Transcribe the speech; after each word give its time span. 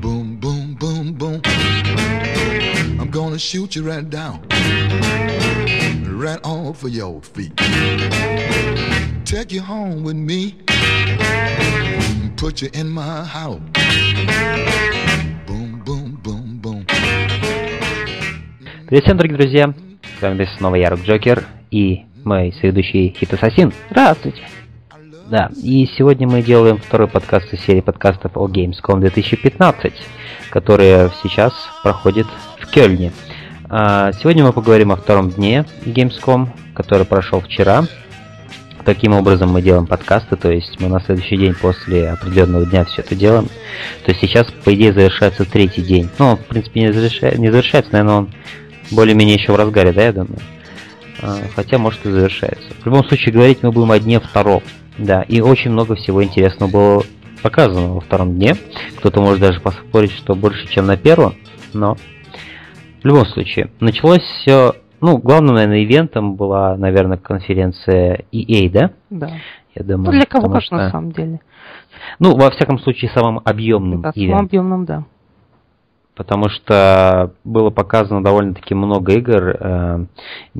Boom, 0.00 0.38
boom, 0.40 0.74
boom, 0.74 1.12
boom. 1.12 1.42
I'm 2.98 3.10
gonna 3.10 3.38
shoot 3.38 3.76
you 3.76 3.82
right 3.82 4.08
down. 4.08 4.40
Right 6.06 6.40
off 6.44 6.82
of 6.84 6.90
your 6.90 7.20
feet. 7.22 7.56
Take 9.24 9.52
you 9.52 9.60
home 9.60 10.02
with 10.02 10.16
me. 10.16 10.56
Put 12.36 12.62
you 12.62 12.70
in 12.72 12.88
my 12.88 13.24
house. 13.24 13.60
Boom, 15.46 15.82
boom, 15.84 16.18
boom, 16.22 16.60
boom. 16.60 16.86
Привет 18.86 19.04
всем, 19.04 19.16
дорогие 19.16 19.38
друзья! 19.38 19.74
С 20.18 20.22
вами 20.22 20.48
снова 20.56 20.74
я, 20.74 20.90
Рок 20.90 21.00
Джокер, 21.00 21.46
и 21.70 22.06
мой 22.25 22.53
соведущий 22.59 23.15
Хит 23.17 23.33
Ассасин. 23.33 23.71
Здравствуйте. 23.91 24.41
Да, 25.29 25.49
и 25.63 25.87
сегодня 25.97 26.27
мы 26.27 26.41
делаем 26.41 26.77
второй 26.77 27.07
подкаст 27.07 27.51
из 27.53 27.61
серии 27.61 27.81
подкастов 27.81 28.31
о 28.35 28.47
Gamescom 28.47 28.99
2015, 28.99 29.93
которые 30.49 31.09
сейчас 31.23 31.53
проходит 31.83 32.27
в 32.59 32.69
Кёльне. 32.69 33.11
А, 33.69 34.11
Сегодня 34.13 34.43
мы 34.43 34.53
поговорим 34.53 34.91
о 34.91 34.95
втором 34.97 35.31
дне 35.31 35.65
Gamescom, 35.85 36.47
который 36.75 37.05
прошел 37.05 37.41
вчера. 37.41 37.85
Таким 38.83 39.13
образом 39.13 39.49
мы 39.51 39.63
делаем 39.63 39.87
подкасты, 39.87 40.35
то 40.35 40.51
есть 40.51 40.79
мы 40.79 40.89
на 40.89 40.99
следующий 40.99 41.37
день 41.37 41.55
после 41.55 42.09
определенного 42.09 42.67
дня 42.67 42.85
все 42.85 43.01
это 43.01 43.15
делаем. 43.15 43.45
То 44.05 44.11
есть 44.11 44.21
сейчас, 44.21 44.45
по 44.63 44.73
идее, 44.75 44.93
завершается 44.93 45.43
третий 45.45 45.81
день. 45.81 46.07
Ну, 46.19 46.35
в 46.35 46.45
принципе, 46.45 46.81
не, 46.81 46.87
заверша- 46.91 47.35
не 47.35 47.49
завершается, 47.49 47.91
наверное, 47.93 48.15
он 48.15 48.29
более-менее 48.91 49.37
еще 49.37 49.51
в 49.51 49.55
разгаре, 49.55 49.91
да, 49.91 50.03
я 50.03 50.13
думаю? 50.13 50.37
А, 51.21 51.37
Хотя, 51.55 51.77
может, 51.77 52.05
и 52.05 52.09
завершается. 52.09 52.73
В 52.81 52.85
любом 52.85 53.03
случае, 53.05 53.33
говорить 53.33 53.63
мы 53.63 53.71
будем 53.71 53.91
о 53.91 53.99
дне 53.99 54.19
втором. 54.19 54.61
Да, 54.97 55.23
и 55.23 55.41
очень 55.41 55.71
много 55.71 55.95
всего 55.95 56.23
интересного 56.23 56.69
было 56.69 57.03
показано 57.41 57.93
во 57.95 57.99
втором 58.01 58.35
дне. 58.35 58.55
Кто-то 58.97 59.21
может 59.21 59.39
даже 59.39 59.59
поспорить, 59.59 60.11
что 60.11 60.35
больше, 60.35 60.67
чем 60.67 60.87
на 60.87 60.97
первом, 60.97 61.35
но 61.73 61.95
в 63.03 63.05
любом 63.05 63.25
случае, 63.27 63.69
началось 63.79 64.21
все... 64.21 64.73
Ну, 65.01 65.17
главным, 65.17 65.55
наверное, 65.55 65.83
ивентом 65.83 66.35
была, 66.35 66.77
наверное, 66.77 67.17
конференция 67.17 68.23
EA, 68.31 68.69
да? 68.71 68.91
Да. 69.09 69.29
Я 69.75 69.83
думаю. 69.83 70.05
Ну, 70.05 70.11
для 70.13 70.25
кого 70.25 70.47
потому 70.47 70.53
как 70.61 70.71
на 70.71 70.79
что- 70.85 70.89
самом 70.91 71.11
деле. 71.11 71.41
Ну, 72.19 72.35
во 72.35 72.49
всяком 72.49 72.79
случае, 72.79 73.11
самым 73.11 73.41
объемным 73.43 74.01
Да, 74.01 74.13
самым 74.13 74.37
объемным, 74.45 74.85
да. 74.85 75.03
Потому 76.15 76.49
что 76.49 77.33
было 77.43 77.69
показано 77.69 78.23
довольно-таки 78.23 78.73
много 78.73 79.13
игр, 79.13 79.55
э, 79.59 80.05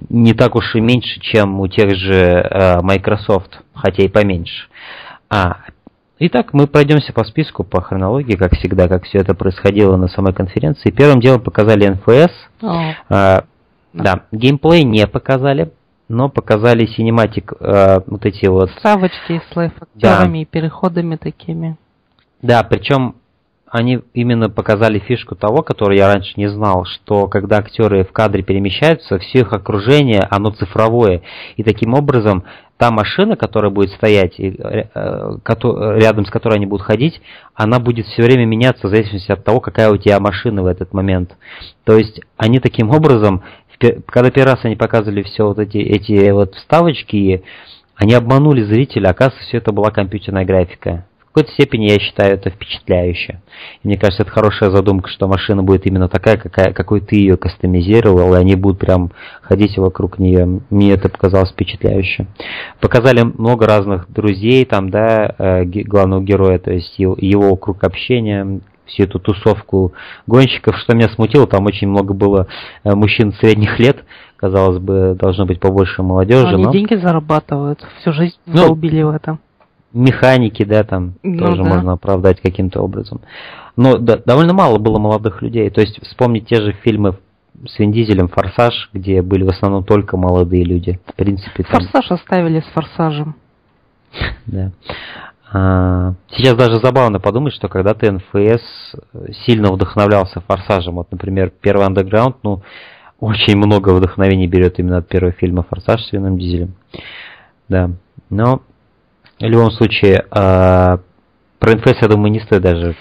не 0.10 0.34
так 0.34 0.56
уж 0.56 0.76
и 0.76 0.82
меньше, 0.82 1.20
чем 1.22 1.60
у 1.60 1.68
тех 1.68 1.96
же 1.96 2.14
э, 2.14 2.82
Microsoft, 2.82 3.62
хотя 3.74 4.04
и 4.04 4.10
поменьше. 4.10 4.68
А, 5.30 5.58
итак, 6.20 6.54
мы 6.54 6.68
пройдемся 6.68 7.14
по 7.14 7.24
списку, 7.24 7.64
по 7.64 7.82
хронологии, 7.82 8.36
как 8.36 8.56
всегда, 8.56 8.88
как 8.88 9.06
все 9.06 9.20
это 9.20 9.34
происходило 9.34 9.96
на 9.96 10.08
самой 10.10 10.34
конференции. 10.34 10.92
Первым 10.92 11.22
делом 11.22 11.42
показали 11.42 11.90
NFS, 11.90 12.32
О, 12.62 12.94
э, 13.10 13.42
да, 13.94 14.24
геймплей 14.34 14.84
не 14.84 15.08
показали, 15.08 15.72
но 16.10 16.28
показали 16.30 16.86
синематик, 16.86 17.54
э, 17.60 18.02
вот 18.06 18.26
эти 18.26 18.46
вот 18.48 18.70
Ставочки 18.80 19.42
с 19.52 19.56
лайф-актерами 19.56 20.42
и 20.42 20.46
переходами 20.46 21.16
такими. 21.16 21.78
Да, 22.42 22.62
причем 22.64 23.16
они 23.68 24.00
именно 24.14 24.50
показали 24.50 25.00
фишку 25.00 25.36
того, 25.36 25.64
которую 25.64 25.98
я 25.98 26.14
раньше 26.14 26.34
не 26.38 26.48
знал, 26.48 26.86
что 26.86 27.28
когда 27.28 27.58
актеры 27.58 28.04
в 28.04 28.12
кадре 28.12 28.44
перемещаются, 28.44 29.18
все 29.18 29.40
их 29.40 29.54
окружение, 29.54 30.22
оно 30.30 30.52
цифровое. 30.52 31.24
И 31.58 31.64
таким 31.64 31.94
образом 31.94 32.44
та 32.78 32.92
машина, 32.92 33.36
которая 33.36 33.72
будет 33.72 33.92
стоять, 33.92 34.40
и, 34.40 34.56
э, 34.60 34.84
рядом 36.00 36.26
с 36.26 36.30
которой 36.30 36.56
они 36.56 36.66
будут 36.66 36.86
ходить, 36.86 37.22
она 37.54 37.80
будет 37.80 38.06
все 38.08 38.24
время 38.24 38.46
меняться 38.46 38.88
в 38.88 38.92
зависимости 38.92 39.32
от 39.32 39.44
того, 39.44 39.60
какая 39.60 39.90
у 39.90 39.98
тебя 39.98 40.20
машина 40.20 40.62
в 40.62 40.68
этот 40.68 40.94
момент. 40.94 41.36
То 41.86 41.98
есть 41.98 42.22
они 42.38 42.60
таким 42.60 42.92
образом, 42.92 43.44
когда 43.80 44.30
первый 44.30 44.54
раз 44.54 44.60
они 44.64 44.76
показывали 44.76 45.24
все 45.24 45.48
вот 45.48 45.60
эти, 45.60 45.78
эти 45.78 46.30
вот 46.32 46.56
вставочки, 46.56 47.44
они 47.96 48.14
обманули 48.14 48.64
зрителя, 48.64 49.10
оказывается, 49.10 49.48
все 49.48 49.58
это 49.58 49.72
была 49.72 49.90
компьютерная 49.90 50.46
графика. 50.46 51.06
В 51.36 51.38
какой-то 51.38 51.52
степени 51.52 51.90
я 51.90 52.00
считаю 52.00 52.36
это 52.36 52.50
впечатляюще. 52.50 53.42
И 53.84 53.88
мне 53.90 53.98
кажется, 53.98 54.24
это 54.24 54.32
хорошая 54.32 54.72
задумка, 54.72 55.10
что 55.10 55.28
машина 55.28 55.64
будет 55.64 55.86
именно 55.86 56.08
такая, 56.08 56.38
какая, 56.38 56.72
какой 56.72 57.02
ты 57.02 57.18
ее 57.18 57.36
кастомизировал, 57.36 58.34
и 58.34 58.38
они 58.38 58.56
будут 58.56 58.80
прям 58.80 59.12
ходить 59.42 59.78
вокруг 59.78 60.18
нее. 60.18 60.62
Мне 60.70 60.94
это 60.94 61.10
показалось 61.10 61.52
впечатляюще. 61.52 62.28
Показали 62.80 63.24
много 63.24 63.68
разных 63.68 64.10
друзей 64.10 64.64
там, 64.64 64.90
да, 64.90 65.36
э, 65.38 65.66
главного 65.66 66.24
героя, 66.24 66.58
то 66.58 66.72
есть 66.72 66.98
его, 66.98 67.18
его 67.20 67.54
круг 67.58 67.84
общения, 67.84 68.62
всю 68.86 69.04
эту 69.04 69.20
тусовку 69.20 69.92
гонщиков. 70.28 70.78
Что 70.78 70.96
меня 70.96 71.10
смутило, 71.10 71.48
там 71.48 71.66
очень 71.66 71.90
много 71.90 72.14
было 72.14 72.48
э, 72.86 72.96
мужчин 72.96 73.34
средних 73.34 73.78
лет, 73.78 74.06
казалось 74.38 74.80
бы, 74.80 75.18
должно 75.20 75.46
быть 75.46 75.60
побольше 75.60 76.02
молодежи, 76.02 76.48
Они 76.48 76.64
но 76.64 76.72
деньги 76.72 76.96
зарабатывают, 76.96 77.86
всю 78.00 78.14
жизнь 78.14 78.38
Ну, 78.46 78.68
долбили 78.68 79.02
в 79.02 79.10
этом. 79.10 79.42
Механики, 79.96 80.64
да, 80.64 80.84
там 80.84 81.16
Ну 81.24 81.40
тоже 81.40 81.64
да. 81.64 81.70
можно 81.70 81.94
оправдать 81.94 82.42
каким-то 82.42 82.82
образом. 82.82 83.22
Но 83.76 83.98
да, 83.98 84.18
довольно 84.24 84.54
мало 84.54 84.78
было 84.78 85.00
молодых 85.00 85.42
людей. 85.42 85.70
То 85.70 85.82
есть 85.82 86.00
вспомнить 86.06 86.48
те 86.48 86.58
же 86.58 86.74
фильмы 86.84 87.16
с 87.66 87.80
Вин 87.80 87.92
Дизелем 87.92 88.28
«Форсаж», 88.28 88.90
где 88.94 89.22
были 89.22 89.44
в 89.44 89.50
основном 89.50 89.84
только 89.84 90.18
молодые 90.18 90.64
люди. 90.66 91.00
В 91.08 91.16
принципе, 91.16 91.64
там, 91.64 91.82
Форсаж 91.82 92.12
оставили 92.12 92.60
с 92.60 92.66
форсажем. 92.74 93.36
да. 94.46 94.72
А, 95.52 96.14
сейчас 96.32 96.56
даже 96.56 96.80
забавно 96.80 97.20
подумать, 97.20 97.54
что 97.54 97.70
когда-то 97.70 98.12
НФС 98.12 98.96
сильно 99.46 99.72
вдохновлялся 99.72 100.42
«Форсажем». 100.42 100.96
Вот, 100.96 101.12
например, 101.12 101.52
первый 101.62 101.86
«Андеграунд», 101.86 102.38
ну, 102.44 102.62
очень 103.20 103.56
много 103.56 103.94
вдохновений 103.94 104.48
берет 104.48 104.80
именно 104.80 104.98
от 104.98 105.08
первого 105.08 105.32
фильма 105.32 105.64
«Форсаж» 105.64 106.02
с 106.02 106.12
Вином 106.12 106.38
Дизелем. 106.38 106.76
Да, 107.70 107.92
но 108.30 108.62
в 109.40 109.44
любом 109.44 109.72
случае, 109.72 110.26
а, 110.32 111.00
про 111.60 111.76
НФС, 111.76 112.02
я 112.02 112.08
думаю, 112.08 112.32
не 112.32 112.40
стоит 112.40 112.62
даже 112.62 112.96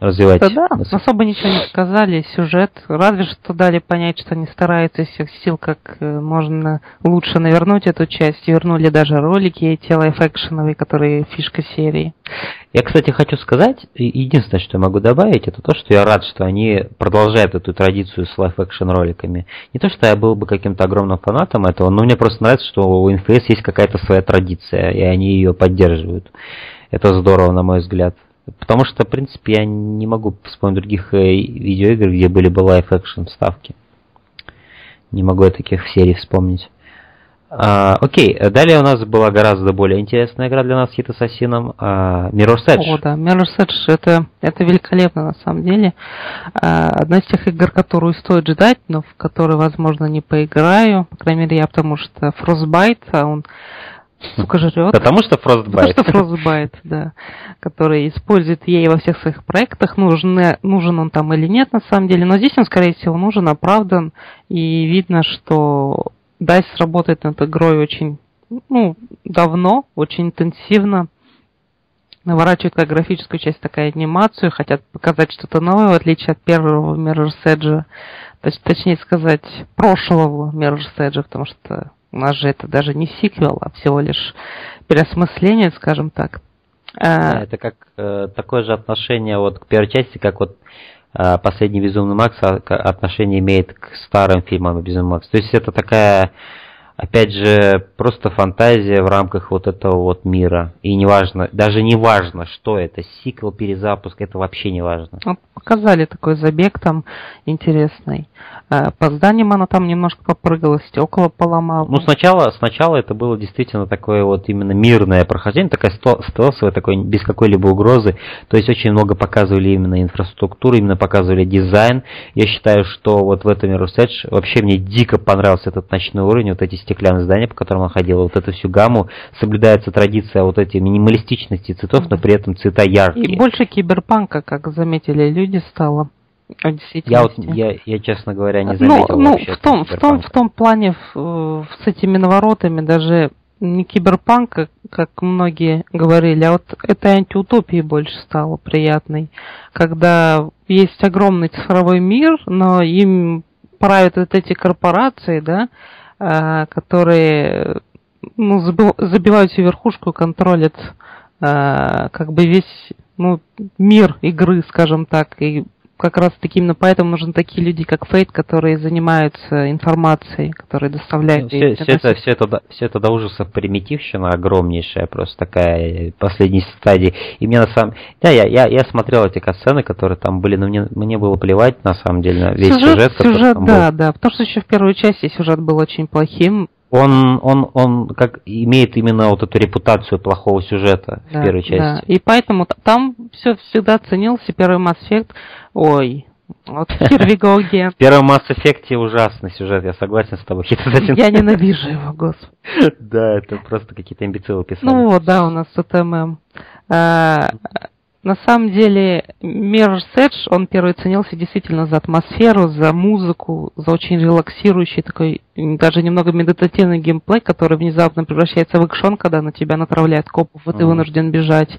развивать. 0.00 0.40
Да, 0.40 0.68
особо 0.92 1.24
ничего 1.24 1.48
не 1.48 1.66
сказали, 1.68 2.24
сюжет. 2.34 2.70
Разве 2.88 3.24
что 3.24 3.52
дали 3.52 3.78
понять, 3.78 4.18
что 4.18 4.34
они 4.34 4.46
стараются 4.46 5.02
из 5.02 5.08
всех 5.08 5.28
сил, 5.44 5.58
как 5.58 5.96
э, 6.00 6.20
можно 6.20 6.80
лучше 7.04 7.38
навернуть 7.38 7.86
эту 7.86 8.06
часть. 8.06 8.46
Вернули 8.46 8.88
даже 8.88 9.16
ролики 9.16 9.64
эти 9.64 9.92
лайф-экшеновые, 9.92 10.74
которые 10.74 11.24
фишка 11.24 11.62
серии. 11.74 12.14
Я, 12.72 12.82
кстати, 12.82 13.10
хочу 13.10 13.36
сказать, 13.36 13.86
единственное, 13.94 14.60
что 14.60 14.76
я 14.76 14.84
могу 14.84 15.00
добавить, 15.00 15.48
это 15.48 15.62
то, 15.62 15.74
что 15.74 15.94
я 15.94 16.04
рад, 16.04 16.22
что 16.24 16.44
они 16.44 16.84
продолжают 16.98 17.54
эту 17.54 17.72
традицию 17.72 18.26
с 18.26 18.38
лайф-экшен 18.38 18.90
роликами. 18.90 19.46
Не 19.72 19.80
то, 19.80 19.88
что 19.88 20.06
я 20.06 20.16
был 20.16 20.34
бы 20.34 20.46
каким-то 20.46 20.84
огромным 20.84 21.18
фанатом 21.18 21.64
этого, 21.64 21.90
но 21.90 22.04
мне 22.04 22.16
просто 22.16 22.42
нравится, 22.42 22.68
что 22.68 22.82
у 22.82 23.10
NFS 23.10 23.44
есть 23.48 23.62
какая-то 23.62 23.98
своя 23.98 24.22
традиция, 24.22 24.90
и 24.90 25.00
они 25.00 25.32
ее 25.32 25.54
поддерживают. 25.54 26.30
Это 26.90 27.18
здорово, 27.18 27.52
на 27.52 27.62
мой 27.62 27.80
взгляд. 27.80 28.14
Потому 28.58 28.84
что, 28.84 29.04
в 29.04 29.08
принципе, 29.08 29.54
я 29.58 29.64
не 29.64 30.06
могу 30.06 30.36
вспомнить 30.44 30.80
других 30.80 31.12
э, 31.14 31.18
видеоигр, 31.18 32.10
где 32.10 32.28
были 32.28 32.48
бы 32.48 32.60
лайф-экшен 32.60 33.26
вставки. 33.26 33.74
Не 35.10 35.22
могу 35.22 35.44
я 35.44 35.50
таких 35.50 35.88
серий 35.88 36.14
вспомнить. 36.14 36.68
А, 37.50 37.96
окей, 38.02 38.38
далее 38.50 38.78
у 38.78 38.82
нас 38.82 39.02
была 39.06 39.30
гораздо 39.30 39.72
более 39.72 40.00
интересная 40.00 40.48
игра 40.48 40.62
для 40.62 40.76
нас 40.76 40.90
Hit 40.98 41.08
Assassin, 41.08 41.74
а, 41.78 42.28
Mirror's 42.30 42.66
Edge. 42.66 42.84
О, 42.86 42.98
да, 42.98 43.14
Mirror's 43.14 43.56
Edge 43.58 43.72
это, 43.86 44.26
это 44.42 44.64
великолепно 44.64 45.28
на 45.28 45.34
самом 45.44 45.64
деле. 45.64 45.94
А, 46.52 46.90
Одна 46.90 47.18
из 47.18 47.24
тех 47.24 47.48
игр, 47.48 47.70
которую 47.70 48.12
стоит 48.12 48.46
ждать, 48.46 48.78
но 48.88 49.00
в 49.00 49.14
которой, 49.16 49.56
возможно, 49.56 50.04
не 50.04 50.20
поиграю. 50.20 51.06
По 51.06 51.16
крайней 51.16 51.42
мере, 51.42 51.56
я 51.56 51.66
потому 51.66 51.96
что 51.96 52.34
Frostbite, 52.38 53.04
а 53.12 53.24
он 53.24 53.44
сука 54.36 54.58
жрет. 54.58 54.92
Потому 54.92 55.18
что 55.22 55.38
Потому 55.38 55.62
Frostbite. 55.62 55.92
что 55.92 56.02
Frostbite, 56.02 56.74
да, 56.84 57.12
который 57.60 58.08
использует 58.08 58.66
ей 58.66 58.88
во 58.88 58.98
всех 58.98 59.18
своих 59.18 59.44
проектах, 59.44 59.96
нужен, 59.96 60.56
нужен 60.62 60.98
он 60.98 61.10
там 61.10 61.32
или 61.34 61.46
нет 61.46 61.72
на 61.72 61.80
самом 61.90 62.08
деле, 62.08 62.24
но 62.24 62.36
здесь 62.38 62.56
он, 62.56 62.64
скорее 62.64 62.94
всего, 62.94 63.16
нужен, 63.16 63.48
оправдан, 63.48 64.12
и 64.48 64.86
видно, 64.86 65.22
что 65.22 66.06
DICE 66.40 66.78
работает 66.78 67.24
над 67.24 67.40
игрой 67.42 67.78
очень, 67.78 68.18
ну, 68.68 68.96
давно, 69.24 69.84
очень 69.94 70.26
интенсивно, 70.26 71.08
наворачивают 72.24 72.74
как 72.74 72.88
графическую 72.88 73.40
часть, 73.40 73.60
так 73.60 73.78
и 73.78 73.82
анимацию, 73.82 74.50
хотят 74.50 74.82
показать 74.92 75.32
что-то 75.32 75.60
новое, 75.60 75.88
в 75.88 75.92
отличие 75.92 76.32
от 76.32 76.42
первого 76.42 76.94
Mirror's 76.96 77.36
Edge, 77.44 77.84
то 78.40 78.48
есть, 78.48 78.62
точнее 78.62 78.96
сказать, 78.98 79.44
прошлого 79.74 80.52
Mirror's 80.52 80.86
Edge, 80.98 81.22
потому 81.22 81.44
что 81.46 81.92
у 82.12 82.18
нас 82.18 82.36
же 82.36 82.48
это 82.48 82.66
даже 82.66 82.94
не 82.94 83.06
сиквел, 83.20 83.58
а 83.60 83.70
всего 83.70 84.00
лишь 84.00 84.34
переосмысление, 84.86 85.70
скажем 85.72 86.10
так. 86.10 86.40
Да, 86.94 87.38
А, 87.38 87.42
Это 87.42 87.56
как 87.58 87.74
э, 87.96 88.28
такое 88.34 88.64
же 88.64 88.72
отношение 88.72 89.38
вот 89.38 89.58
к 89.58 89.66
первой 89.66 89.88
части, 89.88 90.18
как 90.18 90.40
вот 90.40 90.56
э, 91.14 91.38
последний 91.38 91.80
Безумный 91.80 92.14
Макс 92.14 92.36
а, 92.42 92.56
отношение 92.56 93.40
имеет 93.40 93.74
к 93.74 93.90
старым 94.06 94.42
фильмам 94.42 94.78
о 94.78 94.82
Безумном 94.82 95.12
Макс. 95.12 95.28
То 95.28 95.36
есть 95.36 95.52
это 95.52 95.70
такая 95.70 96.32
опять 96.98 97.30
же, 97.30 97.86
просто 97.96 98.28
фантазия 98.30 99.02
в 99.02 99.06
рамках 99.06 99.52
вот 99.52 99.66
этого 99.68 100.02
вот 100.02 100.24
мира. 100.24 100.74
И 100.82 100.94
неважно, 100.96 101.48
даже 101.52 101.82
не 101.82 101.94
важно, 101.94 102.44
что 102.46 102.76
это, 102.76 103.02
сиквел, 103.22 103.52
перезапуск, 103.52 104.20
это 104.20 104.36
вообще 104.36 104.72
не 104.72 104.82
важно. 104.82 105.20
Вот 105.24 105.38
показали 105.54 106.04
такой 106.04 106.34
забег 106.34 106.78
там 106.80 107.04
интересный. 107.46 108.28
Э, 108.70 108.90
по 108.98 109.10
зданиям 109.10 109.52
она 109.52 109.66
там 109.66 109.86
немножко 109.86 110.22
попрыгала, 110.24 110.80
стекла 110.88 111.28
поломала. 111.30 111.86
Ну, 111.88 111.96
сначала, 112.00 112.50
сначала 112.58 112.96
это 112.96 113.14
было 113.14 113.38
действительно 113.38 113.86
такое 113.86 114.24
вот 114.24 114.48
именно 114.48 114.72
мирное 114.72 115.24
прохождение, 115.24 115.70
такая 115.70 115.92
стелсовая, 115.92 116.72
такой 116.72 116.96
без 117.02 117.22
какой-либо 117.22 117.68
угрозы. 117.68 118.16
То 118.48 118.56
есть 118.56 118.68
очень 118.68 118.92
много 118.92 119.14
показывали 119.14 119.70
именно 119.70 120.02
инфраструктуру, 120.02 120.76
именно 120.76 120.96
показывали 120.96 121.44
дизайн. 121.44 122.02
Я 122.34 122.46
считаю, 122.46 122.84
что 122.84 123.18
вот 123.18 123.44
в 123.44 123.48
этом 123.48 123.70
Mirror's 123.70 123.96
Edge 123.96 124.28
вообще 124.30 124.62
мне 124.62 124.76
дико 124.76 125.18
понравился 125.18 125.70
этот 125.70 125.90
ночной 125.90 126.24
уровень, 126.24 126.50
вот 126.50 126.62
эти 126.62 126.76
стеклянные 126.76 127.24
здания, 127.24 127.48
по 127.48 127.54
которым 127.54 127.84
он 127.84 127.88
ходил, 127.88 128.22
вот 128.22 128.36
эту 128.36 128.52
всю 128.52 128.68
гамму. 128.68 129.08
Соблюдается 129.40 129.90
традиция 129.90 130.42
вот 130.42 130.58
эти 130.58 130.76
минималистичности 130.76 131.72
цветов, 131.72 132.10
но 132.10 132.18
при 132.18 132.34
этом 132.34 132.56
цвета 132.56 132.82
яркие. 132.82 133.26
И 133.26 133.36
больше 133.36 133.64
киберпанка, 133.64 134.42
как 134.42 134.68
заметили 134.72 135.30
люди, 135.30 135.62
стало. 135.70 136.10
Я 137.06 137.22
вот, 137.22 137.32
я, 137.36 137.76
я, 137.84 137.98
честно 137.98 138.34
говоря, 138.34 138.62
не 138.62 138.72
ну, 138.72 138.78
заметил 138.78 139.18
ну, 139.18 139.36
ну, 139.38 139.54
в 139.54 139.58
том, 139.58 139.84
в 139.84 139.98
том, 139.98 140.20
в 140.22 140.30
том 140.30 140.48
плане, 140.48 140.96
в, 141.14 141.66
с 141.82 141.86
этими 141.86 142.16
наворотами 142.16 142.80
даже 142.80 143.30
не 143.60 143.84
киберпанк, 143.84 144.68
как 144.90 145.10
многие 145.20 145.84
говорили, 145.92 146.44
а 146.44 146.52
вот 146.52 146.74
этой 146.82 147.12
антиутопии 147.12 147.80
больше 147.80 148.14
стало 148.24 148.56
приятной, 148.56 149.30
когда 149.72 150.48
есть 150.68 151.02
огромный 151.02 151.48
цифровой 151.48 152.00
мир, 152.00 152.40
но 152.46 152.82
им 152.82 153.44
правят 153.78 154.16
вот 154.16 154.34
эти 154.34 154.54
корпорации, 154.54 155.40
да, 155.40 155.68
а, 156.18 156.66
которые 156.66 157.80
ну, 158.36 158.60
забивают 158.60 159.52
всю 159.52 159.62
верхушку, 159.62 160.12
контролят 160.12 160.74
а, 161.40 162.08
как 162.08 162.32
бы 162.32 162.46
весь 162.46 162.92
ну, 163.16 163.40
мир 163.78 164.16
игры, 164.22 164.62
скажем 164.68 165.06
так, 165.06 165.40
и 165.40 165.64
как 165.98 166.16
раз 166.16 166.32
таки 166.40 166.60
именно 166.60 166.74
поэтому 166.74 167.10
нужны 167.10 167.32
такие 167.32 167.66
люди, 167.66 167.84
как 167.84 168.06
Фейт, 168.06 168.30
которые 168.30 168.78
занимаются 168.78 169.70
информацией, 169.70 170.52
которые 170.52 170.90
доставляют... 170.90 171.52
Ну, 171.52 171.58
все, 171.58 171.74
все, 171.74 171.92
это, 171.92 172.14
все, 172.14 172.30
это, 172.30 172.62
все 172.70 172.86
это 172.86 173.00
до 173.00 173.10
ужаса 173.10 173.44
примитивщина 173.44 174.30
огромнейшая, 174.30 175.06
просто 175.06 175.36
такая 175.36 176.12
последней 176.18 176.64
стадии. 176.78 177.14
И 177.40 177.46
мне 177.46 177.60
на 177.60 177.66
самом... 177.74 177.94
Да, 178.22 178.30
я, 178.30 178.46
я, 178.46 178.66
я 178.68 178.84
смотрел 178.84 179.24
эти 179.24 179.40
касцены, 179.40 179.82
которые 179.82 180.16
там 180.16 180.40
были, 180.40 180.56
но 180.56 180.68
мне, 180.68 180.86
мне 180.94 181.18
было 181.18 181.36
плевать, 181.36 181.82
на 181.84 181.94
самом 181.94 182.22
деле, 182.22 182.44
на 182.44 182.52
весь 182.52 182.74
сюжет. 182.74 182.90
Сюжет, 182.90 183.12
сюжет 183.18 183.56
да, 183.64 183.90
был. 183.90 183.98
да, 183.98 184.12
потому 184.12 184.32
что 184.32 184.44
еще 184.44 184.60
в 184.60 184.66
первой 184.66 184.94
части 184.94 185.28
сюжет 185.36 185.60
был 185.60 185.78
очень 185.78 186.06
плохим, 186.06 186.68
он, 186.90 187.38
он, 187.42 187.70
он 187.74 188.08
как 188.08 188.40
имеет 188.46 188.96
именно 188.96 189.28
вот 189.28 189.42
эту 189.42 189.58
репутацию 189.58 190.18
плохого 190.18 190.62
сюжета 190.62 191.22
да, 191.30 191.40
в 191.40 191.44
первой 191.44 191.62
части. 191.62 192.06
Да. 192.06 192.14
И 192.14 192.18
поэтому 192.18 192.66
там 192.82 193.14
все 193.32 193.56
всегда 193.56 193.98
ценился 193.98 194.52
первый 194.52 194.78
Mass 194.78 194.96
Effect. 195.10 195.30
Ой, 195.74 196.26
вот 196.66 196.90
here 196.90 197.26
we 197.26 197.38
go 197.38 197.58
again. 197.58 197.90
В 197.90 197.96
первом 197.96 198.30
Mass 198.30 198.42
Effect 198.48 198.94
ужасный 198.96 199.50
сюжет, 199.50 199.84
я 199.84 199.92
согласен 199.94 200.38
с 200.38 200.44
тобой. 200.44 200.66
Я 201.16 201.30
ненавижу 201.30 201.90
его, 201.90 202.12
господи. 202.12 202.52
Да, 202.98 203.38
это 203.38 203.56
просто 203.56 203.94
какие-то 203.94 204.24
имбецилы 204.24 204.64
писали. 204.64 204.86
Ну 204.86 205.10
вот, 205.10 205.24
да, 205.24 205.46
у 205.46 205.50
нас 205.50 205.66
СТММ. 205.74 206.38
На 208.24 208.34
самом 208.44 208.72
деле, 208.72 209.24
Mirror's 209.40 210.04
Edge, 210.16 210.48
он 210.50 210.66
первый 210.66 210.92
ценился 210.94 211.36
действительно 211.36 211.86
за 211.86 211.98
атмосферу, 211.98 212.68
за 212.68 212.92
музыку, 212.92 213.72
за 213.76 213.92
очень 213.92 214.18
релаксирующий 214.18 215.02
такой, 215.02 215.40
даже 215.54 216.02
немного 216.02 216.32
медитативный 216.32 216.98
геймплей, 216.98 217.40
который 217.40 217.78
внезапно 217.78 218.24
превращается 218.24 218.80
в 218.80 218.84
экшон, 218.84 219.16
когда 219.16 219.40
на 219.40 219.52
тебя 219.52 219.76
натравляют 219.76 220.28
копов, 220.28 220.66
и 220.66 220.72
ты 220.72 220.84
вынужден 220.84 221.30
бежать. 221.30 221.70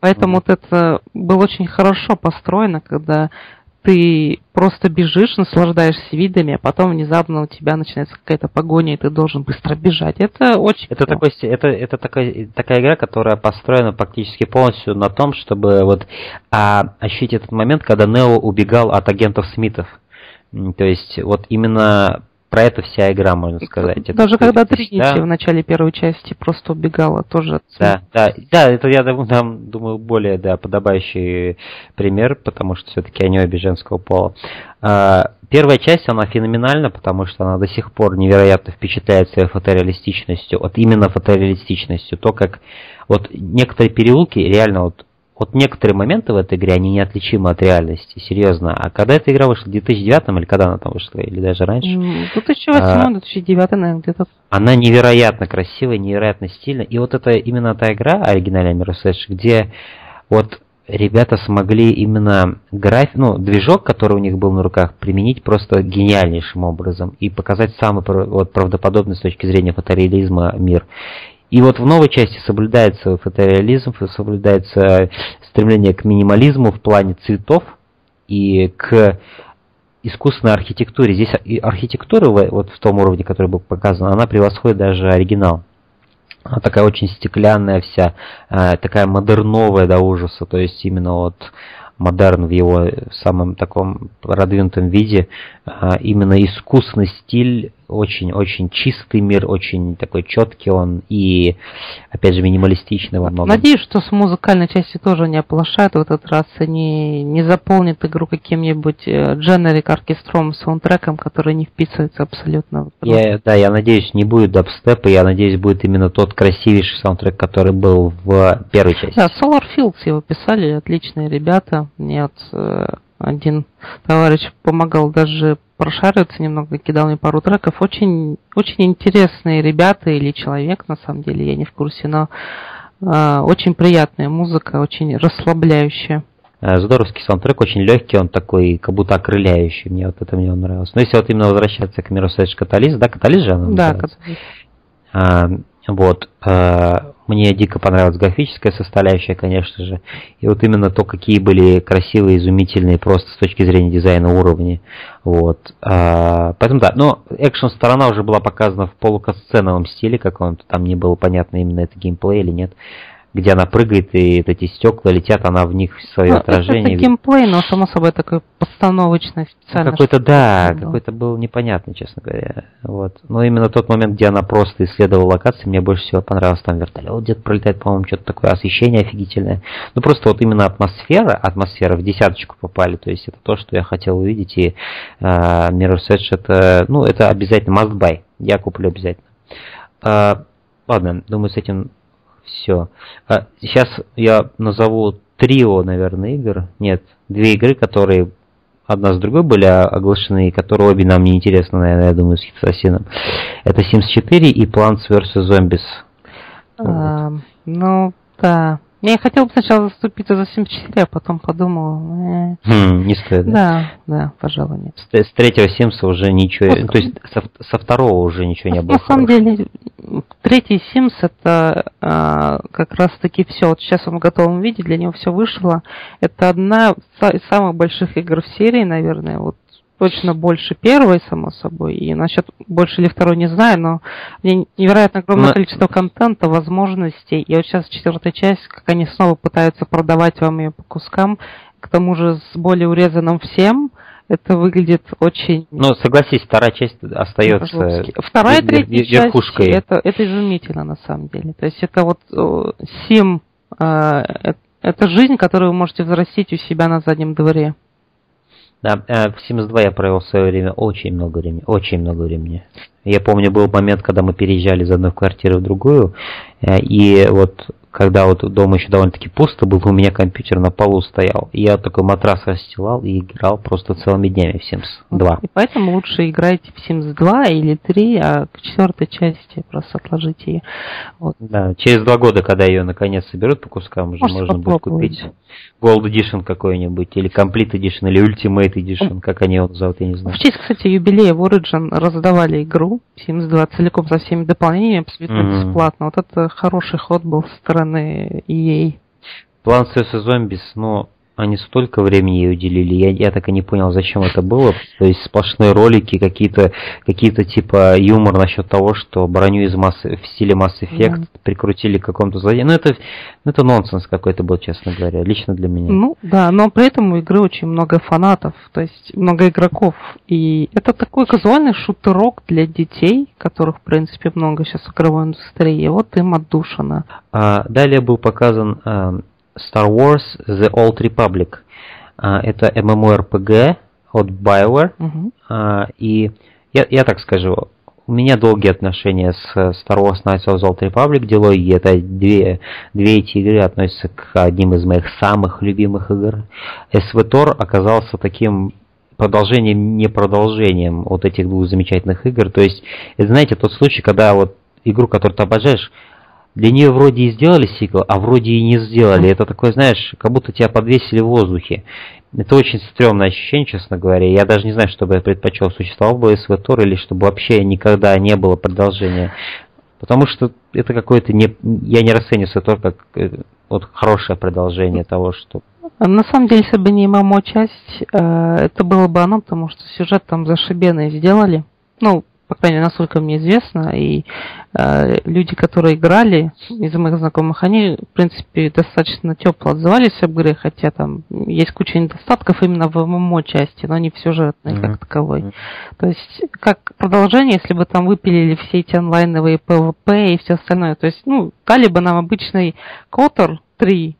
Поэтому 0.00 0.34
вот 0.34 0.50
это 0.50 1.00
было 1.14 1.44
очень 1.44 1.66
хорошо 1.66 2.14
построено, 2.14 2.82
когда 2.82 3.30
ты 3.86 4.40
просто 4.52 4.88
бежишь, 4.88 5.36
наслаждаешься 5.36 6.02
видами, 6.10 6.54
а 6.54 6.58
потом 6.58 6.90
внезапно 6.90 7.42
у 7.42 7.46
тебя 7.46 7.76
начинается 7.76 8.16
какая-то 8.16 8.48
погоня, 8.48 8.94
и 8.94 8.96
ты 8.96 9.10
должен 9.10 9.44
быстро 9.44 9.76
бежать. 9.76 10.16
Это 10.18 10.58
очень... 10.58 10.88
Это, 10.90 11.06
такой, 11.06 11.32
это, 11.42 11.68
это 11.68 11.96
такая, 11.96 12.48
такая 12.52 12.80
игра, 12.80 12.96
которая 12.96 13.36
построена 13.36 13.92
практически 13.92 14.44
полностью 14.44 14.96
на 14.96 15.08
том, 15.08 15.32
чтобы 15.34 15.84
вот 15.84 16.04
а, 16.50 16.96
ощутить 16.98 17.34
этот 17.34 17.52
момент, 17.52 17.84
когда 17.84 18.06
Нео 18.06 18.38
убегал 18.40 18.90
от 18.90 19.08
агентов 19.08 19.46
Смитов. 19.54 19.86
То 20.76 20.84
есть 20.84 21.22
вот 21.22 21.46
именно 21.48 22.24
про 22.48 22.62
это 22.62 22.82
вся 22.82 23.12
игра, 23.12 23.34
можно 23.34 23.58
сказать. 23.60 24.02
Даже 24.14 24.36
это, 24.36 24.44
когда 24.46 24.64
Тринити 24.64 24.98
да? 24.98 25.14
в 25.14 25.26
начале 25.26 25.62
первой 25.62 25.92
части 25.92 26.34
просто 26.34 26.72
убегала, 26.72 27.22
тоже. 27.22 27.60
Да, 27.78 28.02
да, 28.12 28.32
да, 28.50 28.70
это 28.70 28.88
я 28.88 29.02
там, 29.02 29.70
думаю, 29.70 29.98
более 29.98 30.38
да, 30.38 30.56
подобающий 30.56 31.58
пример, 31.96 32.36
потому 32.36 32.74
что 32.76 32.90
все-таки 32.90 33.24
они 33.24 33.40
обе 33.40 33.58
женского 33.58 33.98
пола. 33.98 34.34
А, 34.80 35.32
первая 35.48 35.78
часть, 35.78 36.08
она 36.08 36.26
феноменальна, 36.26 36.90
потому 36.90 37.26
что 37.26 37.44
она 37.44 37.58
до 37.58 37.66
сих 37.66 37.92
пор 37.92 38.16
невероятно 38.16 38.72
впечатляет 38.72 39.28
своей 39.30 39.48
фотореалистичностью, 39.48 40.60
вот 40.60 40.72
именно 40.76 41.08
фотореалистичностью, 41.08 42.16
то, 42.18 42.32
как 42.32 42.60
вот 43.08 43.28
некоторые 43.32 43.90
переулки 43.90 44.38
реально 44.38 44.84
вот 44.84 45.04
вот 45.38 45.54
некоторые 45.54 45.94
моменты 45.94 46.32
в 46.32 46.36
этой 46.36 46.56
игре, 46.56 46.72
они 46.74 46.90
неотличимы 46.90 47.50
от 47.50 47.60
реальности, 47.60 48.18
серьезно. 48.20 48.72
А 48.72 48.88
когда 48.88 49.14
эта 49.14 49.30
игра 49.32 49.46
вышла, 49.46 49.64
в 49.66 49.70
2009 49.70 50.28
или 50.28 50.44
когда 50.46 50.66
она 50.66 50.78
там 50.78 50.92
вышла, 50.92 51.20
или 51.20 51.40
даже 51.40 51.64
раньше? 51.66 51.88
2008-2009, 52.34 53.68
а, 53.70 53.76
наверное, 53.76 54.00
где-то. 54.00 54.24
Она 54.48 54.74
невероятно 54.76 55.46
красивая, 55.46 55.98
невероятно 55.98 56.48
стильная. 56.48 56.86
И 56.86 56.98
вот 56.98 57.12
это 57.12 57.30
именно 57.30 57.74
та 57.74 57.92
игра, 57.92 58.22
оригинальная 58.22 58.74
Mirror's 58.74 59.04
Edge, 59.04 59.26
где 59.28 59.72
вот 60.30 60.58
ребята 60.88 61.36
смогли 61.36 61.90
именно 61.90 62.58
граф... 62.72 63.10
ну, 63.14 63.36
движок, 63.36 63.84
который 63.84 64.14
у 64.14 64.20
них 64.20 64.38
был 64.38 64.52
на 64.52 64.62
руках, 64.62 64.94
применить 64.94 65.42
просто 65.42 65.82
гениальнейшим 65.82 66.64
образом 66.64 67.14
и 67.20 67.28
показать 67.28 67.74
самый 67.78 68.02
вот, 68.06 68.52
правдоподобный 68.52 69.16
с 69.16 69.20
точки 69.20 69.46
зрения 69.46 69.72
фотореализма 69.72 70.54
мир. 70.56 70.86
И 71.50 71.62
вот 71.62 71.78
в 71.78 71.86
новой 71.86 72.08
части 72.08 72.38
соблюдается 72.44 73.16
фотореализм, 73.18 73.94
соблюдается 74.16 75.10
стремление 75.48 75.94
к 75.94 76.04
минимализму 76.04 76.72
в 76.72 76.80
плане 76.80 77.14
цветов 77.24 77.62
и 78.26 78.68
к 78.68 79.18
искусственной 80.02 80.54
архитектуре. 80.54 81.14
Здесь 81.14 81.32
архитектура 81.62 82.28
вот 82.28 82.70
в 82.70 82.78
том 82.78 82.98
уровне, 82.98 83.24
который 83.24 83.46
был 83.48 83.60
показан, 83.60 84.12
она 84.12 84.26
превосходит 84.26 84.78
даже 84.78 85.08
оригинал. 85.08 85.62
Она 86.42 86.60
такая 86.60 86.84
очень 86.84 87.08
стеклянная 87.08 87.80
вся, 87.80 88.14
э, 88.50 88.76
такая 88.76 89.06
модерновая 89.06 89.86
до 89.86 89.98
ужаса, 89.98 90.46
то 90.46 90.58
есть 90.58 90.84
именно 90.84 91.12
вот 91.12 91.52
модерн 91.98 92.46
в 92.46 92.50
его 92.50 92.88
самом 93.22 93.54
таком 93.54 94.10
продвинутом 94.20 94.88
виде, 94.88 95.28
а, 95.64 95.96
именно 95.96 96.34
искусный 96.44 97.08
стиль, 97.08 97.72
очень-очень 97.88 98.70
чистый 98.70 99.20
мир, 99.20 99.50
очень 99.50 99.96
такой 99.96 100.22
четкий 100.22 100.70
он 100.70 101.02
и, 101.08 101.56
опять 102.10 102.34
же, 102.34 102.42
минималистичный 102.42 103.20
во 103.20 103.30
многом. 103.30 103.48
Надеюсь, 103.48 103.80
что 103.80 104.00
с 104.00 104.10
музыкальной 104.12 104.68
части 104.68 104.98
тоже 104.98 105.28
не 105.28 105.36
оплошают 105.36 105.94
в 105.94 105.98
этот 105.98 106.26
раз, 106.26 106.44
они 106.58 107.22
не 107.22 107.42
заполнят 107.42 108.04
игру 108.04 108.26
каким-нибудь 108.26 109.06
дженерик 109.06 109.90
оркестром, 109.90 110.52
саундтреком, 110.54 111.16
который 111.16 111.54
не 111.54 111.66
вписывается 111.66 112.22
абсолютно. 112.22 112.90
Я, 113.02 113.38
да, 113.44 113.54
я 113.54 113.70
надеюсь, 113.70 114.12
не 114.14 114.24
будет 114.24 114.52
дабстепа, 114.52 115.08
я 115.08 115.24
надеюсь, 115.24 115.58
будет 115.58 115.84
именно 115.84 116.10
тот 116.10 116.34
красивейший 116.34 116.98
саундтрек, 116.98 117.36
который 117.36 117.72
был 117.72 118.12
в 118.24 118.66
первой 118.70 118.94
части. 118.94 119.16
Да, 119.16 119.28
Solar 119.40 119.62
Fields 119.76 119.96
его 120.04 120.20
писали, 120.20 120.70
отличные 120.72 121.28
ребята, 121.28 121.88
мне 121.98 122.22
вот 122.22 122.32
э, 122.52 122.86
один 123.18 123.64
товарищ 124.06 124.52
помогал 124.62 125.10
даже 125.10 125.58
прошариваться 125.76 126.42
немного, 126.42 126.78
кидал 126.78 127.06
мне 127.06 127.16
пару 127.16 127.40
треков. 127.40 127.80
Очень, 127.80 128.38
очень 128.54 128.84
интересные 128.84 129.62
ребята 129.62 130.10
или 130.10 130.32
человек, 130.32 130.88
на 130.88 130.96
самом 130.96 131.22
деле, 131.22 131.46
я 131.46 131.56
не 131.56 131.64
в 131.64 131.72
курсе, 131.72 132.08
но 132.08 132.28
э, 133.00 133.38
очень 133.40 133.74
приятная 133.74 134.28
музыка, 134.28 134.80
очень 134.80 135.16
расслабляющая. 135.16 136.24
Э, 136.60 136.78
здоровский 136.78 137.22
саундтрек, 137.22 137.60
очень 137.60 137.82
легкий, 137.82 138.16
он 138.16 138.28
такой, 138.28 138.78
как 138.78 138.94
будто 138.94 139.14
окрыляющий. 139.14 139.90
Мне 139.90 140.06
вот 140.06 140.16
это 140.20 140.36
мне 140.36 140.52
он 140.52 140.60
нравилось. 140.60 140.92
Но 140.94 141.02
если 141.02 141.16
вот 141.16 141.28
именно 141.28 141.48
возвращаться 141.48 142.02
к 142.02 142.10
миру 142.10 142.28
Сэдж 142.28 142.54
Катализ, 142.56 142.96
да, 142.96 143.08
Катализ 143.08 143.44
же 143.44 143.52
она 143.52 143.70
Да, 143.70 143.94
Катализ. 143.94 144.38
А, 145.12 145.48
вот. 145.88 146.28
А, 146.40 147.12
мне 147.26 147.52
дико 147.54 147.78
понравилась 147.78 148.16
графическая 148.16 148.72
составляющая, 148.72 149.34
конечно 149.34 149.84
же. 149.84 150.00
И 150.40 150.48
вот 150.48 150.62
именно 150.62 150.90
то, 150.90 151.04
какие 151.04 151.38
были 151.38 151.80
красивые, 151.80 152.38
изумительные, 152.38 152.98
просто 152.98 153.30
с 153.30 153.36
точки 153.36 153.64
зрения 153.64 153.90
дизайна 153.90 154.38
уровни. 154.38 154.80
Вот. 155.24 155.74
А, 155.82 156.54
поэтому 156.58 156.80
да, 156.80 156.92
но 156.94 157.24
экшен 157.38 157.70
сторона 157.70 158.08
уже 158.08 158.22
была 158.22 158.40
показана 158.40 158.86
в 158.86 158.94
полукасценовом 158.94 159.86
стиле, 159.86 160.18
как 160.18 160.40
он 160.40 160.56
там 160.68 160.84
не 160.84 160.94
было 160.94 161.14
понятно, 161.14 161.56
именно 161.56 161.80
это 161.80 161.98
геймплей 161.98 162.40
или 162.40 162.50
нет. 162.50 162.72
Где 163.36 163.52
она 163.52 163.66
прыгает, 163.66 164.14
и 164.14 164.40
эти 164.40 164.66
стекла 164.66 165.12
летят, 165.12 165.44
она 165.44 165.66
в 165.66 165.74
них 165.74 165.92
свое 166.14 166.32
ну, 166.32 166.38
отражение. 166.38 166.94
Это 166.94 167.04
геймплей, 167.04 167.46
но 167.46 167.60
само 167.60 167.86
собой 167.86 168.12
такой 168.12 168.40
постановочный 168.58 169.46
специально. 169.46 169.90
Ну, 169.90 169.96
какой-то, 169.96 170.18
да, 170.18 170.72
был. 170.72 170.80
какой-то 170.86 171.12
был 171.12 171.36
непонятный, 171.36 171.94
честно 171.94 172.22
говоря. 172.22 172.64
Вот. 172.82 173.18
Но 173.28 173.44
именно 173.44 173.68
тот 173.68 173.90
момент, 173.90 174.14
где 174.14 174.28
она 174.28 174.42
просто 174.42 174.84
исследовала 174.84 175.32
локации, 175.32 175.68
мне 175.68 175.82
больше 175.82 176.04
всего 176.04 176.22
понравилось. 176.22 176.62
Там 176.62 176.78
вертолет 176.78 177.24
где-то 177.24 177.42
пролетает, 177.42 177.78
по-моему, 177.78 178.06
что-то 178.06 178.24
такое, 178.24 178.50
освещение 178.52 179.02
офигительное. 179.02 179.62
Ну, 179.94 180.00
просто 180.00 180.30
вот 180.30 180.40
именно 180.40 180.64
атмосфера, 180.64 181.32
атмосфера 181.32 181.96
в 181.96 182.02
десяточку 182.02 182.56
попали, 182.58 182.96
то 182.96 183.10
есть 183.10 183.28
это 183.28 183.36
то, 183.42 183.56
что 183.56 183.76
я 183.76 183.82
хотел 183.82 184.18
увидеть, 184.18 184.56
и 184.56 184.74
э, 185.20 185.24
Mirror's 185.24 186.08
Edge 186.10 186.28
это, 186.30 186.86
ну, 186.88 187.04
это 187.04 187.28
обязательно 187.28 187.78
must 187.78 187.92
buy. 187.92 188.20
Я 188.38 188.56
куплю 188.56 188.88
обязательно. 188.88 189.26
Э, 190.02 190.36
ладно, 190.88 191.22
думаю, 191.28 191.50
с 191.50 191.56
этим 191.58 191.90
все. 192.46 192.88
А, 193.28 193.46
сейчас 193.60 193.88
я 194.16 194.50
назову 194.58 195.14
трио, 195.36 195.82
наверное, 195.82 196.34
игр. 196.34 196.64
Нет, 196.78 197.02
две 197.28 197.54
игры, 197.54 197.74
которые 197.74 198.30
одна 198.86 199.14
с 199.14 199.18
другой 199.18 199.42
были 199.42 199.64
оглашены, 199.64 200.48
и 200.48 200.52
которые 200.52 200.90
обе 200.90 201.04
нам 201.04 201.24
не 201.24 201.36
интересны, 201.36 201.78
наверное, 201.78 202.08
я 202.08 202.14
думаю, 202.14 202.38
с 202.38 202.42
Хитсосином. 202.42 203.06
Это 203.64 203.82
Sims 203.82 204.06
4 204.14 204.50
и 204.50 204.66
Plants 204.66 205.08
vs. 205.08 205.50
Zombies. 205.50 205.80
А, 206.78 207.30
вот. 207.30 207.40
Ну, 207.64 208.12
да. 208.40 208.80
Я 209.02 209.18
хотел 209.18 209.44
бы 209.44 209.52
сначала 209.52 209.88
заступиться 209.88 210.34
за 210.36 210.42
7.4, 210.42 211.02
а 211.02 211.06
потом 211.06 211.38
подумал... 211.38 212.56
Э... 212.56 212.56
Хм, 212.64 213.06
не 213.06 213.14
стоит. 213.14 213.46
Да, 213.46 213.92
да, 214.06 214.32
пожалуй, 214.40 214.78
нет. 214.78 214.94
С, 214.96 215.28
с 215.28 215.32
третьего 215.32 215.68
Симса 215.68 216.06
уже 216.06 216.32
ничего... 216.32 216.74
То 216.86 216.98
есть 216.98 217.14
со, 217.32 217.42
со 217.60 217.78
второго 217.78 218.22
уже 218.22 218.46
ничего 218.46 218.72
не 218.72 218.80
было. 218.80 218.94
На 218.94 218.98
самом 219.00 219.26
деле, 219.26 219.66
третий 220.42 220.82
Симс 220.92 221.12
это 221.20 221.92
а, 222.00 222.60
как 222.72 222.94
раз 222.94 223.10
таки 223.20 223.44
все. 223.44 223.68
Вот 223.68 223.80
сейчас 223.80 224.06
он 224.06 224.16
в 224.16 224.20
готовом 224.20 224.60
виде, 224.62 224.82
для 224.82 224.96
него 224.96 225.12
все 225.12 225.30
вышло. 225.30 225.82
Это 226.20 226.48
одна 226.48 226.94
из 227.20 227.42
самых 227.50 227.74
больших 227.74 228.16
игр 228.16 228.42
в 228.42 228.46
серии, 228.56 228.84
наверное. 228.84 229.38
Вот 229.38 229.56
точно 229.98 230.34
больше 230.34 230.74
первой, 230.74 231.20
само 231.28 231.50
собой. 231.50 231.94
И 231.94 232.14
насчет 232.14 232.46
больше 232.66 233.00
или 233.00 233.08
второй 233.08 233.36
не 233.36 233.48
знаю, 233.48 233.80
но 233.80 234.00
мне 234.42 234.66
невероятно 234.76 235.20
огромное 235.20 235.48
но... 235.48 235.54
количество 235.54 235.86
контента, 235.86 236.48
возможностей. 236.48 237.40
И 237.40 237.54
вот 237.54 237.64
сейчас 237.64 237.88
четвертая 237.88 238.32
часть, 238.32 238.66
как 238.68 238.88
они 238.88 239.06
снова 239.06 239.34
пытаются 239.34 239.84
продавать 239.86 240.40
вам 240.40 240.58
ее 240.58 240.70
по 240.70 240.82
кускам, 240.82 241.38
к 241.80 241.88
тому 241.88 242.14
же 242.14 242.40
с 242.52 242.56
более 242.56 242.88
урезанным 242.88 243.38
всем, 243.38 243.90
это 244.28 244.56
выглядит 244.56 245.02
очень... 245.20 245.68
Ну, 245.70 245.94
согласись, 246.02 246.42
вторая 246.42 246.72
часть 246.72 246.96
остается... 247.02 248.04
Вторая, 248.24 248.60
третья 248.60 249.04
часть, 249.04 249.60
это, 249.60 250.00
это 250.02 250.24
изумительно 250.24 250.84
на 250.84 250.96
самом 251.06 251.28
деле. 251.28 251.52
То 251.52 251.66
есть 251.66 251.78
это 251.80 252.04
вот 252.04 252.18
сим, 253.06 253.40
э, 253.78 254.22
это 254.82 255.08
жизнь, 255.08 255.36
которую 255.36 255.70
вы 255.70 255.76
можете 255.76 256.02
взрастить 256.02 256.52
у 256.52 256.56
себя 256.56 256.88
на 256.88 257.00
заднем 257.00 257.34
дворе. 257.34 257.74
Да, 258.82 259.02
э, 259.08 259.30
в 259.30 259.36
Sims 259.48 259.66
2 259.66 259.82
я 259.82 259.90
провел 259.90 260.20
свое 260.20 260.50
время 260.50 260.72
очень 260.72 261.14
много 261.14 261.38
времени, 261.38 261.62
очень 261.66 261.98
много 261.98 262.22
времени. 262.22 262.64
Я 263.04 263.20
помню, 263.20 263.50
был 263.50 263.68
момент, 263.68 264.02
когда 264.02 264.22
мы 264.22 264.34
переезжали 264.34 264.84
из 264.84 264.90
одной 264.90 265.12
квартиры 265.12 265.58
в 265.58 265.62
другую, 265.62 266.14
э, 266.60 266.78
и 266.80 267.26
вот 267.28 267.66
когда 267.96 268.26
вот 268.26 268.42
дома 268.52 268.76
еще 268.76 268.88
довольно-таки 268.88 269.30
пусто 269.30 269.64
было, 269.64 269.80
у 269.86 269.92
меня 269.92 270.10
компьютер 270.10 270.58
на 270.58 270.70
полу 270.70 271.00
стоял. 271.00 271.48
И 271.52 271.62
я 271.62 271.78
такой 271.78 272.04
матрас 272.04 272.42
расстилал 272.44 273.02
и 273.02 273.20
играл 273.20 273.56
просто 273.56 273.94
целыми 273.94 274.28
днями 274.28 274.58
в 274.58 274.70
Sims 274.70 274.84
2. 275.10 275.38
И 275.40 275.46
поэтому 275.50 275.94
лучше 275.94 276.28
играйте 276.28 276.70
в 276.74 276.90
Sims 276.90 277.14
2 277.14 277.44
или 277.44 277.76
3, 277.76 278.16
а 278.18 278.46
к 278.52 278.60
четвертой 278.60 279.06
части 279.06 279.64
просто 279.70 279.96
отложите 279.96 280.44
ее. 280.46 280.62
Вот. 281.18 281.36
Да, 281.38 281.74
через 281.76 282.04
два 282.04 282.18
года, 282.18 282.42
когда 282.42 282.66
ее 282.66 282.82
наконец 282.82 283.24
соберут 283.30 283.62
по 283.62 283.70
кускам, 283.70 284.10
уже 284.10 284.20
Можете 284.20 284.40
можно 284.40 284.58
будет 284.58 284.80
купить 284.82 285.24
Gold 285.80 286.04
Edition 286.04 286.44
какой-нибудь, 286.44 287.08
или 287.14 287.30
Complete 287.30 287.70
Edition, 287.70 288.10
или 288.10 288.22
Ultimate 288.22 288.74
Edition, 288.74 289.20
как 289.20 289.40
они 289.40 289.54
его 289.54 289.68
назовут, 289.68 289.96
я 290.00 290.08
не 290.08 290.16
знаю. 290.16 290.36
В 290.36 290.38
честь, 290.38 290.58
кстати, 290.58 290.88
юбилея 290.88 291.32
в 291.32 291.42
Origin 291.42 291.88
раздавали 291.90 292.62
игру 292.62 293.00
Sims 293.26 293.48
2 293.48 293.66
целиком 293.68 294.06
со 294.06 294.18
всеми 294.18 294.44
дополнениями, 294.44 295.06
абсолютно 295.08 295.34
mm-hmm. 295.34 295.64
бесплатно. 295.64 296.06
Вот 296.06 296.18
это 296.18 296.50
хороший 296.50 296.98
ход 296.98 297.22
был 297.22 297.42
с 297.42 297.56
стороны 297.62 297.85
EA. 298.48 298.98
Plants 299.62 299.92
vs. 299.94 300.24
Zombies, 300.24 300.72
ну, 300.76 301.08
они 301.36 301.58
столько 301.58 302.02
времени 302.02 302.36
ей 302.36 302.52
уделили, 302.52 302.94
я, 302.94 303.10
я 303.10 303.30
так 303.30 303.48
и 303.48 303.52
не 303.52 303.60
понял, 303.60 303.92
зачем 303.92 304.22
это 304.22 304.40
было. 304.40 304.72
То 304.98 305.04
есть 305.04 305.22
сплошные 305.24 305.72
ролики, 305.72 306.18
какие-то 306.18 306.72
какие-то 307.04 307.44
типа 307.44 307.96
юмор 307.98 308.38
насчет 308.38 308.68
того, 308.68 308.94
что 308.94 309.28
броню 309.28 309.62
из 309.62 309.74
массы 309.74 310.16
в 310.16 310.26
стиле 310.28 310.54
Mass 310.54 310.72
Effect 310.80 311.18
да. 311.18 311.26
прикрутили 311.42 311.98
к 311.98 312.06
какому-то 312.06 312.38
злодею. 312.38 312.66
Ну 312.66 312.72
это, 312.72 312.96
ну 313.44 313.50
это 313.50 313.64
нонсенс 313.64 314.06
какой-то 314.06 314.42
был, 314.42 314.56
честно 314.56 314.94
говоря, 314.98 315.22
лично 315.22 315.54
для 315.54 315.68
меня. 315.68 315.92
Ну 315.92 316.16
да, 316.22 316.50
но 316.50 316.70
при 316.70 316.86
этом 316.86 317.12
у 317.12 317.16
игры 317.18 317.40
очень 317.40 317.68
много 317.68 317.98
фанатов, 317.98 318.54
то 318.72 318.80
есть 318.80 319.14
много 319.14 319.48
игроков. 319.48 319.94
И 320.26 320.70
это 320.72 320.94
такой 320.94 321.26
казуальный 321.26 321.74
шутерок 321.74 322.42
для 322.48 322.66
детей, 322.66 323.28
которых 323.36 323.78
в 323.78 323.82
принципе 323.82 324.32
много 324.34 324.64
сейчас 324.64 324.82
в 324.82 324.92
игровой 324.94 325.24
индустрии. 325.24 325.86
Вот 325.88 326.16
им 326.16 326.32
отдушина. 326.34 327.04
А, 327.30 327.66
далее 327.68 328.00
был 328.00 328.16
показан 328.16 328.80
а, 328.84 329.20
Star 329.58 329.88
Wars 329.88 330.22
The 330.46 330.70
Old 330.70 330.98
Republic. 331.00 331.56
А, 332.16 332.40
это 332.40 332.68
MMORPG 332.68 333.76
от 334.12 334.30
BioWare. 334.30 334.92
Uh-huh. 334.98 335.90
И 335.98 336.30
я, 336.72 336.86
я 336.88 337.04
так 337.04 337.20
скажу, 337.20 337.68
у 338.06 338.12
меня 338.12 338.36
долгие 338.36 338.70
отношения 338.70 339.32
с 339.32 339.56
Star 339.56 339.98
Wars 339.98 340.22
Knights 340.24 340.46
of 340.46 340.56
the 340.56 340.68
Old 340.68 340.78
Republic. 340.80 341.26
Дилогии 341.26 341.74
это 341.74 341.96
две, 341.96 342.60
две 342.94 343.18
эти 343.18 343.38
игры 343.38 343.60
относятся 343.60 344.08
к 344.08 344.30
одним 344.34 344.74
из 344.74 344.84
моих 344.84 345.06
самых 345.20 345.60
любимых 345.60 346.10
игр. 346.10 346.44
SVTOR 346.92 347.56
оказался 347.58 348.16
таким 348.16 348.74
продолжением, 349.16 349.96
не 349.96 350.08
продолжением 350.08 351.02
вот 351.02 351.24
этих 351.24 351.48
двух 351.48 351.66
замечательных 351.66 352.26
игр. 352.26 352.50
То 352.50 352.60
есть, 352.60 352.82
это, 353.16 353.28
знаете, 353.28 353.56
тот 353.56 353.72
случай, 353.72 354.02
когда 354.02 354.34
вот 354.34 354.56
игру, 354.84 355.08
которую 355.08 355.36
ты 355.36 355.42
обожаешь, 355.42 355.90
для 356.56 356.70
нее 356.70 356.90
вроде 356.90 357.24
и 357.24 357.30
сделали 357.32 357.66
сиквел, 357.78 358.04
а 358.08 358.18
вроде 358.18 358.50
и 358.50 358.64
не 358.64 358.78
сделали. 358.78 359.28
Это 359.28 359.44
такое, 359.44 359.72
знаешь, 359.72 360.14
как 360.18 360.32
будто 360.32 360.52
тебя 360.52 360.70
подвесили 360.70 361.20
в 361.20 361.26
воздухе. 361.26 361.84
Это 362.34 362.56
очень 362.56 362.80
стрёмное 362.80 363.28
ощущение, 363.28 363.66
честно 363.66 363.98
говоря. 363.98 364.26
Я 364.26 364.46
даже 364.46 364.64
не 364.64 364.72
знаю, 364.72 364.88
что 364.88 365.06
бы 365.06 365.14
я 365.14 365.20
предпочел, 365.20 365.70
существовал 365.70 366.16
бы 366.16 366.34
СВ 366.34 366.56
Тор 366.56 366.80
или 366.80 366.96
чтобы 366.96 367.26
вообще 367.26 367.62
никогда 367.62 368.18
не 368.18 368.36
было 368.36 368.56
продолжения. 368.56 369.34
Потому 370.00 370.26
что 370.26 370.50
это 370.72 370.94
какое-то 370.94 371.34
не... 371.34 371.54
Я 371.82 372.00
не 372.00 372.12
расцениваю 372.12 372.48
СВ 372.48 372.80
как 372.82 372.96
э, 373.16 373.42
вот 373.68 373.88
хорошее 373.92 374.38
продолжение 374.38 375.04
того, 375.04 375.32
что... 375.32 375.60
На 375.98 376.24
самом 376.24 376.48
деле, 376.48 376.62
если 376.64 376.78
бы 376.78 376.90
не 376.90 377.06
ММО 377.06 377.42
часть, 377.42 378.02
э, 378.12 378.56
это 378.64 378.82
было 378.82 379.08
бы 379.08 379.20
оно, 379.20 379.42
потому 379.42 379.68
что 379.68 379.82
сюжет 379.98 380.24
там 380.26 380.46
зашибенный 380.46 381.10
сделали. 381.10 381.64
Ну, 382.00 382.24
по 382.48 382.54
крайней 382.54 382.76
мере, 382.76 382.86
насколько 382.86 383.20
мне 383.20 383.38
известно, 383.38 383.90
и 383.90 384.24
э, 384.78 385.18
люди, 385.24 385.54
которые 385.56 385.96
играли 385.96 386.52
из 386.68 386.94
моих 386.94 387.18
знакомых, 387.18 387.64
они, 387.64 387.96
в 387.96 388.14
принципе, 388.14 388.70
достаточно 388.70 389.34
тепло 389.34 389.72
отзывались 389.72 390.22
об 390.22 390.32
игре, 390.32 390.54
хотя 390.54 390.90
там 390.90 391.24
есть 391.30 391.72
куча 391.72 391.98
недостатков 391.98 392.62
именно 392.62 392.88
в 392.88 392.94
ММО 392.94 393.42
части, 393.42 393.86
но 393.86 393.98
не 393.98 394.10
в 394.10 394.18
сюжетной 394.18 394.74
mm-hmm. 394.74 394.80
как 394.80 394.98
таковой. 394.98 395.40
Mm-hmm. 395.40 395.54
То 395.98 396.06
есть, 396.06 396.42
как 396.52 396.92
продолжение, 396.96 397.58
если 397.60 397.74
бы 397.74 397.84
там 397.84 398.06
выпилили 398.06 398.54
все 398.54 398.80
эти 398.80 398.94
онлайновые 398.94 399.58
PvP 399.58 400.34
и 400.34 400.38
все 400.38 400.54
остальное, 400.54 400.94
то 400.94 401.06
есть, 401.06 401.22
ну, 401.26 401.52
дали 401.66 401.88
бы 401.88 402.00
нам 402.00 402.16
обычный 402.16 402.76
Котор 403.10 403.60
3, 403.78 404.16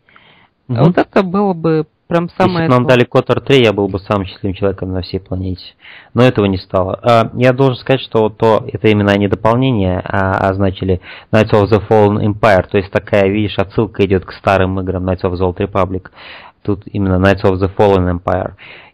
mm-hmm. 0.68 0.84
вот 0.84 0.98
это 0.98 1.22
было 1.22 1.52
бы 1.54 1.86
Прям 2.08 2.28
самое 2.30 2.64
Если 2.64 2.68
бы 2.68 2.74
нам 2.74 2.86
дали 2.86 3.04
Котор 3.04 3.40
3, 3.40 3.64
я 3.64 3.72
был 3.72 3.88
бы 3.88 3.98
самым 3.98 4.26
счастливым 4.26 4.54
человеком 4.54 4.92
на 4.92 5.02
всей 5.02 5.18
планете. 5.18 5.64
Но 6.14 6.22
этого 6.22 6.44
не 6.46 6.56
стало. 6.56 7.00
А, 7.02 7.30
я 7.34 7.52
должен 7.52 7.76
сказать, 7.76 8.00
что 8.00 8.28
то 8.28 8.64
это 8.72 8.88
именно 8.88 9.16
не 9.18 9.26
дополнение, 9.26 10.00
а 10.04 10.48
означили 10.48 11.00
Knights 11.32 11.50
of 11.52 11.64
the 11.64 11.82
Fallen 11.88 12.24
Empire. 12.24 12.64
То 12.70 12.78
есть 12.78 12.92
такая, 12.92 13.28
видишь, 13.28 13.58
отсылка 13.58 14.06
идет 14.06 14.24
к 14.24 14.32
старым 14.32 14.78
играм 14.78 15.08
Knights 15.08 15.22
of 15.22 15.32
the 15.32 15.40
Old 15.40 15.56
Republic. 15.56 16.10
Тут 16.62 16.82
именно 16.86 17.16
Knights 17.16 17.42
of 17.42 17.60
the 17.60 17.70
Fallen 17.74 18.20
Empire. 18.20 18.52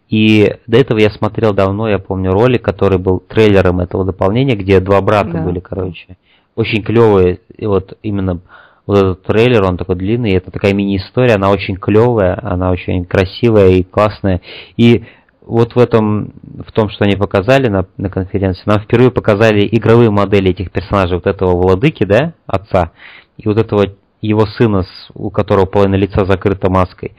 И 0.09 0.55
до 0.65 0.77
этого 0.77 0.97
я 0.97 1.11
смотрел 1.11 1.53
давно, 1.53 1.89
я 1.89 1.99
помню 1.99 2.31
ролик, 2.31 2.63
который 2.63 2.97
был 2.97 3.19
трейлером 3.19 3.79
этого 3.79 4.05
дополнения, 4.05 4.55
где 4.55 4.79
два 4.79 5.01
брата 5.01 5.31
да. 5.33 5.41
были, 5.41 5.59
короче. 5.59 6.17
Очень 6.55 6.83
клевые, 6.83 7.39
и 7.55 7.65
вот 7.65 7.97
именно 8.03 8.41
вот 8.85 8.97
этот 8.97 9.23
трейлер, 9.23 9.63
он 9.63 9.77
такой 9.77 9.95
длинный, 9.95 10.33
это 10.33 10.51
такая 10.51 10.73
мини-история, 10.73 11.35
она 11.35 11.49
очень 11.49 11.77
клевая, 11.77 12.37
она 12.41 12.71
очень 12.71 13.05
красивая 13.05 13.69
и 13.69 13.83
классная. 13.83 14.41
И 14.77 15.05
вот 15.45 15.75
в 15.75 15.79
этом, 15.79 16.33
в 16.65 16.71
том, 16.71 16.89
что 16.89 17.05
они 17.05 17.15
показали 17.15 17.67
на, 17.67 17.85
на 17.97 18.09
конференции, 18.09 18.63
нам 18.65 18.79
впервые 18.79 19.11
показали 19.11 19.67
игровые 19.71 20.09
модели 20.09 20.51
этих 20.51 20.71
персонажей, 20.71 21.15
вот 21.15 21.27
этого 21.27 21.51
владыки, 21.51 22.03
да, 22.03 22.33
отца, 22.45 22.91
и 23.37 23.47
вот 23.47 23.57
этого 23.57 23.85
его 24.21 24.45
сына, 24.45 24.85
у 25.13 25.29
которого 25.29 25.65
половина 25.65 25.95
лица 25.95 26.25
закрыта 26.25 26.69
маской. 26.69 27.13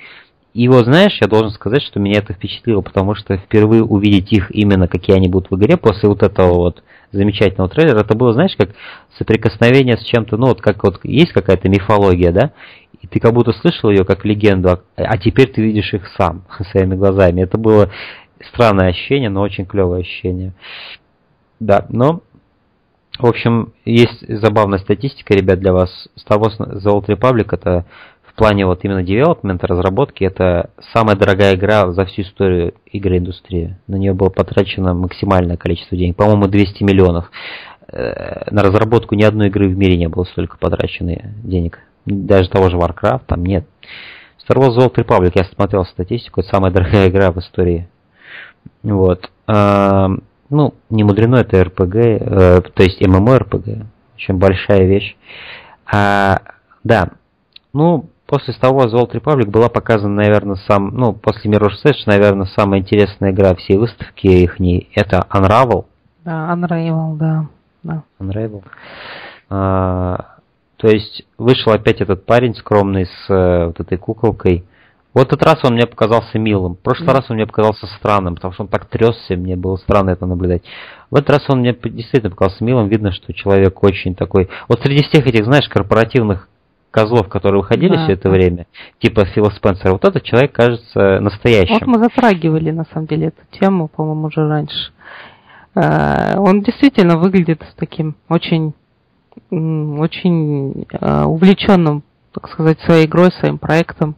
И 0.54 0.68
вот, 0.68 0.84
знаешь, 0.84 1.18
я 1.20 1.26
должен 1.26 1.50
сказать, 1.50 1.82
что 1.82 1.98
меня 1.98 2.20
это 2.20 2.32
впечатлило, 2.32 2.80
потому 2.80 3.14
что 3.14 3.36
впервые 3.36 3.82
увидеть 3.82 4.32
их 4.32 4.54
именно, 4.54 4.86
какие 4.86 5.16
они 5.16 5.28
будут 5.28 5.50
в 5.50 5.56
игре, 5.56 5.76
после 5.76 6.08
вот 6.08 6.22
этого 6.22 6.54
вот 6.54 6.82
замечательного 7.14 7.70
трейлера, 7.70 8.00
это 8.00 8.14
было, 8.14 8.32
знаешь, 8.32 8.56
как 8.56 8.70
соприкосновение 9.18 9.96
с 9.96 10.04
чем-то, 10.04 10.36
ну 10.36 10.46
вот 10.46 10.60
как 10.60 10.82
вот 10.84 11.00
есть 11.04 11.32
какая-то 11.32 11.68
мифология, 11.68 12.32
да, 12.32 12.52
и 13.00 13.06
ты 13.06 13.20
как 13.20 13.32
будто 13.34 13.52
слышал 13.52 13.90
ее 13.90 14.04
как 14.04 14.24
легенду, 14.24 14.70
а, 14.70 14.80
а 14.96 15.18
теперь 15.18 15.52
ты 15.52 15.62
видишь 15.62 15.92
их 15.92 16.08
сам, 16.16 16.44
своими 16.70 16.94
глазами. 16.94 17.42
Это 17.42 17.58
было 17.58 17.90
странное 18.52 18.88
ощущение, 18.88 19.30
но 19.30 19.42
очень 19.42 19.66
клевое 19.66 20.00
ощущение. 20.00 20.54
Да, 21.60 21.86
но, 21.88 22.22
в 23.18 23.26
общем, 23.26 23.72
есть 23.84 24.26
забавная 24.26 24.78
статистика, 24.78 25.34
ребят, 25.34 25.60
для 25.60 25.72
вас. 25.72 26.08
Star 26.18 26.40
Wars 26.40 26.58
The 26.58 26.84
Old 26.84 27.06
Republic 27.06 27.48
это 27.52 27.84
в 28.34 28.36
плане 28.36 28.66
вот 28.66 28.80
именно 28.82 29.04
девелопмента, 29.04 29.68
разработки, 29.68 30.24
это 30.24 30.70
самая 30.92 31.14
дорогая 31.14 31.54
игра 31.54 31.92
за 31.92 32.04
всю 32.04 32.22
историю 32.22 32.74
игры 32.86 33.18
индустрии. 33.18 33.76
На 33.86 33.94
нее 33.94 34.12
было 34.12 34.28
потрачено 34.28 34.92
максимальное 34.92 35.56
количество 35.56 35.96
денег, 35.96 36.16
по-моему, 36.16 36.48
200 36.48 36.82
миллионов. 36.82 37.30
Э, 37.86 38.50
на 38.50 38.64
разработку 38.64 39.14
ни 39.14 39.22
одной 39.22 39.48
игры 39.48 39.68
в 39.68 39.78
мире 39.78 39.96
не 39.96 40.08
было 40.08 40.24
столько 40.24 40.58
потрачено 40.58 41.16
денег. 41.44 41.78
Даже 42.06 42.50
того 42.50 42.70
же 42.70 42.76
Warcraft 42.76 43.22
там 43.26 43.46
нет. 43.46 43.66
Star 44.44 44.56
Wars 44.56 44.76
Old 44.78 44.96
Republic, 44.96 45.30
я 45.36 45.44
смотрел 45.44 45.84
статистику, 45.84 46.40
это 46.40 46.50
самая 46.50 46.72
дорогая 46.72 47.08
игра 47.08 47.30
в 47.30 47.38
истории. 47.38 47.88
Вот. 48.82 49.30
А, 49.46 50.08
ну, 50.50 50.74
не 50.90 51.04
мудрено, 51.04 51.36
это 51.36 51.62
RPG, 51.62 52.00
э, 52.20 52.60
то 52.62 52.82
есть 52.82 53.00
MMORPG, 53.00 53.84
очень 54.16 54.34
большая 54.34 54.86
вещь. 54.86 55.14
А, 55.86 56.40
да, 56.82 57.10
ну, 57.72 58.10
после 58.34 58.52
того 58.54 58.82
Old 58.86 59.12
Republic 59.12 59.48
была 59.48 59.68
показана, 59.68 60.16
наверное, 60.16 60.56
сам, 60.66 60.88
ну, 60.88 61.12
после 61.12 61.48
Mirror's 61.52 61.84
Edge, 61.84 62.02
наверное, 62.06 62.46
самая 62.46 62.80
интересная 62.80 63.30
игра 63.30 63.54
всей 63.54 63.76
выставки 63.76 64.26
их 64.26 64.58
не 64.58 64.88
это 64.92 65.24
Unravel. 65.30 65.84
Да, 66.24 66.52
Unravel, 66.52 67.16
да. 67.16 67.46
да. 67.84 68.02
Unravel. 68.18 68.64
А, 69.50 70.38
то 70.78 70.88
есть 70.88 71.22
вышел 71.38 71.72
опять 71.72 72.00
этот 72.00 72.26
парень 72.26 72.56
скромный 72.56 73.06
с 73.06 73.30
э, 73.32 73.66
вот 73.66 73.78
этой 73.78 73.98
куколкой. 73.98 74.64
Вот 75.14 75.28
этот 75.28 75.44
раз 75.44 75.60
он 75.62 75.74
мне 75.74 75.86
показался 75.86 76.36
милым. 76.36 76.74
В 76.74 76.80
прошлый 76.80 77.10
mm. 77.10 77.12
раз 77.12 77.30
он 77.30 77.36
мне 77.36 77.46
показался 77.46 77.86
странным, 77.98 78.34
потому 78.34 78.52
что 78.52 78.64
он 78.64 78.68
так 78.68 78.86
трясся, 78.86 79.36
мне 79.36 79.54
было 79.54 79.76
странно 79.76 80.10
это 80.10 80.26
наблюдать. 80.26 80.64
В 81.12 81.14
этот 81.14 81.30
раз 81.30 81.44
он 81.48 81.60
мне 81.60 81.72
действительно 81.72 82.30
показался 82.30 82.64
милым. 82.64 82.88
Видно, 82.88 83.12
что 83.12 83.32
человек 83.32 83.80
очень 83.84 84.16
такой... 84.16 84.48
Вот 84.68 84.80
среди 84.80 85.04
всех 85.04 85.24
этих, 85.24 85.44
знаешь, 85.44 85.68
корпоративных 85.68 86.48
козлов, 86.94 87.28
которые 87.28 87.62
выходили 87.62 87.96
да. 87.96 88.04
все 88.04 88.12
это 88.12 88.30
время, 88.30 88.66
типа 89.00 89.24
Фила 89.24 89.50
Спенсера, 89.50 89.90
вот 89.90 90.04
этот 90.04 90.22
человек 90.22 90.52
кажется 90.52 91.18
настоящим. 91.18 91.74
Вот 91.74 91.86
мы 91.88 91.98
затрагивали, 91.98 92.70
на 92.70 92.84
самом 92.84 93.08
деле, 93.08 93.26
эту 93.28 93.42
тему, 93.58 93.88
по-моему, 93.88 94.28
уже 94.28 94.46
раньше. 94.46 94.92
Э, 95.74 96.38
он 96.38 96.62
действительно 96.62 97.16
выглядит 97.18 97.64
таким 97.76 98.14
очень, 98.28 98.74
очень 99.50 100.86
э, 100.92 101.24
увлеченным, 101.24 102.04
так 102.32 102.48
сказать, 102.48 102.78
своей 102.82 103.06
игрой, 103.06 103.32
своим 103.32 103.58
проектом. 103.58 104.14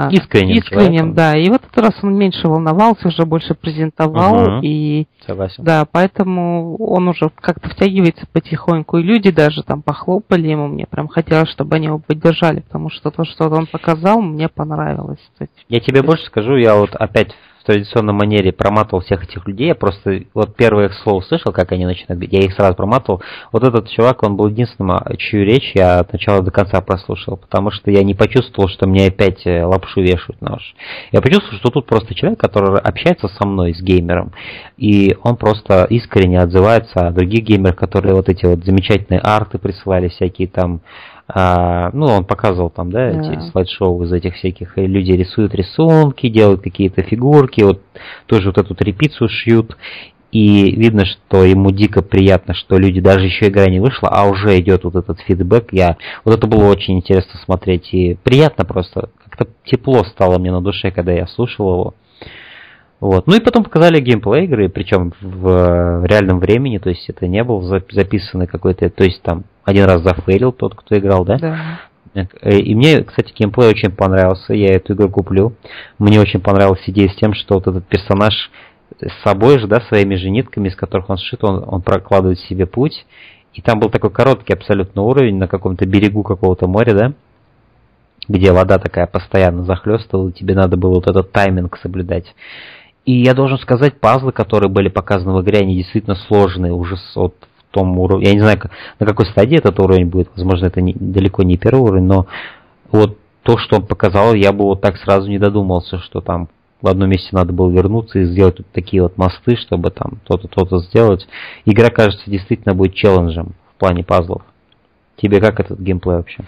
А, 0.00 0.08
искренним. 0.10 0.56
Искренним, 0.56 1.14
да. 1.14 1.36
И 1.36 1.50
вот 1.50 1.62
этот 1.62 1.76
раз 1.78 2.02
он 2.02 2.16
меньше 2.16 2.48
волновался, 2.48 3.08
уже 3.08 3.26
больше 3.26 3.54
презентовал. 3.54 4.58
Угу. 4.58 4.60
И, 4.62 5.06
Согласен. 5.26 5.62
Да, 5.62 5.84
поэтому 5.90 6.76
он 6.76 7.08
уже 7.08 7.30
как-то 7.34 7.68
втягивается 7.68 8.26
потихоньку. 8.32 8.96
И 8.98 9.02
люди 9.02 9.30
даже 9.30 9.62
там 9.62 9.82
похлопали 9.82 10.48
ему. 10.48 10.68
Мне 10.68 10.86
прям 10.86 11.08
хотелось, 11.08 11.50
чтобы 11.50 11.76
они 11.76 11.86
его 11.86 11.98
поддержали, 11.98 12.60
потому 12.60 12.88
что 12.88 13.10
то, 13.10 13.24
что 13.24 13.48
он 13.50 13.66
показал, 13.66 14.22
мне 14.22 14.48
понравилось. 14.48 15.20
Кстати. 15.32 15.52
Я 15.68 15.80
тебе 15.80 16.02
больше 16.02 16.24
скажу, 16.26 16.56
я 16.56 16.76
вот 16.76 16.94
опять 16.94 17.34
в 17.60 17.64
традиционной 17.64 18.14
манере 18.14 18.52
проматывал 18.52 19.02
всех 19.02 19.22
этих 19.22 19.46
людей. 19.46 19.68
Я 19.68 19.74
просто 19.74 20.22
вот 20.34 20.56
первое 20.56 20.86
их 20.86 20.94
слово 20.94 21.20
слышал, 21.20 21.52
как 21.52 21.72
они 21.72 21.84
начинают 21.84 22.18
говорить, 22.20 22.32
я 22.32 22.40
их 22.40 22.54
сразу 22.54 22.74
проматывал. 22.74 23.22
Вот 23.52 23.64
этот 23.64 23.88
чувак, 23.90 24.22
он 24.22 24.36
был 24.36 24.48
единственным, 24.48 24.92
а, 24.92 25.16
чью 25.16 25.44
речь 25.44 25.72
я 25.74 26.00
от 26.00 26.12
начала 26.12 26.42
до 26.42 26.50
конца 26.50 26.80
прослушал, 26.80 27.36
потому 27.36 27.70
что 27.70 27.90
я 27.90 28.02
не 28.02 28.14
почувствовал, 28.14 28.68
что 28.68 28.88
мне 28.88 29.06
опять 29.06 29.46
э, 29.46 29.64
лапшу 29.64 30.00
вешают 30.00 30.40
на 30.40 30.56
уши. 30.56 30.74
Я 31.12 31.20
почувствовал, 31.20 31.58
что 31.58 31.70
тут 31.70 31.86
просто 31.86 32.14
человек, 32.14 32.40
который 32.40 32.78
общается 32.80 33.28
со 33.28 33.46
мной, 33.46 33.74
с 33.74 33.82
геймером, 33.82 34.32
и 34.78 35.16
он 35.22 35.36
просто 35.36 35.84
искренне 35.90 36.38
отзывается 36.38 37.08
о 37.08 37.10
других 37.10 37.44
геймерах, 37.44 37.76
которые 37.76 38.14
вот 38.14 38.28
эти 38.28 38.46
вот 38.46 38.64
замечательные 38.64 39.20
арты 39.20 39.58
присылали, 39.58 40.08
всякие 40.08 40.48
там 40.48 40.80
а, 41.32 41.90
ну, 41.92 42.06
он 42.06 42.24
показывал 42.24 42.70
там, 42.70 42.90
да, 42.90 43.12
да. 43.12 43.18
эти 43.18 43.50
слайд-шоу 43.50 44.02
из 44.04 44.12
этих 44.12 44.34
всяких, 44.34 44.76
и 44.78 44.86
люди 44.86 45.12
рисуют 45.12 45.54
рисунки, 45.54 46.28
делают 46.28 46.62
какие-то 46.62 47.02
фигурки, 47.02 47.62
вот 47.62 47.82
тоже 48.26 48.48
вот 48.48 48.58
эту 48.58 48.74
трепицу 48.74 49.28
шьют, 49.28 49.76
и 50.32 50.76
видно, 50.76 51.04
что 51.04 51.44
ему 51.44 51.70
дико 51.70 52.02
приятно, 52.02 52.54
что 52.54 52.78
люди, 52.78 53.00
даже 53.00 53.26
еще 53.26 53.48
игра 53.48 53.66
не 53.66 53.80
вышла, 53.80 54.08
а 54.08 54.28
уже 54.28 54.58
идет 54.60 54.84
вот 54.84 54.94
этот 54.94 55.20
фидбэк. 55.20 55.72
Я, 55.72 55.96
вот 56.24 56.36
это 56.36 56.46
было 56.46 56.70
очень 56.70 56.98
интересно 56.98 57.38
смотреть, 57.44 57.92
и 57.92 58.16
приятно 58.22 58.64
просто, 58.64 59.10
как-то 59.24 59.48
тепло 59.64 60.04
стало 60.04 60.38
мне 60.38 60.52
на 60.52 60.60
душе, 60.60 60.90
когда 60.90 61.12
я 61.12 61.26
слушал 61.26 61.72
его. 61.72 61.94
Вот. 63.00 63.26
Ну 63.26 63.34
и 63.34 63.40
потом 63.40 63.64
показали 63.64 63.98
геймплей 64.00 64.44
игры, 64.44 64.68
причем 64.68 65.14
в 65.20 66.04
реальном 66.04 66.38
времени, 66.38 66.78
то 66.78 66.90
есть 66.90 67.08
это 67.08 67.26
не 67.26 67.42
был 67.42 67.62
записанный 67.62 68.46
какой-то, 68.46 68.90
то 68.90 69.04
есть 69.04 69.22
там 69.22 69.44
один 69.70 69.84
раз 69.84 70.02
зафейлил 70.02 70.52
тот, 70.52 70.74
кто 70.74 70.98
играл, 70.98 71.24
да? 71.24 71.38
Да. 71.38 71.80
Э, 72.42 72.58
и 72.58 72.74
мне, 72.74 73.02
кстати, 73.02 73.32
геймплей 73.32 73.68
очень 73.68 73.90
понравился, 73.90 74.54
я 74.54 74.74
эту 74.74 74.94
игру 74.94 75.08
куплю. 75.08 75.54
Мне 75.98 76.20
очень 76.20 76.40
понравилась 76.40 76.82
идея 76.86 77.08
с 77.08 77.16
тем, 77.16 77.34
что 77.34 77.54
вот 77.54 77.66
этот 77.66 77.86
персонаж 77.86 78.50
с 79.00 79.22
собой 79.22 79.58
же, 79.58 79.66
да, 79.66 79.80
своими 79.80 80.16
же 80.16 80.30
нитками, 80.30 80.68
из 80.68 80.76
которых 80.76 81.08
он 81.10 81.16
сшит, 81.16 81.42
он, 81.44 81.64
он 81.66 81.82
прокладывает 81.82 82.38
себе 82.40 82.66
путь. 82.66 83.06
И 83.54 83.62
там 83.62 83.80
был 83.80 83.90
такой 83.90 84.10
короткий 84.10 84.52
абсолютно 84.52 85.02
уровень 85.02 85.36
на 85.36 85.48
каком-то 85.48 85.86
берегу 85.86 86.22
какого-то 86.22 86.66
моря, 86.68 86.94
да, 86.94 87.12
где 88.28 88.52
вода 88.52 88.78
такая 88.78 89.06
постоянно 89.06 89.64
захлестывала, 89.64 90.28
и 90.28 90.32
тебе 90.32 90.54
надо 90.54 90.76
было 90.76 90.94
вот 90.94 91.08
этот 91.08 91.32
тайминг 91.32 91.78
соблюдать. 91.78 92.32
И 93.04 93.12
я 93.12 93.34
должен 93.34 93.58
сказать, 93.58 93.98
пазлы, 93.98 94.30
которые 94.30 94.70
были 94.70 94.88
показаны 94.88 95.32
в 95.32 95.42
игре, 95.42 95.60
они 95.60 95.74
действительно 95.74 96.14
сложные, 96.14 96.72
уже 96.72 96.96
вот 97.16 97.34
том 97.70 97.98
уровне. 97.98 98.28
Я 98.28 98.34
не 98.34 98.40
знаю, 98.40 98.58
на 98.98 99.06
какой 99.06 99.26
стадии 99.26 99.58
этот 99.58 99.78
уровень 99.80 100.06
будет. 100.06 100.30
Возможно, 100.36 100.66
это 100.66 100.80
не, 100.80 100.94
далеко 100.94 101.42
не 101.42 101.56
первый 101.56 101.82
уровень, 101.82 102.04
но 102.04 102.26
вот 102.90 103.18
то, 103.42 103.58
что 103.58 103.76
он 103.76 103.86
показал, 103.86 104.34
я 104.34 104.52
бы 104.52 104.64
вот 104.64 104.80
так 104.80 104.96
сразу 104.96 105.28
не 105.28 105.38
додумался, 105.38 105.98
что 105.98 106.20
там 106.20 106.48
в 106.82 106.88
одном 106.88 107.10
месте 107.10 107.28
надо 107.32 107.52
было 107.52 107.70
вернуться 107.70 108.18
и 108.18 108.24
сделать 108.24 108.58
вот 108.58 108.66
такие 108.72 109.02
вот 109.02 109.16
мосты, 109.18 109.56
чтобы 109.56 109.90
там 109.90 110.20
то-то, 110.24 110.48
то-то 110.48 110.78
сделать. 110.78 111.26
Игра, 111.64 111.90
кажется, 111.90 112.30
действительно 112.30 112.74
будет 112.74 112.94
челленджем 112.94 113.54
в 113.74 113.78
плане 113.78 114.02
пазлов. 114.02 114.42
Тебе 115.16 115.40
как 115.40 115.60
этот 115.60 115.78
геймплей 115.78 116.16
вообще? 116.16 116.44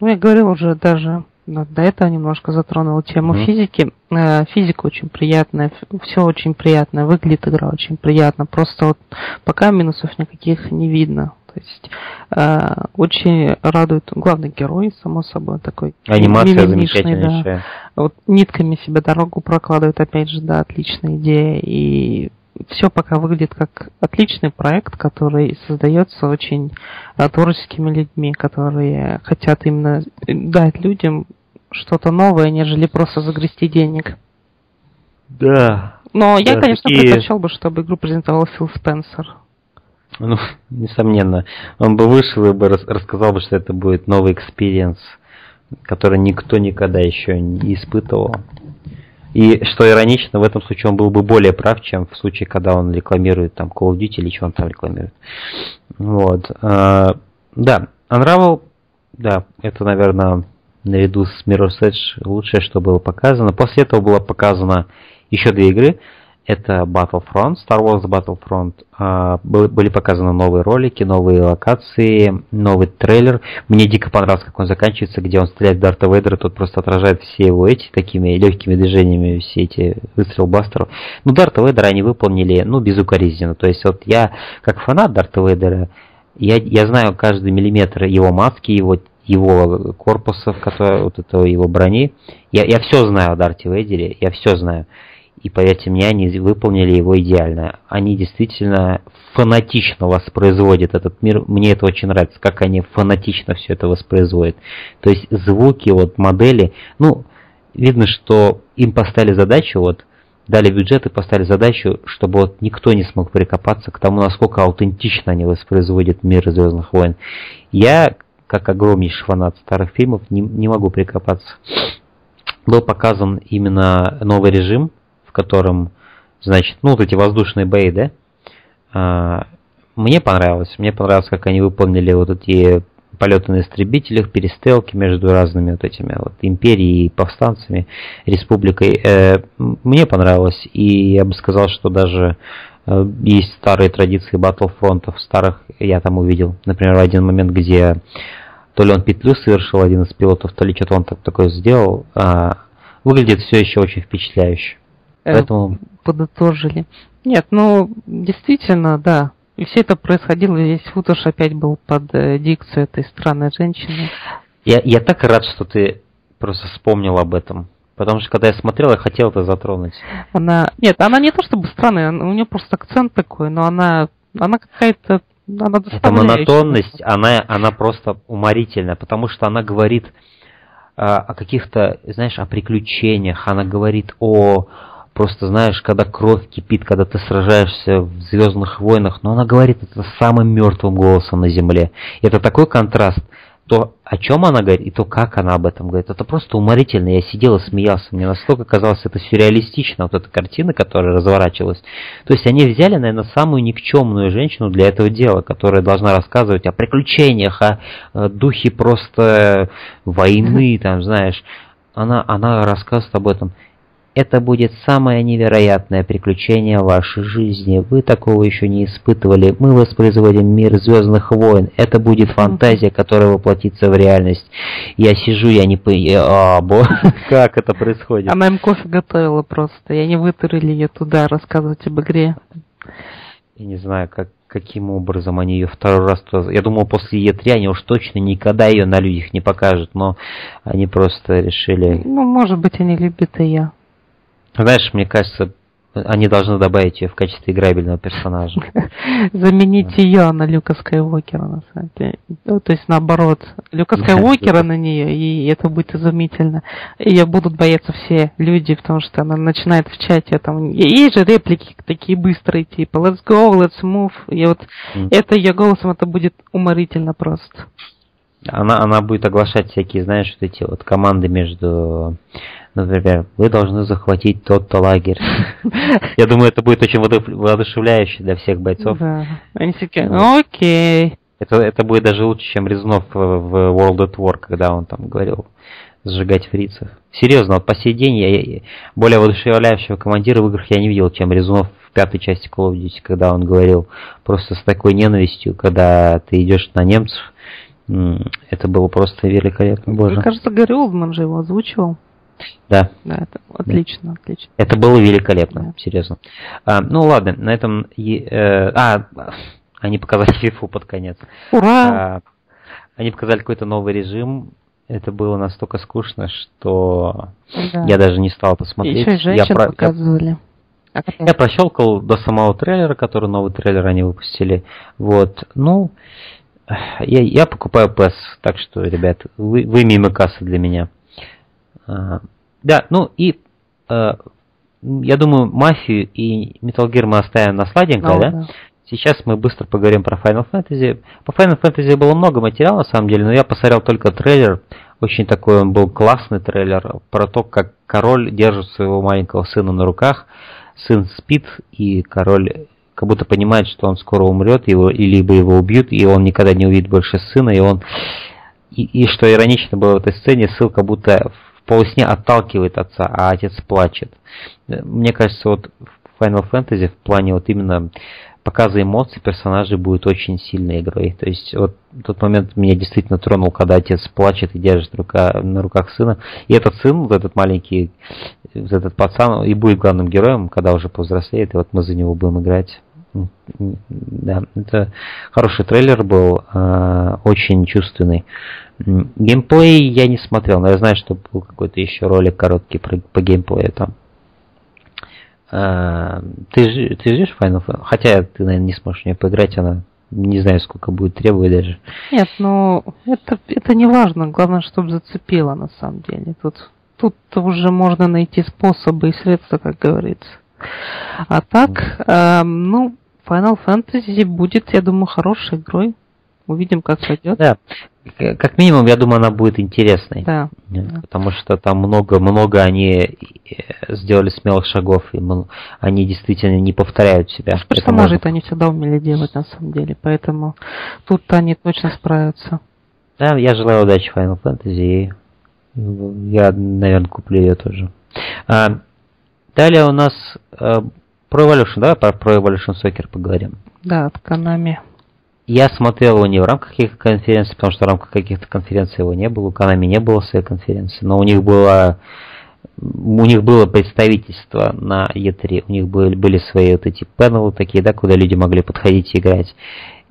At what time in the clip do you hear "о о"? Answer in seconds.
207.60-208.28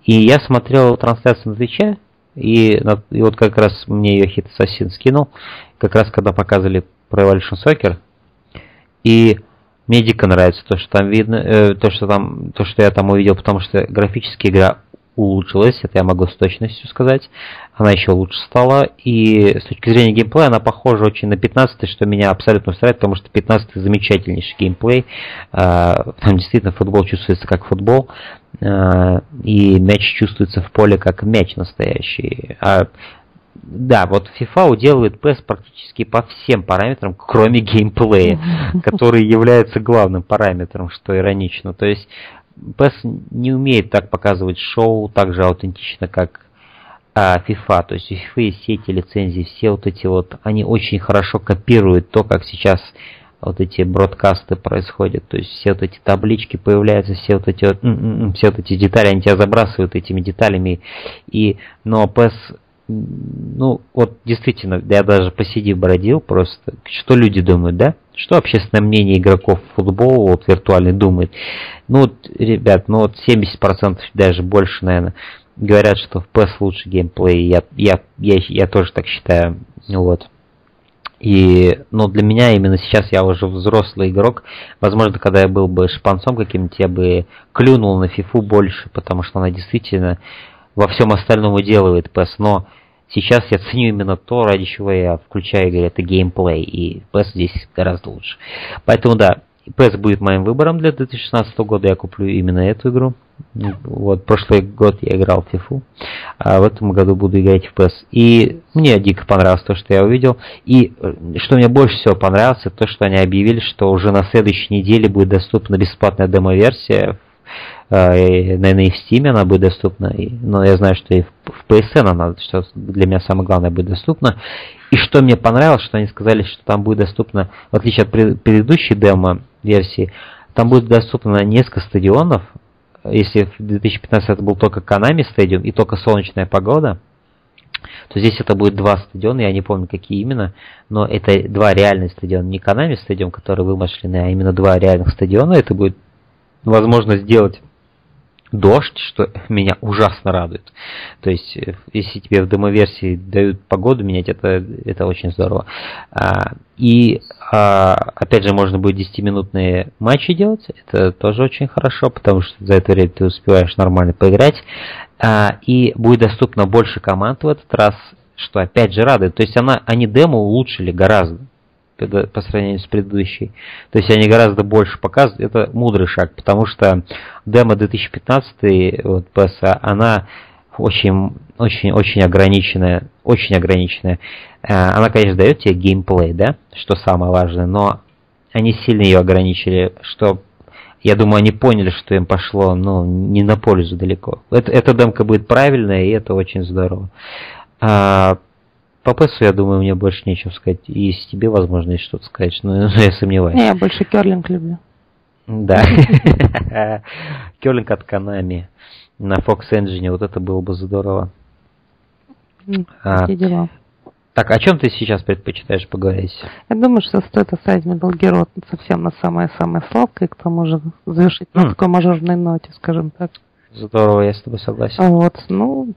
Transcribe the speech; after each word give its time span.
И 0.06 0.14
я 0.14 0.40
смотрел 0.40 0.98
трансляцию 0.98 1.50
на 1.52 1.56
Твиче, 1.56 1.98
и, 2.36 2.82
и 3.12 3.22
вот 3.22 3.36
как 3.36 3.58
раз 3.58 3.84
мне 3.88 4.18
ее 4.18 4.26
Hit 4.26 4.48
Assassin 4.58 4.90
скинул, 4.90 5.30
как 5.78 5.96
раз 5.96 6.10
когда 6.12 6.32
показывали 6.32 6.86
Pro 7.12 7.30
Evolution 7.30 7.58
Soccer, 7.64 7.98
и 9.04 9.40
мне 9.88 10.02
дико 10.02 10.26
нравится 10.26 10.64
то, 10.68 10.78
что 10.78 10.98
там 10.98 11.10
видно, 11.10 11.36
э, 11.36 11.76
то, 11.76 11.92
что 11.92 12.08
там, 12.08 12.52
то, 12.54 12.66
что 12.66 12.82
я 12.82 12.90
там 12.90 13.10
увидел, 13.10 13.36
потому 13.36 13.60
что 13.60 13.86
графическая 13.88 14.50
игра 14.50 14.78
улучшилась, 15.16 15.80
это 15.82 15.98
я 15.98 16.04
могу 16.04 16.28
с 16.28 16.36
точностью 16.36 16.88
сказать. 16.90 17.30
Она 17.74 17.92
еще 17.92 18.12
лучше 18.12 18.38
стала, 18.48 18.90
и 19.04 19.58
с 19.60 19.64
точки 19.66 19.90
зрения 19.90 20.14
геймплея 20.14 20.48
она 20.48 20.60
похожа 20.60 21.06
очень 21.06 21.28
на 21.28 21.38
15 21.38 21.90
что 21.90 22.06
меня 22.06 22.32
абсолютно 22.32 22.74
устраивает, 22.74 22.98
потому 22.98 23.16
что 23.16 23.30
15 23.30 23.70
замечательнейший 23.76 24.56
геймплей. 24.60 25.06
А, 25.52 26.14
там 26.20 26.38
действительно 26.38 26.72
футбол 26.72 27.04
чувствуется 27.06 27.48
как 27.48 27.66
футбол, 27.66 28.10
а, 28.62 29.22
и 29.44 29.80
мяч 29.80 30.16
чувствуется 30.18 30.62
в 30.62 30.72
поле 30.72 30.98
как 30.98 31.24
мяч 31.24 31.56
настоящий. 31.56 32.58
А 32.60 32.88
да, 33.64 34.06
вот 34.06 34.30
FIFA 34.40 34.70
уделывает 34.70 35.24
PES 35.24 35.44
практически 35.46 36.04
по 36.04 36.24
всем 36.24 36.64
параметрам, 36.64 37.14
кроме 37.14 37.62
геймплея, 37.62 38.40
который 38.84 39.26
является 39.26 39.80
главным 39.80 40.24
параметром, 40.24 40.90
что 40.90 41.18
иронично. 41.18 41.74
То 41.74 41.86
есть 41.86 42.08
PES 42.78 42.94
не 43.32 43.54
умеет 43.54 43.90
так 43.90 44.10
показывать 44.10 44.58
шоу 44.58 45.10
так 45.10 45.34
же 45.34 45.44
аутентично, 45.44 46.08
как 46.08 46.46
а, 47.14 47.38
FIFA. 47.40 47.86
То 47.88 47.94
есть 47.96 48.12
у 48.12 48.16
FIFA 48.16 48.42
есть 48.44 48.62
все 48.62 48.74
эти 48.76 48.92
лицензии, 48.92 49.44
все 49.44 49.72
вот 49.72 49.88
эти 49.88 50.06
вот, 50.08 50.38
они 50.44 50.64
очень 50.64 51.00
хорошо 51.00 51.40
копируют 51.40 52.10
то, 52.10 52.24
как 52.24 52.44
сейчас 52.44 52.82
вот 53.42 53.60
эти 53.60 53.84
бродкасты 53.84 54.56
происходят. 54.56 55.28
То 55.28 55.38
есть 55.38 55.50
все 55.52 55.74
вот 55.74 55.84
эти 55.84 56.00
таблички 56.04 56.58
появляются, 56.58 57.14
все 57.14 57.38
вот 57.38 57.48
эти 57.48 57.66
вот, 57.66 58.36
все 58.36 58.50
вот 58.50 58.60
эти 58.60 58.76
детали, 58.76 59.08
они 59.08 59.22
тебя 59.22 59.38
забрасывают 59.38 59.96
этими 59.96 60.22
деталями. 60.22 60.82
И, 61.30 61.58
но 61.84 62.06
PES 62.06 62.34
ну, 62.88 63.82
вот 63.94 64.20
действительно, 64.26 64.82
я 64.88 65.04
даже 65.04 65.32
посиди 65.32 65.74
бродил 65.74 66.20
просто, 66.20 66.74
что 66.86 67.16
люди 67.16 67.42
думают, 67.42 67.78
да? 67.78 67.96
Что 68.16 68.38
общественное 68.38 68.86
мнение 68.86 69.18
игроков 69.18 69.60
футбола, 69.76 70.32
вот 70.32 70.48
виртуальный 70.48 70.94
думает? 70.94 71.32
Ну, 71.88 72.02
вот, 72.02 72.30
ребят, 72.38 72.88
ну 72.88 73.00
вот 73.00 73.16
70% 73.28 73.98
даже 74.14 74.44
больше, 74.44 74.86
наверное, 74.86 75.16
говорят, 75.56 75.98
что 75.98 76.22
в 76.22 76.28
PES 76.32 76.50
лучше 76.60 76.90
геймплей. 76.90 77.48
Я, 77.48 77.64
я, 77.76 78.02
я, 78.18 78.36
я 78.48 78.68
тоже 78.68 78.92
так 78.92 79.08
считаю. 79.08 79.60
Вот. 79.88 80.28
И, 81.20 81.80
ну, 81.92 82.08
для 82.08 82.24
меня 82.24 82.54
именно 82.54 82.78
сейчас 82.78 83.12
я 83.12 83.24
уже 83.24 83.48
взрослый 83.48 84.12
игрок. 84.12 84.44
Возможно, 84.82 85.18
когда 85.18 85.42
я 85.42 85.48
был 85.48 85.68
бы 85.68 85.88
шпанцом 85.88 86.36
каким-нибудь, 86.36 86.78
я 86.78 86.88
бы 86.88 87.26
клюнул 87.54 87.98
на 88.00 88.10
фифу 88.10 88.42
больше, 88.42 88.90
потому 88.90 89.24
что 89.24 89.40
она 89.40 89.50
действительно 89.50 90.20
во 90.76 90.88
всем 90.88 91.12
остальном 91.12 91.54
уделывает 91.54 92.10
PES. 92.14 92.36
Но 92.38 92.68
Сейчас 93.10 93.44
я 93.52 93.60
ценю 93.60 93.90
именно 93.90 94.18
то, 94.18 94.44
ради 94.44 94.66
чего 94.66 94.92
я 94.92 95.18
включаю 95.18 95.68
игры, 95.68 95.82
это 95.82 96.02
геймплей, 96.02 96.64
и 96.64 97.04
PES 97.14 97.26
здесь 97.36 97.68
гораздо 97.76 98.10
лучше. 98.10 98.38
Поэтому 98.84 99.16
да, 99.16 99.42
PES 99.78 99.98
будет 99.98 100.22
моим 100.22 100.44
выбором 100.44 100.80
для 100.80 100.92
2016 100.92 101.58
года, 101.60 101.88
я 101.88 101.96
куплю 101.96 102.28
именно 102.28 102.60
эту 102.60 102.90
игру. 102.90 103.14
Вот, 103.54 104.26
прошлый 104.26 104.62
год 104.62 104.98
я 105.02 105.18
играл 105.18 105.44
в 105.44 105.54
FIFA, 105.54 105.82
а 106.40 106.60
в 106.60 106.64
этом 106.64 106.92
году 106.92 107.16
буду 107.16 107.40
играть 107.40 107.68
в 107.68 107.74
PES. 107.74 107.92
И 108.12 108.62
мне 108.74 109.00
дико 109.00 109.26
понравилось 109.26 109.64
то, 109.64 109.76
что 109.76 109.94
я 109.94 110.04
увидел. 110.04 110.38
И 110.66 110.94
э, 111.00 111.14
что 111.38 111.56
мне 111.56 111.68
больше 111.68 111.96
всего 111.98 112.16
понравилось, 112.16 112.62
это 112.66 112.76
то, 112.76 112.88
что 112.88 113.06
они 113.06 113.18
объявили, 113.18 113.60
что 113.60 113.92
уже 113.92 114.12
на 114.12 114.24
следующей 114.32 114.74
неделе 114.74 115.10
будет 115.10 115.30
доступна 115.30 115.78
бесплатная 115.78 116.28
демо-версия 116.28 117.20
наверное, 117.90 118.86
и 118.86 118.92
в 118.92 118.96
Steam 118.96 119.28
она 119.28 119.46
будет 119.46 119.62
доступна, 119.62 120.14
но 120.42 120.64
я 120.64 120.76
знаю, 120.78 120.96
что 120.96 121.14
и 121.14 121.22
в 121.22 121.66
PSN 121.70 122.10
она, 122.10 122.36
что 122.40 122.66
для 122.74 123.06
меня 123.06 123.20
самое 123.20 123.46
главное, 123.46 123.70
будет 123.70 123.88
доступна. 123.88 124.40
И 124.92 124.98
что 124.98 125.22
мне 125.22 125.36
понравилось, 125.36 125.84
что 125.84 125.98
они 125.98 126.08
сказали, 126.08 126.44
что 126.44 126.64
там 126.64 126.84
будет 126.84 127.00
доступно, 127.00 127.50
в 127.72 127.76
отличие 127.76 128.04
от 128.04 128.12
предыдущей 128.12 128.96
демо-версии, 128.96 130.12
там 130.54 130.70
будет 130.70 130.88
доступно 130.88 131.44
несколько 131.44 131.82
стадионов. 131.82 132.44
Если 133.04 133.50
в 133.60 133.64
2015 133.64 134.30
это 134.30 134.42
был 134.42 134.56
только 134.56 134.80
Konami 134.80 135.24
стадион 135.24 135.62
и 135.62 135.72
только 135.72 135.96
солнечная 135.96 136.48
погода, 136.48 137.00
то 138.08 138.20
здесь 138.20 138.40
это 138.40 138.56
будет 138.56 138.76
два 138.76 138.98
стадиона, 138.98 139.42
я 139.42 139.52
не 139.52 139.62
помню, 139.62 139.88
какие 139.88 140.22
именно, 140.22 140.54
но 140.90 141.06
это 141.06 141.48
два 141.48 141.74
реальных 141.74 142.14
стадиона, 142.14 142.48
не 142.48 142.58
Konami 142.58 142.96
стадион, 142.96 143.30
который 143.30 143.64
вымышленный, 143.64 144.24
а 144.24 144.30
именно 144.30 144.54
два 144.54 144.80
реальных 144.80 145.10
стадиона, 145.10 145.54
это 145.54 145.76
будет 145.76 145.98
возможно 146.64 147.18
сделать 147.18 147.62
дождь, 148.60 148.98
что 148.98 149.30
меня 149.50 149.78
ужасно 149.82 150.32
радует. 150.32 150.72
То 151.22 151.30
есть, 151.30 151.56
э, 151.58 151.76
если 151.94 152.20
тебе 152.20 152.44
в 152.44 152.50
демо-версии 152.50 153.16
дают 153.16 153.62
погоду 153.68 154.04
менять, 154.04 154.30
это, 154.30 154.64
это 154.86 155.06
очень 155.06 155.32
здорово. 155.32 155.66
А, 156.12 156.54
и, 156.78 157.22
а, 157.52 157.96
опять 158.16 158.44
же, 158.44 158.54
можно 158.54 158.80
будет 158.80 158.98
10-минутные 158.98 159.92
матчи 160.00 160.34
делать, 160.34 160.66
это 160.86 161.12
тоже 161.12 161.44
очень 161.44 161.68
хорошо, 161.68 162.10
потому 162.10 162.42
что 162.42 162.54
за 162.64 162.76
это 162.76 162.92
время 162.92 163.10
ты 163.10 163.26
успеваешь 163.26 163.78
нормально 163.78 164.14
поиграть. 164.14 164.62
А, 165.20 165.60
и 165.66 165.94
будет 165.96 166.20
доступно 166.22 166.66
больше 166.66 167.00
команд 167.00 167.44
в 167.44 167.48
этот 167.48 167.74
раз, 167.74 167.96
что 168.36 168.60
опять 168.60 168.94
же 168.94 169.02
радует. 169.02 169.36
То 169.36 169.44
есть, 169.44 169.58
она, 169.58 169.82
они 169.86 170.08
демо 170.08 170.38
улучшили 170.38 170.92
гораздо 170.92 171.40
по 171.98 172.42
сравнению 172.42 172.80
с 172.80 172.88
предыдущей. 172.88 173.52
То 173.92 174.00
есть 174.00 174.12
они 174.12 174.28
гораздо 174.28 174.64
больше 174.64 175.00
показывают. 175.00 175.56
Это 175.56 175.70
мудрый 175.74 176.08
шаг, 176.08 176.36
потому 176.36 176.66
что 176.66 177.04
демо 177.46 177.76
2015 177.76 179.04
вот, 179.04 179.28
PSA, 179.34 179.80
она 179.82 180.28
очень, 180.78 181.38
очень, 181.58 181.92
очень 181.92 182.22
ограниченная, 182.22 183.04
очень 183.24 183.56
ограниченная. 183.56 184.20
Э, 184.62 184.74
она, 184.74 185.10
конечно, 185.10 185.38
дает 185.38 185.60
тебе 185.60 185.74
геймплей, 185.74 186.34
да, 186.34 186.58
что 186.76 186.96
самое 186.98 187.32
важное, 187.32 187.66
но 187.66 188.02
они 188.52 188.74
сильно 188.86 189.04
ее 189.04 189.20
ограничили, 189.20 189.94
что 190.02 190.42
я 191.02 191.16
думаю, 191.16 191.38
они 191.38 191.52
поняли, 191.52 191.92
что 191.92 192.16
им 192.16 192.26
пошло, 192.26 192.74
ну, 192.74 193.06
не 193.06 193.44
на 193.44 193.58
пользу 193.58 193.96
далеко. 193.96 194.42
Это, 194.50 194.72
эта 194.72 194.94
демка 194.94 195.24
будет 195.24 195.48
правильная, 195.48 196.04
и 196.04 196.10
это 196.10 196.34
очень 196.34 196.64
здорово. 196.64 197.10
А, 197.80 198.40
по 199.06 199.14
ПЭСу, 199.14 199.44
я 199.44 199.54
думаю, 199.54 199.80
мне 199.80 199.94
больше 199.94 200.24
нечего 200.26 200.50
сказать. 200.50 200.80
И 200.88 201.00
если 201.00 201.30
тебе, 201.30 201.48
возможно, 201.48 201.92
есть 201.92 202.06
что-то 202.06 202.26
сказать, 202.26 202.60
но, 202.64 202.90
но 202.90 202.90
я 202.96 203.12
сомневаюсь. 203.12 203.56
Не, 203.56 203.68
я 203.68 203.76
больше 203.76 204.04
керлинг 204.04 204.50
люблю. 204.50 204.80
Да. 205.46 205.86
Керлинг 207.60 207.92
от 207.92 208.04
Канами 208.04 208.68
на 209.20 209.36
Fox 209.36 209.60
Engine, 209.72 210.10
вот 210.10 210.24
это 210.24 210.40
было 210.40 210.60
бы 210.60 210.74
здорово. 210.74 211.30
А, 213.04 213.28
дела. 213.28 213.70
Так, 214.34 214.50
о 214.50 214.58
чем 214.58 214.80
ты 214.80 214.90
сейчас 214.90 215.22
предпочитаешь 215.22 215.88
поговорить? 215.88 216.34
Я 216.68 216.76
думаю, 216.76 217.02
что 217.02 217.22
стоит 217.22 217.54
оставить 217.54 217.86
Metal 217.86 218.12
Gear 218.12 218.48
совсем 218.72 219.04
на 219.04 219.12
самое-самое 219.22 219.86
сладкое, 219.92 220.28
к 220.28 220.36
тому 220.36 220.66
же 220.66 220.82
завершить 221.06 221.48
mm. 221.54 221.62
на 221.62 221.70
такой 221.70 221.90
мажорной 221.90 222.36
ноте, 222.36 222.72
скажем 222.74 223.12
так. 223.12 223.30
Здорово, 223.72 224.22
я 224.22 224.34
с 224.34 224.42
тобой 224.42 224.60
согласен. 224.60 225.04
Вот, 225.10 225.36
ну... 225.48 225.94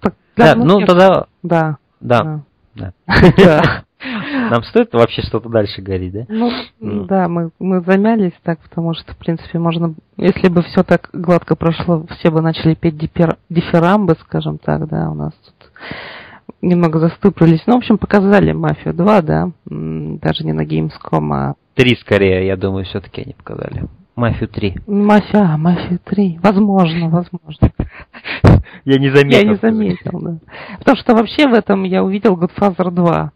Так, 0.00 0.14
да, 0.34 0.54
ну 0.54 0.80
тогда... 0.86 1.26
Да. 1.42 1.76
Да. 2.02 2.42
Да. 2.74 2.92
Нам 4.50 4.64
стоит 4.64 4.92
вообще 4.92 5.22
что-то 5.22 5.48
дальше 5.48 5.80
говорить, 5.80 6.12
да? 6.12 6.24
Ну, 6.28 6.50
mm. 6.80 7.06
да, 7.06 7.28
мы, 7.28 7.50
мы 7.58 7.80
замялись 7.82 8.32
так, 8.42 8.58
потому 8.60 8.94
что, 8.94 9.12
в 9.12 9.16
принципе, 9.16 9.58
можно... 9.58 9.94
Если 10.16 10.48
бы 10.48 10.62
все 10.62 10.82
так 10.82 11.08
гладко 11.12 11.54
прошло, 11.54 12.04
все 12.18 12.30
бы 12.30 12.40
начали 12.40 12.74
петь 12.74 12.96
дифер, 12.96 13.36
дифирамбы, 13.48 14.16
скажем 14.20 14.58
так, 14.58 14.88
да, 14.88 15.10
у 15.10 15.14
нас 15.14 15.32
тут 15.34 15.70
немного 16.60 16.98
застыпались. 16.98 17.62
Ну, 17.66 17.74
в 17.74 17.78
общем, 17.78 17.98
показали 17.98 18.52
«Мафию 18.52 18.94
2», 18.94 19.22
да, 19.22 19.50
даже 19.64 20.44
не 20.44 20.52
на 20.52 20.64
Gamescom, 20.64 21.32
а... 21.32 21.54
Три 21.74 21.96
скорее, 21.96 22.46
я 22.46 22.56
думаю, 22.56 22.84
все-таки 22.84 23.22
они 23.22 23.34
показали. 23.34 23.84
«Мафию 24.16 24.50
3». 24.50 24.82
«Мафия», 24.86 25.40
а, 25.40 25.56
«Мафию 25.56 26.00
3». 26.04 26.40
Возможно, 26.42 27.08
возможно. 27.08 27.72
Я 28.84 28.98
не 28.98 29.10
заметил. 29.10 29.38
Я 29.38 29.44
не 29.44 29.54
заметил, 29.56 30.20
да. 30.20 30.38
Потому 30.78 30.96
что 30.96 31.14
вообще 31.14 31.48
в 31.48 31.54
этом 31.54 31.84
я 31.84 32.02
увидел 32.02 32.36
Godfather 32.36 32.90
2. 32.90 33.32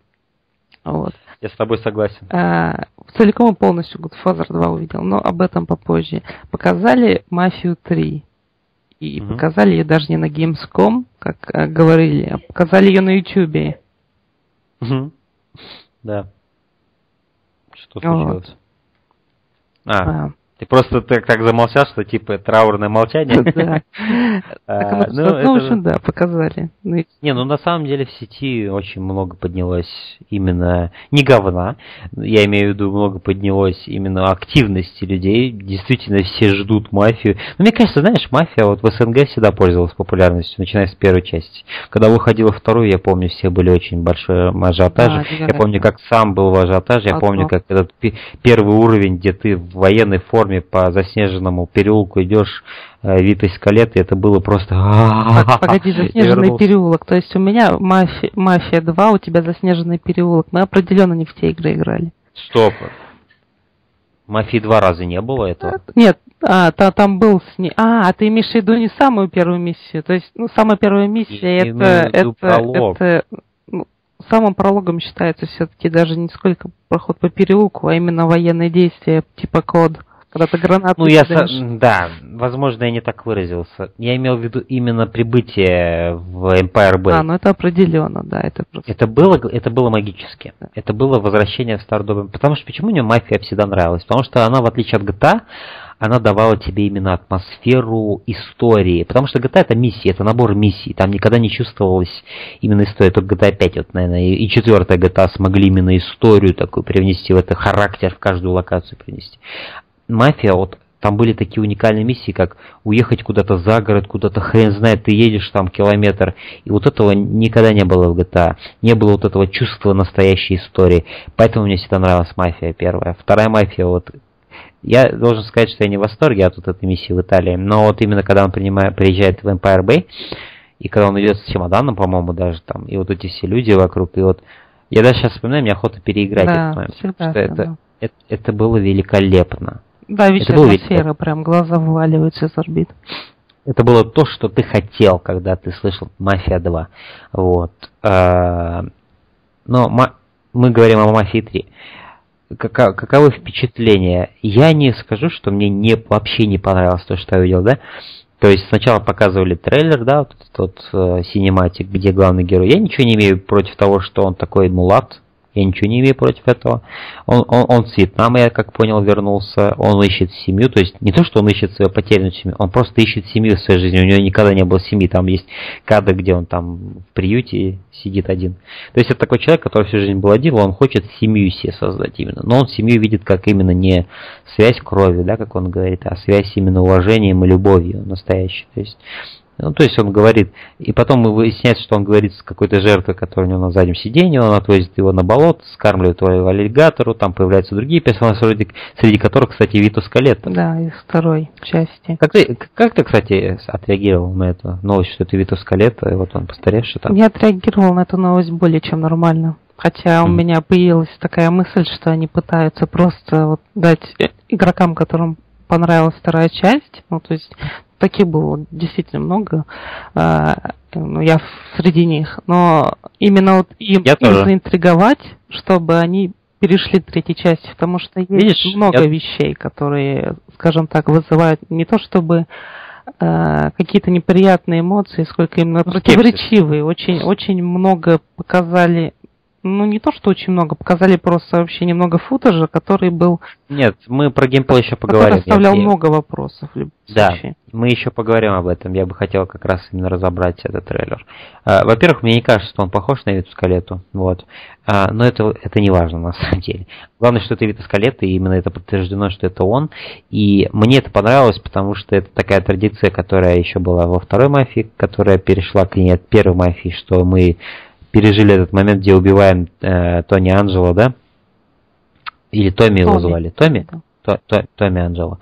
Вот. 0.85 1.15
Я 1.41 1.49
с 1.49 1.53
тобой 1.53 1.79
согласен. 1.79 2.27
А, 2.31 2.87
целиком 3.17 3.53
и 3.53 3.57
полностью 3.57 4.01
Godfather 4.01 4.47
2 4.49 4.69
увидел, 4.69 5.03
но 5.03 5.19
об 5.19 5.43
этом 5.43 5.67
попозже. 5.67 6.23
Показали 6.51 7.25
«Мафию 7.31 7.77
3». 7.85 8.23
И 8.99 9.21
угу. 9.21 9.35
показали 9.35 9.73
ее 9.73 9.85
даже 9.85 10.07
не 10.09 10.17
на 10.17 10.29
Gamescom, 10.29 11.05
как 11.19 11.37
э, 11.53 11.67
говорили, 11.67 12.25
а 12.31 12.39
показали 12.39 12.87
ее 12.87 13.03
на 13.03 13.11
YouTube. 13.11 13.77
Угу. 14.81 15.13
Да. 16.03 16.29
Что 17.75 18.01
случилось? 18.01 18.49
Вот. 18.49 18.57
А, 19.85 20.27
а, 20.27 20.33
ты 20.59 20.65
просто 20.65 21.03
так, 21.03 21.27
так 21.27 21.47
замолчал, 21.47 21.85
что 21.87 22.03
типа 22.03 22.39
траурное 22.39 22.89
молчание. 22.89 23.43
Да. 23.43 23.83
А, 24.67 25.07
ну, 25.11 25.59
ну, 25.59 25.83
да, 25.83 25.99
показали. 25.99 26.71
Ну, 26.83 27.05
не, 27.23 27.35
ну 27.35 27.45
на 27.45 27.57
самом 27.59 27.87
деле 27.87 28.05
в 28.05 28.11
сети 28.13 28.69
очень 28.69 29.01
много 29.01 29.37
поднялось 29.37 29.89
именно 30.29 30.93
не 31.11 31.23
говна, 31.23 31.77
я 32.17 32.45
имею 32.45 32.71
в 32.71 32.75
виду 32.75 32.91
много 32.91 33.19
поднялось 33.19 33.83
именно 33.87 34.25
активности 34.31 35.05
людей. 35.05 35.53
Действительно 35.53 36.23
все 36.23 36.55
ждут 36.55 36.93
мафию. 36.93 37.37
Но 37.59 37.63
мне 37.63 37.73
кажется, 37.73 38.01
знаешь, 38.01 38.29
мафия 38.31 38.65
вот 38.65 38.83
в 38.83 38.91
СНГ 38.91 39.29
всегда 39.29 39.53
пользовалась 39.53 39.95
популярностью, 39.95 40.57
начиная 40.59 40.87
с 40.87 40.95
первой 40.95 41.23
части. 41.23 41.65
Когда 41.91 42.09
выходила 42.09 42.53
вторую, 42.53 42.91
я 42.91 42.99
помню, 42.99 43.29
все 43.29 43.51
были 43.51 43.71
очень 43.71 44.03
большой 44.03 44.51
ажиотаж. 44.51 45.27
я 45.31 45.55
помню, 45.55 45.81
как 45.81 45.99
сам 46.11 46.35
был 46.35 46.51
в 46.51 46.59
ажиотаже, 46.59 47.09
я 47.09 47.19
помню, 47.19 47.47
как 47.47 47.65
этот 47.69 47.93
первый 48.43 48.75
уровень, 48.75 49.17
где 49.17 49.33
ты 49.33 49.57
в 49.57 49.73
военной 49.73 50.19
форме 50.19 50.46
форме 50.47 50.61
по 50.61 50.93
заснеженному 50.93 51.67
переулку 51.67 52.23
идешь, 52.23 52.63
э, 53.03 53.21
вид 53.21 53.43
из 53.43 53.55
скалеты, 53.57 54.01
это 54.01 54.15
было 54.15 54.41
просто... 54.41 54.75
Погоди, 55.61 55.93
заснеженный 55.93 56.57
переулок. 56.57 57.05
То 57.05 57.17
есть 57.17 57.35
у 57.35 57.39
меня 57.39 57.77
мафия, 57.79 58.31
мафия 58.35 58.81
2, 58.81 59.11
у 59.11 59.19
тебя 59.19 59.43
заснеженный 59.43 59.99
переулок. 59.99 60.47
Мы 60.53 60.61
определенно 60.61 61.15
не 61.15 61.25
в 61.25 61.35
те 61.35 61.51
игры 61.51 61.75
играли. 61.75 62.13
Стоп. 62.49 62.75
Мафии 64.27 64.59
два 64.59 64.81
раза 64.81 65.05
не 65.05 65.21
было 65.21 65.47
этого? 65.47 65.81
Нет, 65.95 66.19
а, 66.43 66.73
та, 66.73 66.91
там 66.91 67.21
был 67.21 67.41
с 67.41 67.59
ней. 67.59 67.73
А, 67.77 68.09
а 68.09 68.13
ты 68.13 68.27
имеешь 68.27 68.51
в 68.51 68.55
виду 68.55 68.75
не 68.75 68.89
самую 68.99 69.29
первую 69.29 69.61
миссию. 69.61 70.03
То 70.03 70.15
есть, 70.15 70.31
ну, 70.35 70.49
самая 70.55 70.77
первая 70.77 71.07
миссия 71.07 71.59
и, 71.59 71.71
это, 71.71 72.11
это, 72.13 72.33
пролог. 72.33 73.01
это 73.01 73.25
ну, 73.69 73.87
самым 74.29 74.57
прологом 74.57 74.99
считается 74.99 75.47
все-таки 75.47 75.89
даже 75.89 76.17
не 76.17 76.29
сколько 76.29 76.71
проход 76.89 77.19
по 77.21 77.31
переулку, 77.31 77.87
а 77.87 77.95
именно 77.95 78.27
военные 78.27 78.69
действия 78.69 79.23
типа 79.37 79.63
код 79.63 80.01
когда 80.37 80.47
ты 80.47 80.59
гранату 80.59 80.95
Ну, 81.03 81.07
я, 81.07 81.25
со... 81.25 81.47
да, 81.79 82.11
возможно, 82.23 82.85
я 82.85 82.91
не 82.91 83.01
так 83.01 83.27
выразился. 83.27 83.93
Я 83.99 84.17
имел 84.17 84.37
в 84.37 84.41
виду 84.41 84.61
именно 84.61 85.07
прибытие 85.07 86.15
в 86.15 86.55
Empire 86.55 86.97
Bay. 86.99 87.13
А, 87.13 87.23
ну 87.23 87.35
это 87.35 87.51
определенно, 87.51 88.23
да, 88.25 88.41
это 88.41 88.65
просто... 88.71 88.91
Это 88.91 89.07
было, 89.07 89.37
это 89.49 89.71
было 89.71 89.91
магически. 89.91 90.53
Да. 90.61 90.69
Это 90.75 90.93
было 90.93 91.19
возвращение 91.19 91.79
в 91.79 91.83
Stardom. 91.89 92.29
Потому 92.29 92.57
что, 92.57 92.67
почему 92.67 92.91
мне 92.91 93.03
мафия 93.03 93.39
всегда 93.41 93.67
нравилась? 93.67 94.05
Потому 94.05 94.25
что 94.25 94.45
она, 94.45 94.61
в 94.61 94.67
отличие 94.67 94.99
от 94.99 95.05
GTA, 95.05 95.43
она 95.99 96.19
давала 96.19 96.57
тебе 96.57 96.87
именно 96.87 97.15
атмосферу 97.15 98.23
истории. 98.27 99.05
Потому 99.05 99.27
что 99.27 99.39
GTA 99.39 99.63
это 99.63 99.75
миссии, 99.75 100.11
это 100.11 100.25
набор 100.25 100.55
миссий. 100.55 100.93
Там 100.93 101.11
никогда 101.11 101.39
не 101.39 101.51
чувствовалась 101.51 102.11
именно 102.61 102.83
история. 102.83 103.11
Только 103.11 103.35
GTA 103.35 103.57
5, 103.57 103.77
вот, 103.77 103.95
наверное, 103.95 104.29
и 104.29 104.49
четвертая 104.49 104.99
GTA 104.99 105.29
смогли 105.35 105.69
именно 105.69 105.97
историю 105.97 106.55
такую 106.55 106.85
привнести 106.85 107.33
в 107.33 107.37
это, 107.37 107.55
характер 107.55 108.15
в 108.15 108.19
каждую 108.19 108.53
локацию 108.53 108.99
принести 108.99 109.39
мафия, 110.09 110.53
вот 110.53 110.79
там 111.01 111.17
были 111.17 111.35
такие 111.35 111.63
уникальные 111.63 112.05
миссии, 112.05 112.33
как 112.33 112.57
уехать 112.83 113.23
куда-то 113.23 113.59
за 113.59 113.81
город, 113.81 114.07
куда-то 114.09 114.41
хрен 114.41 114.73
знает, 114.73 115.05
ты 115.05 115.15
едешь 115.15 115.49
там 115.51 115.69
километр. 115.69 116.35
И 116.65 116.71
вот 116.71 116.87
этого 116.87 117.13
никогда 117.13 117.73
не 117.73 117.85
было 117.85 118.13
в 118.13 118.19
GTA. 118.19 118.57
Не 118.83 118.95
было 118.95 119.13
вот 119.13 119.25
этого 119.25 119.47
чувства 119.47 119.93
настоящей 119.93 120.57
истории. 120.57 121.05
Поэтому 121.37 121.67
мне 121.67 121.77
всегда 121.77 121.99
нравилась 121.99 122.33
мафия 122.37 122.73
первая. 122.73 123.17
Вторая 123.21 123.49
мафия, 123.49 123.87
вот 123.87 124.11
я 124.83 125.11
должен 125.11 125.45
сказать, 125.45 125.71
что 125.71 125.85
я 125.85 125.91
не 125.91 125.97
в 125.97 126.01
восторге 126.01 126.47
от 126.47 126.57
вот 126.57 126.69
этой 126.69 126.87
миссии 126.87 127.13
в 127.13 127.21
Италии, 127.21 127.57
но 127.57 127.85
вот 127.85 128.01
именно 128.01 128.23
когда 128.23 128.45
он 128.45 128.53
принимает, 128.53 128.97
приезжает 128.97 129.43
в 129.43 129.49
Empire 129.49 129.85
Bay, 129.85 130.07
и 130.79 130.89
когда 130.89 131.09
он 131.09 131.21
идет 131.21 131.39
с 131.39 131.53
чемоданом, 131.53 131.97
по-моему, 131.97 132.33
даже 132.33 132.61
там, 132.63 132.85
и 132.87 132.97
вот 132.97 133.11
эти 133.11 133.27
все 133.27 133.47
люди 133.47 133.73
вокруг, 133.73 134.11
и 134.17 134.23
вот 134.23 134.43
я 134.91 135.03
даже 135.03 135.17
сейчас 135.17 135.33
вспоминаю, 135.33 135.63
мне 135.63 135.73
охота 135.73 136.01
переиграть 136.01 136.47
да, 136.47 136.53
этот 136.53 136.77
момент, 136.77 136.95
всегда, 136.95 137.31
что 137.31 137.39
это, 137.41 137.77
это, 138.01 138.15
это 138.29 138.53
было 138.53 138.77
великолепно. 138.77 139.83
Да, 140.09 140.31
ведь 140.31 140.49
атмосфера, 140.49 141.15
прям 141.15 141.43
глаза 141.43 141.79
вываливаются 141.79 142.47
из 142.47 142.57
орбит. 142.57 142.91
Это 143.65 143.83
было 143.83 144.05
то, 144.05 144.25
что 144.25 144.49
ты 144.49 144.63
хотел, 144.63 145.19
когда 145.19 145.57
ты 145.57 145.73
слышал 145.73 146.09
«Мафия 146.19 146.61
2». 146.61 146.87
Вот. 147.33 147.73
А, 148.03 148.85
но 149.67 149.89
мы 150.53 150.71
говорим 150.71 151.01
о 151.01 151.13
«Мафии 151.13 151.43
3». 151.43 152.57
Каковы 152.57 153.33
впечатления? 153.33 154.31
Я 154.41 154.73
не 154.73 154.93
скажу, 154.93 155.31
что 155.31 155.51
мне 155.51 155.69
не, 155.69 155.97
вообще 155.97 156.47
не 156.47 156.59
понравилось 156.59 157.05
то, 157.05 157.17
что 157.17 157.35
я 157.35 157.41
увидел, 157.41 157.63
да? 157.63 157.81
То 158.39 158.49
есть 158.49 158.69
сначала 158.69 159.01
показывали 159.01 159.57
трейлер, 159.57 160.05
да, 160.05 160.19
вот 160.19 160.37
тот 160.53 160.79
э, 160.93 161.23
синематик, 161.33 161.89
где 161.89 162.13
главный 162.13 162.45
герой. 162.45 162.69
Я 162.69 162.79
ничего 162.79 163.05
не 163.05 163.15
имею 163.15 163.41
против 163.41 163.75
того, 163.77 164.01
что 164.01 164.23
он 164.23 164.37
такой 164.37 164.69
мулат, 164.69 165.21
я 165.57 165.65
ничего 165.65 165.89
не 165.89 166.01
имею 166.01 166.15
против 166.15 166.47
этого. 166.47 166.83
Он, 167.27 167.45
он, 167.49 167.65
он 167.69 167.87
с 167.87 167.97
Вьетнама, 167.97 168.41
я 168.41 168.51
как 168.51 168.73
понял, 168.73 169.01
вернулся. 169.03 169.75
Он 169.79 170.03
ищет 170.05 170.31
семью. 170.45 170.69
То 170.69 170.81
есть 170.81 171.01
не 171.01 171.13
то, 171.13 171.25
что 171.25 171.41
он 171.41 171.49
ищет 171.49 171.73
свою 171.73 171.91
потерянную 171.91 172.33
семью, 172.33 172.57
он 172.59 172.71
просто 172.71 173.01
ищет 173.01 173.27
семью 173.27 173.57
в 173.57 173.61
своей 173.61 173.81
жизни. 173.81 174.01
У 174.01 174.05
него 174.05 174.23
никогда 174.23 174.53
не 174.53 174.65
было 174.65 174.81
семьи. 174.81 175.09
Там 175.09 175.27
есть 175.27 175.47
кадр, 175.85 176.15
где 176.15 176.35
он 176.35 176.47
там 176.47 176.77
в 176.77 177.15
приюте 177.15 177.79
сидит 177.91 178.29
один. 178.29 178.55
То 178.93 179.01
есть 179.01 179.11
это 179.11 179.21
такой 179.21 179.39
человек, 179.39 179.63
который 179.63 179.89
всю 179.89 179.99
жизнь 179.99 180.19
был 180.19 180.31
один, 180.31 180.55
он 180.55 180.73
хочет 180.73 181.05
семью 181.19 181.51
себе 181.51 181.73
создать 181.73 182.15
именно. 182.19 182.43
Но 182.45 182.61
он 182.61 182.69
семью 182.69 183.01
видит 183.01 183.25
как 183.25 183.47
именно 183.47 183.71
не 183.71 184.07
связь 184.55 184.79
крови, 184.81 185.23
да, 185.23 185.37
как 185.37 185.55
он 185.55 185.71
говорит, 185.71 186.03
а 186.05 186.17
связь 186.17 186.53
именно 186.55 186.83
уважением 186.83 187.45
и 187.45 187.49
любовью 187.49 188.03
настоящей. 188.07 188.67
То 188.75 188.81
есть 188.81 188.99
ну, 189.59 189.73
то 189.73 189.83
есть 189.85 189.99
он 189.99 190.13
говорит, 190.13 190.53
и 190.79 190.93
потом 190.93 191.21
мы 191.21 191.35
выясняется, 191.35 191.83
что 191.83 191.97
он 191.97 192.05
говорит 192.05 192.35
с 192.35 192.43
какой-то 192.43 192.81
жертвой, 192.81 193.15
которая 193.15 193.47
у 193.47 193.51
него 193.51 193.67
на 193.67 193.71
заднем 193.71 193.95
сиденье, 193.95 194.43
он 194.43 194.55
отвозит 194.55 194.93
его 194.97 195.13
на 195.13 195.23
болото, 195.23 195.63
скармливает 195.73 196.21
его 196.21 196.49
аллигатору, 196.49 197.15
там 197.15 197.33
появляются 197.33 197.75
другие 197.75 198.01
персонажи, 198.01 198.41
среди, 198.41 198.69
среди 199.01 199.19
которых, 199.19 199.51
кстати, 199.51 199.77
Виту 199.79 200.03
Скалет. 200.03 200.41
Да, 200.45 200.79
из 200.81 200.93
второй 201.07 201.51
части. 201.63 202.17
Как 202.21 202.33
ты, 202.33 202.57
как 202.75 202.95
ты, 202.95 203.05
кстати, 203.05 203.59
отреагировал 203.67 204.33
на 204.33 204.51
эту 204.51 204.79
новость, 204.83 205.13
что 205.13 205.25
ты 205.25 205.37
Виту 205.37 205.57
Скалет, 205.57 206.03
и 206.03 206.15
вот 206.15 206.35
он 206.35 206.47
постаревший 206.47 207.01
там? 207.01 207.15
Я 207.15 207.27
отреагировал 207.27 207.95
на 207.95 208.03
эту 208.03 208.19
новость 208.19 208.51
более 208.51 208.81
чем 208.81 209.01
нормально. 209.01 209.57
Хотя 209.77 210.25
у 210.25 210.29
меня 210.29 210.63
появилась 210.63 211.11
такая 211.21 211.51
мысль, 211.51 211.85
что 211.85 212.11
они 212.11 212.27
пытаются 212.27 212.87
просто 212.87 213.47
вот 213.47 213.61
дать 213.75 214.01
игрокам, 214.49 214.95
которым 214.95 215.37
понравилась 215.69 216.15
вторая 216.19 216.49
часть, 216.49 217.03
ну 217.11 217.21
то 217.21 217.35
есть 217.35 217.53
таких 217.99 218.27
было 218.27 218.65
действительно 218.71 219.21
много, 219.21 219.65
э, 220.15 220.55
ну, 220.95 221.21
я 221.21 221.41
среди 221.77 222.07
них, 222.07 222.41
но 222.47 222.95
именно 223.19 223.59
вот 223.59 223.69
им, 223.79 224.03
им 224.03 224.35
заинтриговать, 224.45 225.21
чтобы 225.49 225.99
они 225.99 226.33
перешли 226.59 227.01
к 227.01 227.07
третьей 227.07 227.35
части, 227.35 227.69
потому 227.71 227.99
что 227.99 228.21
есть 228.21 228.31
Видишь, 228.31 228.75
много 228.75 229.03
я... 229.03 229.09
вещей, 229.09 229.55
которые, 229.55 230.37
скажем 230.55 230.87
так, 230.87 231.09
вызывают 231.09 231.61
не 231.69 231.85
то 231.85 231.99
чтобы 231.99 232.47
э, 233.21 233.71
какие-то 233.77 234.11
неприятные 234.11 234.81
эмоции, 234.81 235.25
сколько 235.25 235.61
именно 235.61 235.85
противоречивые. 235.85 236.85
Очень, 236.85 237.23
очень 237.23 237.63
много 237.63 238.21
показали 238.37 239.13
ну 239.67 239.85
не 239.85 239.99
то, 239.99 240.13
что 240.13 240.31
очень 240.31 240.53
много, 240.53 240.75
показали 240.75 241.17
просто 241.17 241.59
вообще 241.59 241.85
немного 241.85 242.19
футажа, 242.19 242.67
который 242.67 243.11
был... 243.11 243.41
Нет, 243.69 243.97
мы 244.07 244.31
про 244.31 244.47
геймплей 244.47 244.83
еще 244.83 244.97
поговорим. 244.97 245.39
Который 245.39 245.41
оставлял 245.41 245.75
я... 245.75 245.81
много 245.81 246.07
вопросов 246.07 246.71
в 246.73 246.79
любом 246.79 246.93
да, 247.09 247.29
случае. 247.29 247.57
мы 247.73 247.89
еще 247.89 248.11
поговорим 248.11 248.53
об 248.53 248.67
этом. 248.67 248.93
Я 248.93 249.07
бы 249.07 249.15
хотел 249.15 249.47
как 249.47 249.65
раз 249.65 249.81
именно 249.93 250.09
разобрать 250.09 250.61
этот 250.65 250.87
трейлер. 250.87 251.25
А, 251.65 251.85
во-первых, 251.85 252.23
мне 252.23 252.35
не 252.35 252.43
кажется, 252.43 252.71
что 252.71 252.83
он 252.83 252.91
похож 252.91 253.25
на 253.25 253.31
Виту 253.31 253.51
Скалету, 253.51 254.03
вот. 254.13 254.45
А, 254.87 255.13
но 255.13 255.25
это, 255.25 255.55
это 255.63 255.81
не 255.81 255.91
важно 255.91 256.19
на 256.19 256.33
самом 256.33 256.61
деле. 256.61 256.87
Главное, 257.19 257.41
что 257.41 257.55
это 257.55 257.67
Вита 257.67 257.83
Скалета, 257.83 258.25
и 258.25 258.31
именно 258.31 258.53
это 258.53 258.71
подтверждено, 258.71 259.31
что 259.31 259.47
это 259.47 259.65
он. 259.65 259.91
И 260.31 260.69
мне 260.73 260.99
это 260.99 261.11
понравилось, 261.11 261.59
потому 261.59 261.95
что 261.95 262.15
это 262.15 262.29
такая 262.33 262.61
традиция, 262.61 263.11
которая 263.11 263.57
еще 263.57 263.79
была 263.79 264.07
во 264.07 264.21
второй 264.21 264.49
мафии, 264.49 264.91
которая 264.97 265.39
перешла 265.39 265.87
к 265.87 265.97
ней 265.97 266.11
от 266.11 266.29
первой 266.29 266.55
мафии, 266.55 266.91
что 266.91 267.25
мы 267.25 267.57
пережили 268.17 268.55
этот 268.55 268.73
момент, 268.73 269.03
где 269.03 269.15
убиваем 269.15 269.69
э, 269.83 270.23
Тони 270.23 270.49
Анджело, 270.49 270.95
да? 270.95 271.13
Или 272.51 272.71
Томми 272.71 273.01
его 273.01 273.21
звали? 273.21 273.51
Томми? 273.51 273.87
Да. 274.25 274.39
Томми 274.75 275.03
Анджело. 275.03 275.39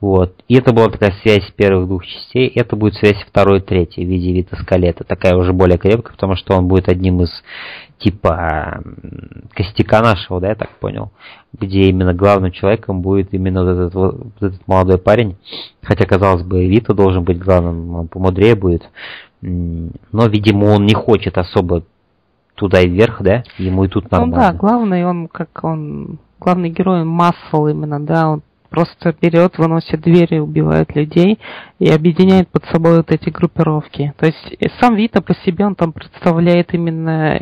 Вот. 0.00 0.36
И 0.46 0.54
это 0.54 0.72
была 0.72 0.88
такая 0.88 1.12
связь 1.22 1.50
первых 1.56 1.88
двух 1.88 2.06
частей. 2.06 2.46
Это 2.46 2.76
будет 2.76 2.94
связь 2.94 3.20
второй 3.26 3.58
и 3.58 3.62
третьей 3.62 4.04
в 4.04 4.08
виде 4.08 4.32
Вита 4.32 4.56
Скалета. 4.56 5.02
Такая 5.02 5.34
уже 5.34 5.52
более 5.52 5.78
крепкая, 5.78 6.12
потому 6.12 6.36
что 6.36 6.56
он 6.56 6.68
будет 6.68 6.88
одним 6.88 7.22
из 7.22 7.30
типа 7.98 8.84
костяка 9.52 10.00
нашего, 10.00 10.40
да, 10.40 10.50
я 10.50 10.54
так 10.54 10.70
понял, 10.78 11.10
где 11.52 11.88
именно 11.88 12.14
главным 12.14 12.52
человеком 12.52 13.02
будет 13.02 13.34
именно 13.34 13.64
вот 13.64 13.70
этот, 13.70 13.94
вот 13.94 14.32
этот 14.40 14.68
молодой 14.68 14.98
парень. 14.98 15.36
Хотя, 15.82 16.06
казалось 16.06 16.44
бы, 16.44 16.66
Вита 16.68 16.94
должен 16.94 17.24
быть 17.24 17.40
главным, 17.40 17.96
он 17.96 18.06
помудрее 18.06 18.54
будет. 18.54 18.88
Но, 19.40 20.26
видимо, 20.28 20.66
он 20.66 20.86
не 20.86 20.94
хочет 20.94 21.36
особо 21.36 21.82
туда 22.54 22.80
и 22.80 22.88
вверх, 22.88 23.22
да? 23.22 23.44
Ему 23.58 23.84
и 23.84 23.88
тут 23.88 24.10
нормально. 24.10 24.36
Ну 24.36 24.42
да, 24.42 24.52
главный 24.52 25.04
он, 25.04 25.28
как 25.28 25.50
он, 25.62 26.18
главный 26.40 26.70
герой 26.70 27.04
Массел 27.04 27.68
именно, 27.68 28.04
да, 28.04 28.28
он 28.28 28.42
просто 28.70 29.14
берет, 29.20 29.58
выносит 29.58 30.00
двери, 30.00 30.38
убивает 30.38 30.96
людей 30.96 31.38
и 31.78 31.90
объединяет 31.90 32.48
под 32.48 32.64
собой 32.66 32.96
вот 32.96 33.12
эти 33.12 33.28
группировки. 33.28 34.14
То 34.16 34.26
есть 34.26 34.56
сам 34.80 34.96
Вита 34.96 35.20
по 35.20 35.34
себе 35.34 35.66
он 35.66 35.74
там 35.74 35.92
представляет 35.92 36.72
именно 36.72 37.38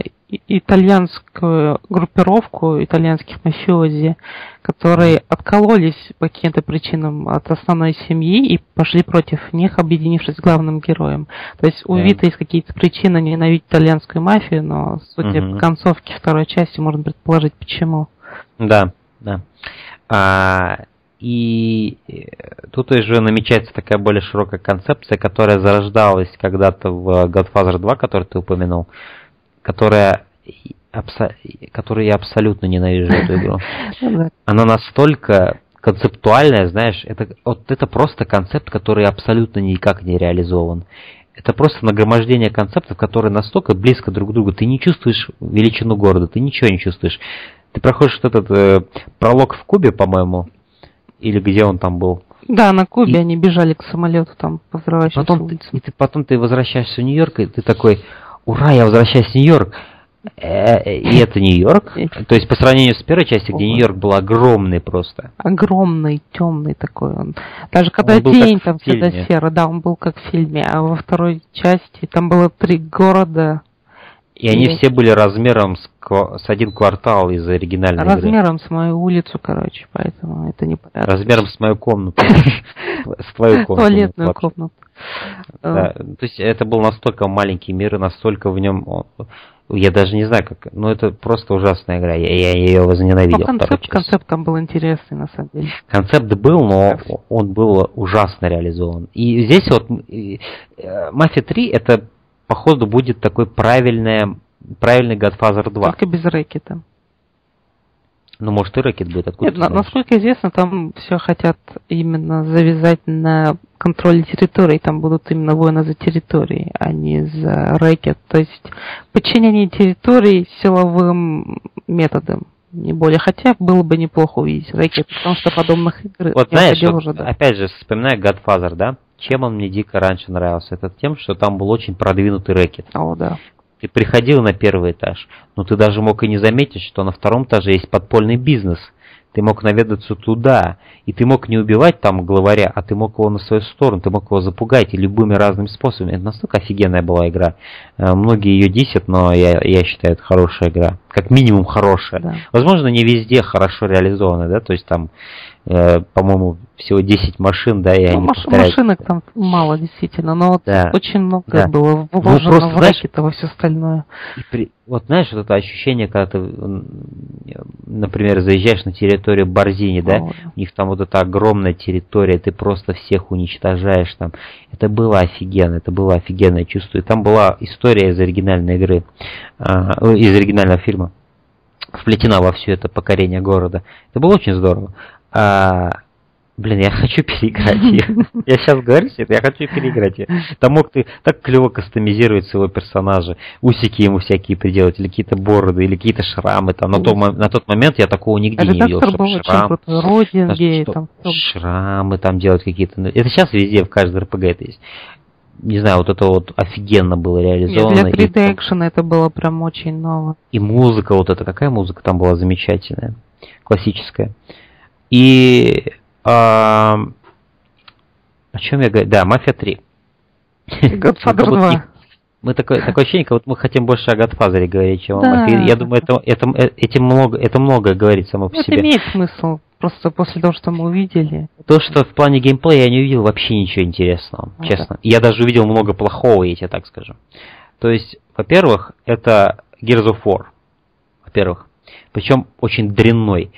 итальянскую 0.48 1.80
группировку 1.88 2.82
итальянских 2.82 3.44
мафиози, 3.44 4.16
которые 4.62 5.22
откололись 5.28 6.12
по 6.18 6.28
каким-то 6.28 6.62
причинам 6.62 7.28
от 7.28 7.50
основной 7.50 7.94
семьи 8.08 8.54
и 8.54 8.60
пошли 8.74 9.02
против 9.02 9.52
них, 9.52 9.78
объединившись 9.78 10.36
с 10.36 10.40
главным 10.40 10.80
героем. 10.80 11.26
То 11.58 11.66
есть 11.66 11.82
у 11.86 11.96
да. 11.96 12.02
Вита 12.02 12.26
есть 12.26 12.38
какие-то 12.38 12.72
причины 12.74 13.20
ненавидеть 13.20 13.64
итальянскую 13.68 14.22
мафию, 14.22 14.62
но 14.62 15.00
судя 15.14 15.42
угу. 15.42 15.54
по 15.54 15.58
концовке 15.58 16.14
второй 16.16 16.46
части 16.46 16.80
можно 16.80 17.02
предположить 17.02 17.54
почему. 17.54 18.08
Да, 18.58 18.92
да. 19.20 19.40
А, 20.08 20.84
и 21.20 21.98
э, 22.08 22.22
тут 22.70 22.90
уже 22.92 23.20
намечается 23.20 23.72
такая 23.74 23.98
более 23.98 24.22
широкая 24.22 24.58
концепция, 24.58 25.18
которая 25.18 25.60
зарождалась 25.60 26.30
когда-то 26.40 26.90
в 26.90 27.26
Godfather 27.26 27.78
2, 27.78 27.96
который 27.96 28.24
ты 28.24 28.38
упомянул, 28.38 28.88
которая 29.62 30.26
абсо... 30.92 31.30
которую 31.72 32.06
я 32.06 32.14
абсолютно 32.14 32.66
ненавижу 32.66 33.12
эту 33.12 33.34
игру. 33.36 33.58
Она 34.44 34.64
настолько 34.64 35.60
концептуальная, 35.80 36.68
знаешь, 36.68 37.02
это, 37.04 37.28
вот 37.44 37.70
это 37.70 37.86
просто 37.86 38.24
концепт, 38.24 38.70
который 38.70 39.06
абсолютно 39.06 39.60
никак 39.60 40.02
не 40.02 40.18
реализован. 40.18 40.84
Это 41.34 41.54
просто 41.54 41.84
нагромождение 41.86 42.50
концептов, 42.50 42.98
которые 42.98 43.32
настолько 43.32 43.74
близко 43.74 44.10
друг 44.10 44.30
к 44.30 44.32
другу. 44.32 44.52
Ты 44.52 44.66
не 44.66 44.78
чувствуешь 44.78 45.30
величину 45.40 45.96
города, 45.96 46.26
ты 46.26 46.38
ничего 46.38 46.68
не 46.68 46.78
чувствуешь. 46.78 47.18
Ты 47.72 47.80
проходишь 47.80 48.18
этот 48.22 48.50
э, 48.50 48.80
пролог 49.18 49.54
в 49.54 49.64
Кубе, 49.64 49.92
по-моему, 49.92 50.48
или 51.18 51.40
где 51.40 51.64
он 51.64 51.78
там 51.78 51.98
был. 51.98 52.22
Да, 52.46 52.72
на 52.72 52.84
Кубе 52.84 53.12
и... 53.12 53.16
они 53.16 53.36
бежали 53.36 53.74
к 53.74 53.82
самолету 53.84 54.32
там 54.36 54.60
по 54.70 54.80
потом 55.14 55.48
ты, 55.48 55.58
и 55.72 55.80
ты, 55.80 55.92
потом 55.96 56.24
ты 56.24 56.38
возвращаешься 56.38 57.00
в 57.00 57.04
Нью-Йорк, 57.04 57.40
и 57.40 57.46
ты 57.46 57.62
такой, 57.62 58.00
ура, 58.44 58.70
я 58.72 58.84
возвращаюсь 58.84 59.30
в 59.30 59.34
Нью-Йорк. 59.34 59.74
Э, 60.36 60.82
и 60.92 61.18
это 61.18 61.40
Нью-Йорк. 61.40 61.94
То 62.28 62.34
есть 62.34 62.46
по 62.48 62.54
сравнению 62.54 62.94
с 62.94 63.02
первой 63.02 63.24
частью, 63.24 63.56
где 63.56 63.66
Нью-Йорк 63.66 63.96
был 63.96 64.12
огромный 64.12 64.80
просто. 64.80 65.30
Огромный, 65.38 66.22
темный 66.32 66.74
такой 66.74 67.14
он. 67.14 67.34
Даже 67.72 67.90
когда 67.90 68.16
он 68.16 68.22
день 68.22 68.60
там 68.60 68.78
всегда 68.78 69.10
серо, 69.26 69.50
да, 69.50 69.66
он 69.66 69.80
был 69.80 69.96
как 69.96 70.16
в 70.16 70.30
фильме. 70.30 70.62
А 70.62 70.82
во 70.82 70.96
второй 70.96 71.42
части 71.52 72.06
там 72.10 72.28
было 72.28 72.50
три 72.50 72.78
города, 72.78 73.62
и 74.40 74.48
они 74.48 74.68
все 74.78 74.88
были 74.88 75.10
размером 75.10 75.76
с, 75.76 75.90
с 76.08 76.48
один 76.48 76.72
квартал 76.72 77.28
из 77.28 77.46
оригинальной 77.46 78.04
Размером 78.04 78.56
игры. 78.56 78.66
с 78.66 78.70
мою 78.70 78.98
улицу, 78.98 79.38
короче, 79.40 79.86
поэтому 79.92 80.48
это 80.48 80.64
не 80.64 80.76
понятно. 80.76 81.14
Размером 81.14 81.46
с 81.46 81.60
мою 81.60 81.76
комнату. 81.76 82.22
С 83.04 83.34
твою 83.34 83.66
комнату. 83.66 83.88
Туалетную 83.88 84.34
комнату. 84.34 84.72
То 85.60 86.16
есть 86.20 86.38
это 86.38 86.64
был 86.64 86.80
настолько 86.80 87.28
маленький 87.28 87.72
мир, 87.72 87.94
и 87.94 87.98
настолько 87.98 88.50
в 88.50 88.58
нем... 88.58 89.04
Я 89.72 89.92
даже 89.92 90.16
не 90.16 90.24
знаю, 90.24 90.44
как... 90.44 90.72
Ну, 90.72 90.88
это 90.88 91.12
просто 91.12 91.54
ужасная 91.54 92.00
игра. 92.00 92.14
Я, 92.14 92.34
я 92.34 92.52
ее 92.58 92.82
возненавидел. 92.82 93.44
концепт, 93.46 93.88
концепт 93.88 94.26
там 94.26 94.42
был 94.42 94.58
интересный, 94.58 95.16
на 95.16 95.28
самом 95.28 95.50
деле. 95.52 95.68
Концепт 95.86 96.26
был, 96.34 96.64
но 96.64 96.98
он 97.28 97.52
был 97.52 97.88
ужасно 97.94 98.46
реализован. 98.46 99.08
И 99.14 99.44
здесь 99.44 99.68
вот... 99.70 99.88
Э, 100.08 101.10
Мафия 101.12 101.42
3 101.42 101.68
это 101.68 102.08
походу 102.48 102.88
будет 102.88 103.20
такой 103.20 103.46
правильный, 103.46 104.36
правильный 104.80 105.16
Godfather 105.16 105.70
2. 105.70 105.92
Только 105.92 106.06
без 106.06 106.24
рэкета. 106.24 106.82
Ну, 108.40 108.52
может, 108.52 108.76
и 108.76 108.80
рэкет 108.80 109.12
будет. 109.12 109.28
Откуда 109.28 109.50
Нет, 109.50 109.70
насколько 109.70 110.18
известно, 110.18 110.50
там 110.50 110.92
все 110.94 111.18
хотят 111.18 111.58
именно 111.88 112.44
завязать 112.44 113.00
на 113.06 113.56
контроле 113.80 114.22
территории. 114.22 114.78
Там 114.78 115.00
будут 115.00 115.30
именно 115.30 115.56
войны 115.56 115.82
за 115.84 115.94
территорией, 115.94 116.70
а 116.78 116.92
не 116.92 117.24
за 117.24 117.78
рэкет. 117.78 118.18
То 118.28 118.38
есть 118.38 118.70
подчинение 119.12 119.68
территории 119.68 120.46
силовым 120.62 121.60
методом 121.88 122.46
не 122.72 122.92
более. 122.92 123.18
Хотя 123.18 123.56
было 123.58 123.82
бы 123.82 123.96
неплохо 123.96 124.40
увидеть 124.40 124.72
рэкет, 124.74 125.08
потому 125.08 125.34
что 125.34 125.50
подобных 125.50 126.04
игр 126.04 126.32
вот, 126.34 126.50
знаешь, 126.50 126.80
вот, 126.82 126.94
уже, 126.94 127.14
да. 127.14 127.24
опять 127.24 127.56
же, 127.56 127.68
вспоминая 127.68 128.16
Godfather, 128.16 128.74
да, 128.74 128.96
чем 129.18 129.42
он 129.42 129.54
мне 129.54 129.68
дико 129.68 129.98
раньше 129.98 130.30
нравился? 130.30 130.74
Это 130.74 130.90
тем, 130.90 131.16
что 131.16 131.34
там 131.34 131.58
был 131.58 131.70
очень 131.70 131.94
продвинутый 131.94 132.54
рэкет. 132.54 132.86
О, 132.94 133.14
да. 133.16 133.38
Ты 133.80 133.88
приходил 133.88 134.42
на 134.42 134.52
первый 134.52 134.92
этаж, 134.92 135.26
но 135.56 135.64
ты 135.64 135.76
даже 135.76 136.02
мог 136.02 136.22
и 136.22 136.28
не 136.28 136.36
заметить, 136.36 136.82
что 136.82 137.02
на 137.02 137.12
втором 137.12 137.44
этаже 137.44 137.72
есть 137.72 137.88
подпольный 137.88 138.36
бизнес. 138.36 138.78
Ты 139.32 139.42
мог 139.42 139.62
наведаться 139.62 140.16
туда, 140.16 140.78
и 141.06 141.12
ты 141.12 141.24
мог 141.24 141.48
не 141.48 141.56
убивать 141.56 142.00
там 142.00 142.26
главаря, 142.26 142.70
а 142.74 142.82
ты 142.82 142.96
мог 142.96 143.18
его 143.18 143.30
на 143.30 143.38
свою 143.38 143.62
сторону, 143.62 144.00
ты 144.00 144.10
мог 144.10 144.24
его 144.24 144.40
запугать 144.40 144.92
и 144.92 144.96
любыми 144.96 145.34
разными 145.34 145.68
способами. 145.68 146.14
Это 146.14 146.24
настолько 146.24 146.58
офигенная 146.58 147.02
была 147.02 147.28
игра. 147.28 147.54
Э, 147.96 148.14
многие 148.14 148.60
ее 148.60 148.68
десят, 148.68 149.06
но 149.06 149.32
я, 149.32 149.60
я 149.62 149.84
считаю, 149.84 150.14
это 150.14 150.22
хорошая 150.22 150.70
игра. 150.70 150.98
Как 151.08 151.30
минимум 151.30 151.64
хорошая. 151.64 152.20
Да. 152.20 152.34
Возможно, 152.52 152.88
не 152.88 153.04
везде 153.04 153.42
хорошо 153.42 153.86
реализована, 153.86 154.48
да, 154.48 154.60
то 154.60 154.72
есть 154.72 154.86
там 154.86 155.10
Э, 155.66 156.00
по-моему, 156.14 156.56
всего 156.76 157.00
10 157.00 157.38
машин, 157.38 157.82
да, 157.82 157.94
и 157.94 158.06
ну, 158.06 158.18
они 158.18 158.26
маш- 158.28 158.46
Машинок 158.46 159.04
там 159.04 159.22
мало, 159.34 159.78
действительно, 159.78 160.34
но 160.34 160.52
вот 160.52 160.62
да. 160.64 160.90
очень 160.94 161.20
много 161.20 161.44
да. 161.46 161.68
было 161.68 162.08
вложено 162.10 162.70
ну, 162.70 162.76
в 162.76 162.80
рэкет 162.80 163.12
во 163.18 163.30
все 163.30 163.46
остальное. 163.46 164.06
И 164.38 164.40
при, 164.50 164.72
вот 164.86 165.04
знаешь, 165.04 165.28
вот 165.30 165.40
это 165.40 165.54
ощущение, 165.54 166.08
когда 166.08 166.26
ты, 166.26 166.38
например, 167.86 168.40
заезжаешь 168.40 168.86
на 168.86 168.92
территорию 168.92 169.46
Борзини, 169.46 170.00
да, 170.00 170.20
у 170.22 170.58
них 170.58 170.72
там 170.72 170.88
вот 170.88 171.02
эта 171.02 171.20
огромная 171.20 171.74
территория, 171.74 172.38
ты 172.38 172.52
просто 172.52 172.94
всех 172.94 173.30
уничтожаешь 173.30 174.14
там. 174.14 174.32
Это 174.72 174.88
было 174.88 175.18
офигенно, 175.18 175.74
это 175.74 175.90
было 175.90 176.14
офигенное 176.14 176.64
чувство. 176.64 176.98
И 176.98 177.02
там 177.02 177.22
была 177.22 177.58
история 177.60 178.10
из 178.10 178.18
оригинальной 178.18 178.76
игры, 178.76 179.04
а, 179.58 179.92
из 180.14 180.34
оригинального 180.34 180.78
фильма 180.78 181.12
вплетена 181.92 182.40
во 182.40 182.52
все 182.52 182.72
это 182.72 182.88
покорение 182.88 183.40
города. 183.40 183.82
Это 184.10 184.20
было 184.20 184.34
очень 184.34 184.54
здорово. 184.54 184.94
А, 185.32 185.90
блин, 186.56 186.80
я 186.80 186.90
хочу 186.90 187.22
переиграть 187.24 187.82
ее. 187.82 188.26
Я 188.46 188.56
сейчас 188.56 188.82
говорю 188.82 189.08
себе, 189.10 189.36
я 189.36 189.40
хочу 189.40 189.72
переиграть 189.72 190.18
ее. 190.18 190.28
Там 190.58 190.74
мог 190.74 190.90
ты 190.90 191.06
так 191.22 191.40
клево 191.40 191.68
кастомизировать 191.68 192.46
своего 192.46 192.68
персонажа, 192.68 193.36
усики 193.60 194.02
ему 194.02 194.18
всякие 194.18 194.56
приделать, 194.56 194.98
или 194.98 195.08
какие-то 195.08 195.36
бороды, 195.36 195.84
или 195.84 195.96
какие-то 195.96 196.22
шрамы. 196.22 196.72
Там, 196.72 196.90
на, 196.90 197.00
то, 197.00 197.14
на 197.14 197.48
тот 197.48 197.68
момент 197.68 197.98
я 197.98 198.06
такого 198.06 198.38
нигде 198.38 198.66
не 198.66 198.80
видел, 198.80 199.00
чтобы 199.00 199.26
шрам, 199.42 199.78
Родинги, 199.86 200.84
там, 200.84 201.08
шрамы 201.24 202.18
там 202.18 202.38
делать 202.38 202.64
какие-то. 202.64 203.00
Это 203.00 203.28
сейчас 203.28 203.52
везде, 203.52 203.84
в 203.84 203.88
каждой 203.88 204.20
РПГ 204.22 204.44
это 204.44 204.64
есть 204.64 204.80
не 205.62 205.78
знаю, 205.80 205.98
вот 205.98 206.08
это 206.08 206.26
вот 206.26 206.52
офигенно 206.56 207.16
было 207.16 207.38
реализовано. 207.38 207.94
Нет, 207.94 208.12
для 208.14 208.26
3D 208.26 208.54
экшена 208.54 208.86
это 208.86 209.02
было 209.02 209.28
прям 209.28 209.62
очень 209.62 209.98
ново. 209.98 210.36
И 210.52 210.58
музыка 210.58 211.14
вот 211.14 211.30
эта, 211.30 211.44
какая 211.44 211.70
музыка 211.70 212.02
там 212.02 212.18
была 212.18 212.36
замечательная, 212.36 213.14
классическая. 213.64 214.32
И 215.10 215.84
а, 216.24 216.96
о 218.52 218.58
чем 218.58 218.80
я 218.80 218.90
говорю? 218.90 219.08
Да, 219.08 219.24
Мафия 219.24 219.52
3. 219.52 219.80
Godfather 220.68 221.44
2. 221.46 221.84
Мы 222.42 222.54
такое, 222.54 222.80
такое 222.86 223.04
ощущение, 223.04 223.26
как 223.26 223.32
вот 223.32 223.46
мы 223.46 223.54
хотим 223.56 223.84
больше 223.84 224.10
о 224.10 224.16
Godfather 224.16 224.66
говорить, 224.66 225.02
чем 225.02 225.20
Да. 225.20 225.30
о 225.30 225.36
Мафии. 225.40 225.68
Я 225.68 225.76
думаю, 225.76 226.02
это, 226.02 226.22
это, 226.24 226.48
э, 226.56 226.70
этим 226.76 227.04
много, 227.04 227.36
это 227.36 227.60
много 227.60 227.94
говорит 227.94 228.28
само 228.28 228.48
по 228.48 228.54
Это 228.54 228.64
себе. 228.64 228.80
имеет 228.80 229.02
смысл. 229.12 229.58
Просто 229.78 230.10
после 230.10 230.40
того, 230.40 230.52
что 230.54 230.70
мы 230.70 230.84
увидели. 230.86 231.48
То, 231.66 231.80
что 231.80 232.04
в 232.04 232.08
плане 232.14 232.40
геймплея 232.40 232.84
я 232.84 232.90
не 232.90 232.98
увидел 233.00 233.22
вообще 233.22 233.54
ничего 233.60 233.84
интересного, 233.84 234.52
Ну 234.58 234.64
честно. 234.64 234.98
Я 235.02 235.20
даже 235.20 235.42
увидел 235.42 235.66
много 235.66 235.92
плохого, 235.92 236.44
я 236.44 236.54
тебе 236.54 236.68
так 236.68 236.86
скажу. 236.86 237.14
То 237.78 237.88
есть, 237.90 238.16
во-первых, 238.36 238.92
это 239.06 239.62
Gears 239.82 240.06
of 240.06 240.22
War. 240.24 240.44
Во-первых. 241.24 241.66
Причем 242.12 242.46
очень 242.60 242.90
дрянной. 242.90 243.50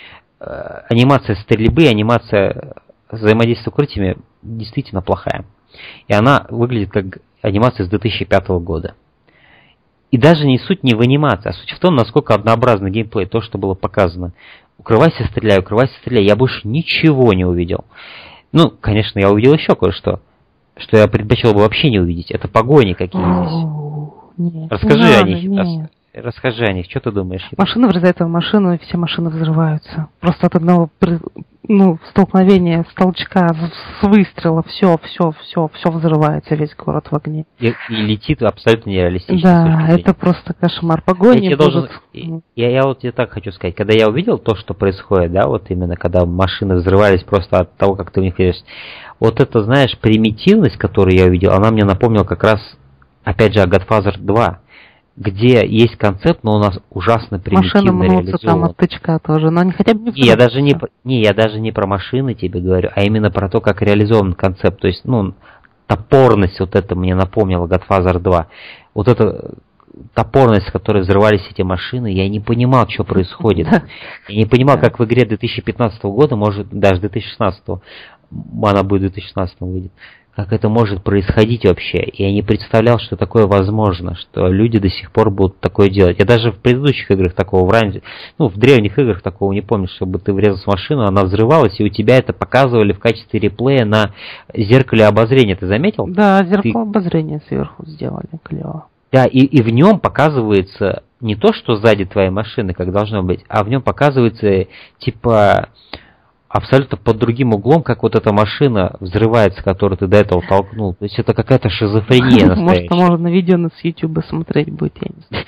Э, 0.45 0.83
Анимация 0.89 1.37
стрельбы, 1.37 1.87
анимация 1.87 2.75
взаимодействия 3.11 3.65
с 3.65 3.69
укрытиями 3.69 4.17
действительно 4.43 5.01
плохая. 5.01 5.45
И 6.09 6.13
она 6.13 6.47
выглядит 6.51 6.91
как 6.91 7.19
анимация 7.43 7.87
с 7.87 7.89
2005 7.89 8.49
года. 8.61 8.95
И 10.11 10.19
даже 10.19 10.45
не 10.47 10.59
суть 10.59 10.83
не 10.83 10.95
в 10.95 11.01
анимации, 11.01 11.51
а 11.51 11.53
суть 11.53 11.71
в 11.71 11.79
том, 11.79 11.95
насколько 11.95 12.35
однообразный 12.35 12.91
геймплей, 12.91 13.27
то, 13.27 13.41
что 13.41 13.57
было 13.57 13.75
показано. 13.75 14.33
Укрывайся, 14.79 15.25
стреляй, 15.31 15.61
укрывайся, 15.61 15.95
стреляй. 16.01 16.25
Я 16.25 16.37
больше 16.37 16.67
ничего 16.67 17.33
не 17.33 17.45
увидел. 17.45 17.85
Ну, 18.51 18.71
конечно, 18.71 19.19
я 19.21 19.31
увидел 19.31 19.55
еще 19.55 19.75
кое-что, 19.75 20.21
что 20.77 20.97
я 20.99 21.07
предпочел 21.09 21.55
бы 21.55 21.61
вообще 21.61 21.89
не 21.89 22.01
увидеть. 22.01 22.31
Это 22.31 22.49
погони 22.49 22.93
какие 22.95 23.23
здесь. 23.23 24.53
Нет, 24.53 24.73
Расскажи 24.73 24.99
не 24.99 25.15
о 25.15 25.23
них. 25.23 25.45
нет. 25.45 25.91
Рас- 26.15 26.25
Расскажи 26.25 26.65
о 26.65 26.73
них, 26.73 26.87
что 26.89 27.01
ты 27.01 27.11
думаешь? 27.11 27.49
Машина 27.57 27.89
врезается 27.89 28.25
в 28.25 28.29
машину, 28.29 28.75
и 28.75 28.79
все 28.79 28.97
машины 28.97 29.31
взрываются. 29.31 30.09
Просто 30.21 30.47
от 30.47 30.57
одного 30.57 30.91
ну, 31.69 31.99
столкновения, 32.11 32.85
с 32.91 32.95
толчка, 32.95 33.49
с- 33.49 34.03
выстрела, 34.07 34.63
все, 34.65 34.99
все, 35.05 35.33
все, 35.41 35.71
все 35.73 35.91
взрывается, 35.91 36.55
весь 36.55 36.75
город 36.75 37.07
в 37.11 37.15
огне. 37.15 37.47
И, 37.61 37.69
и 37.69 37.95
летит 37.95 38.43
абсолютно 38.43 38.91
нереалистично. 38.91 39.87
Да, 39.89 39.95
это 39.95 40.13
просто 40.15 40.55
кошмар. 40.55 40.99
Я, 40.99 41.15
Погони 41.15 41.47
тебе 41.47 41.57
будут. 41.57 41.91
должен, 42.13 42.43
я, 42.57 42.71
я 42.71 42.83
вот 42.83 43.01
тебе 43.01 43.13
так 43.13 43.31
хочу 43.31 43.53
сказать, 43.53 43.77
когда 43.77 43.95
я 43.95 44.09
увидел 44.09 44.39
то, 44.39 44.57
что 44.57 44.75
происходит, 44.75 45.33
да, 45.33 45.47
вот 45.47 45.71
именно 45.71 45.97
когда 45.97 46.27
машины 46.27 46.75
взрывались 46.77 47.23
просто 47.23 47.59
от 47.59 47.77
того, 47.77 47.95
как 47.95 48.11
ты 48.11 48.21
в 48.21 48.25
них 48.25 48.39
веришь, 48.39 48.63
вот 49.21 49.41
это, 49.41 49.63
знаешь, 49.63 49.97
примитивность, 49.99 50.77
которую 50.77 51.17
я 51.17 51.27
увидел, 51.27 51.53
она 51.53 51.71
мне 51.71 51.85
напомнила 51.85 52.25
как 52.25 52.43
раз, 52.43 52.61
опять 53.23 53.55
же, 53.55 53.61
о 53.61 53.67
Godfather 53.67 54.19
2, 54.19 54.59
где 55.17 55.67
есть 55.67 55.97
концепт, 55.97 56.43
но 56.43 56.57
у 56.57 56.59
нас 56.59 56.79
ужасно 56.91 57.39
Машины 57.39 57.43
примитивно 57.43 57.93
мнутся 57.93 58.39
там 58.39 58.65
от 58.65 58.77
тычка 58.77 59.19
тоже, 59.19 59.51
но 59.51 59.61
они 59.61 59.73
хотя 59.73 59.95
бы 59.95 60.11
не 60.11 60.13
Не, 60.13 60.27
я 60.27 60.37
даже 60.37 60.63
не, 60.63 60.75
не, 61.05 61.23
я 61.23 61.35
даже 61.35 61.61
не 61.61 61.71
про 61.71 61.87
машины 61.87 62.35
тебе 62.35 62.61
говорю, 62.61 62.91
а 62.95 63.03
именно 63.03 63.31
про 63.31 63.49
то, 63.49 63.61
как 63.61 63.83
реализован 63.83 64.33
концепт. 64.33 64.81
То 64.81 64.89
есть, 64.89 65.05
ну, 65.05 65.35
топорность 65.87 66.59
вот 66.61 66.75
это 66.75 66.97
мне 66.97 67.15
напомнила 67.15 67.67
Godfather 67.67 68.19
2. 68.19 68.47
Вот 68.95 69.09
эта 69.09 69.55
топорность, 70.15 70.69
с 70.69 70.73
которой 70.73 71.03
взрывались 71.03 71.47
эти 71.51 71.63
машины, 71.63 72.13
я 72.13 72.29
не 72.29 72.41
понимал, 72.41 72.89
что 72.89 73.05
происходит. 73.05 73.69
Я 74.29 74.37
не 74.37 74.47
понимал, 74.47 74.79
как 74.79 74.99
в 74.99 75.05
игре 75.05 75.27
2015 75.27 76.03
года, 76.05 76.37
может, 76.37 76.69
даже 76.71 77.01
2016, 77.01 77.63
она 78.63 78.83
будет 78.83 79.13
2016 79.13 79.57
выйдет, 79.61 79.93
как 80.35 80.53
это 80.53 80.69
может 80.69 81.03
происходить 81.03 81.65
вообще. 81.65 82.09
Я 82.15 82.33
не 82.33 82.43
представлял, 82.43 82.99
что 82.99 83.17
такое 83.17 83.47
возможно, 83.47 84.15
что 84.15 84.49
люди 84.49 84.79
до 84.79 84.89
сих 84.89 85.13
пор 85.13 85.31
будут 85.31 85.61
такое 85.61 85.91
делать. 85.91 86.19
Я 86.19 86.25
даже 86.25 86.53
в 86.53 86.59
предыдущих 86.59 87.11
играх 87.11 87.35
такого, 87.35 87.67
в 87.67 87.71
ранних, 87.71 88.03
ну, 88.39 88.49
в 88.49 88.57
древних 88.57 88.99
играх 88.99 89.21
такого 89.21 89.53
не 89.53 89.61
помню, 89.61 89.89
чтобы 89.89 90.19
ты 90.19 90.33
врезался 90.33 90.65
в 90.65 90.69
машину, 90.69 91.03
она 91.03 91.25
взрывалась, 91.25 91.79
и 91.79 91.85
у 91.85 91.89
тебя 91.89 92.17
это 92.17 92.33
показывали 92.33 92.93
в 92.93 92.99
качестве 92.99 93.41
реплея 93.41 93.85
на 93.85 94.13
зеркале 94.55 95.05
обозрения. 95.05 95.55
Ты 95.55 95.67
заметил? 95.67 96.07
Да, 96.07 96.43
зеркало 96.45 96.83
обозрения 96.83 97.43
сверху 97.49 97.85
сделали, 97.87 98.29
клево. 98.43 98.87
Да, 99.13 99.27
и, 99.27 99.41
и 99.41 99.61
в 99.61 99.69
нем 99.69 100.01
показывается 100.01 101.03
не 101.21 101.37
то, 101.37 101.53
что 101.53 101.77
сзади 101.77 102.07
твоей 102.07 102.31
машины, 102.31 102.73
как 102.73 102.91
должно 102.91 103.23
быть, 103.23 103.45
а 103.49 103.63
в 103.63 103.69
нем 103.69 103.83
показывается 103.83 104.67
типа 104.99 105.69
абсолютно 106.53 106.99
под 106.99 107.17
другим 107.17 107.55
углом, 107.55 107.83
как 107.83 108.03
вот 108.03 108.15
эта 108.15 108.33
машина 108.33 108.97
взрывается, 109.01 109.63
которую 109.63 109.97
ты 109.97 110.07
до 110.07 110.19
этого 110.19 110.43
толкнул. 110.47 110.95
То 110.95 111.05
есть 111.05 111.19
это 111.19 111.33
какая-то 111.33 111.71
шизофрения 111.71 112.47
Может, 112.47 112.59
настоящая. 112.59 112.95
можно 112.95 113.29
видео 113.29 113.57
на 113.57 113.71
YouTube 113.83 114.25
смотреть 114.29 114.71
будет, 114.71 114.95
я 115.01 115.11
не 115.15 115.23
знаю. 115.29 115.45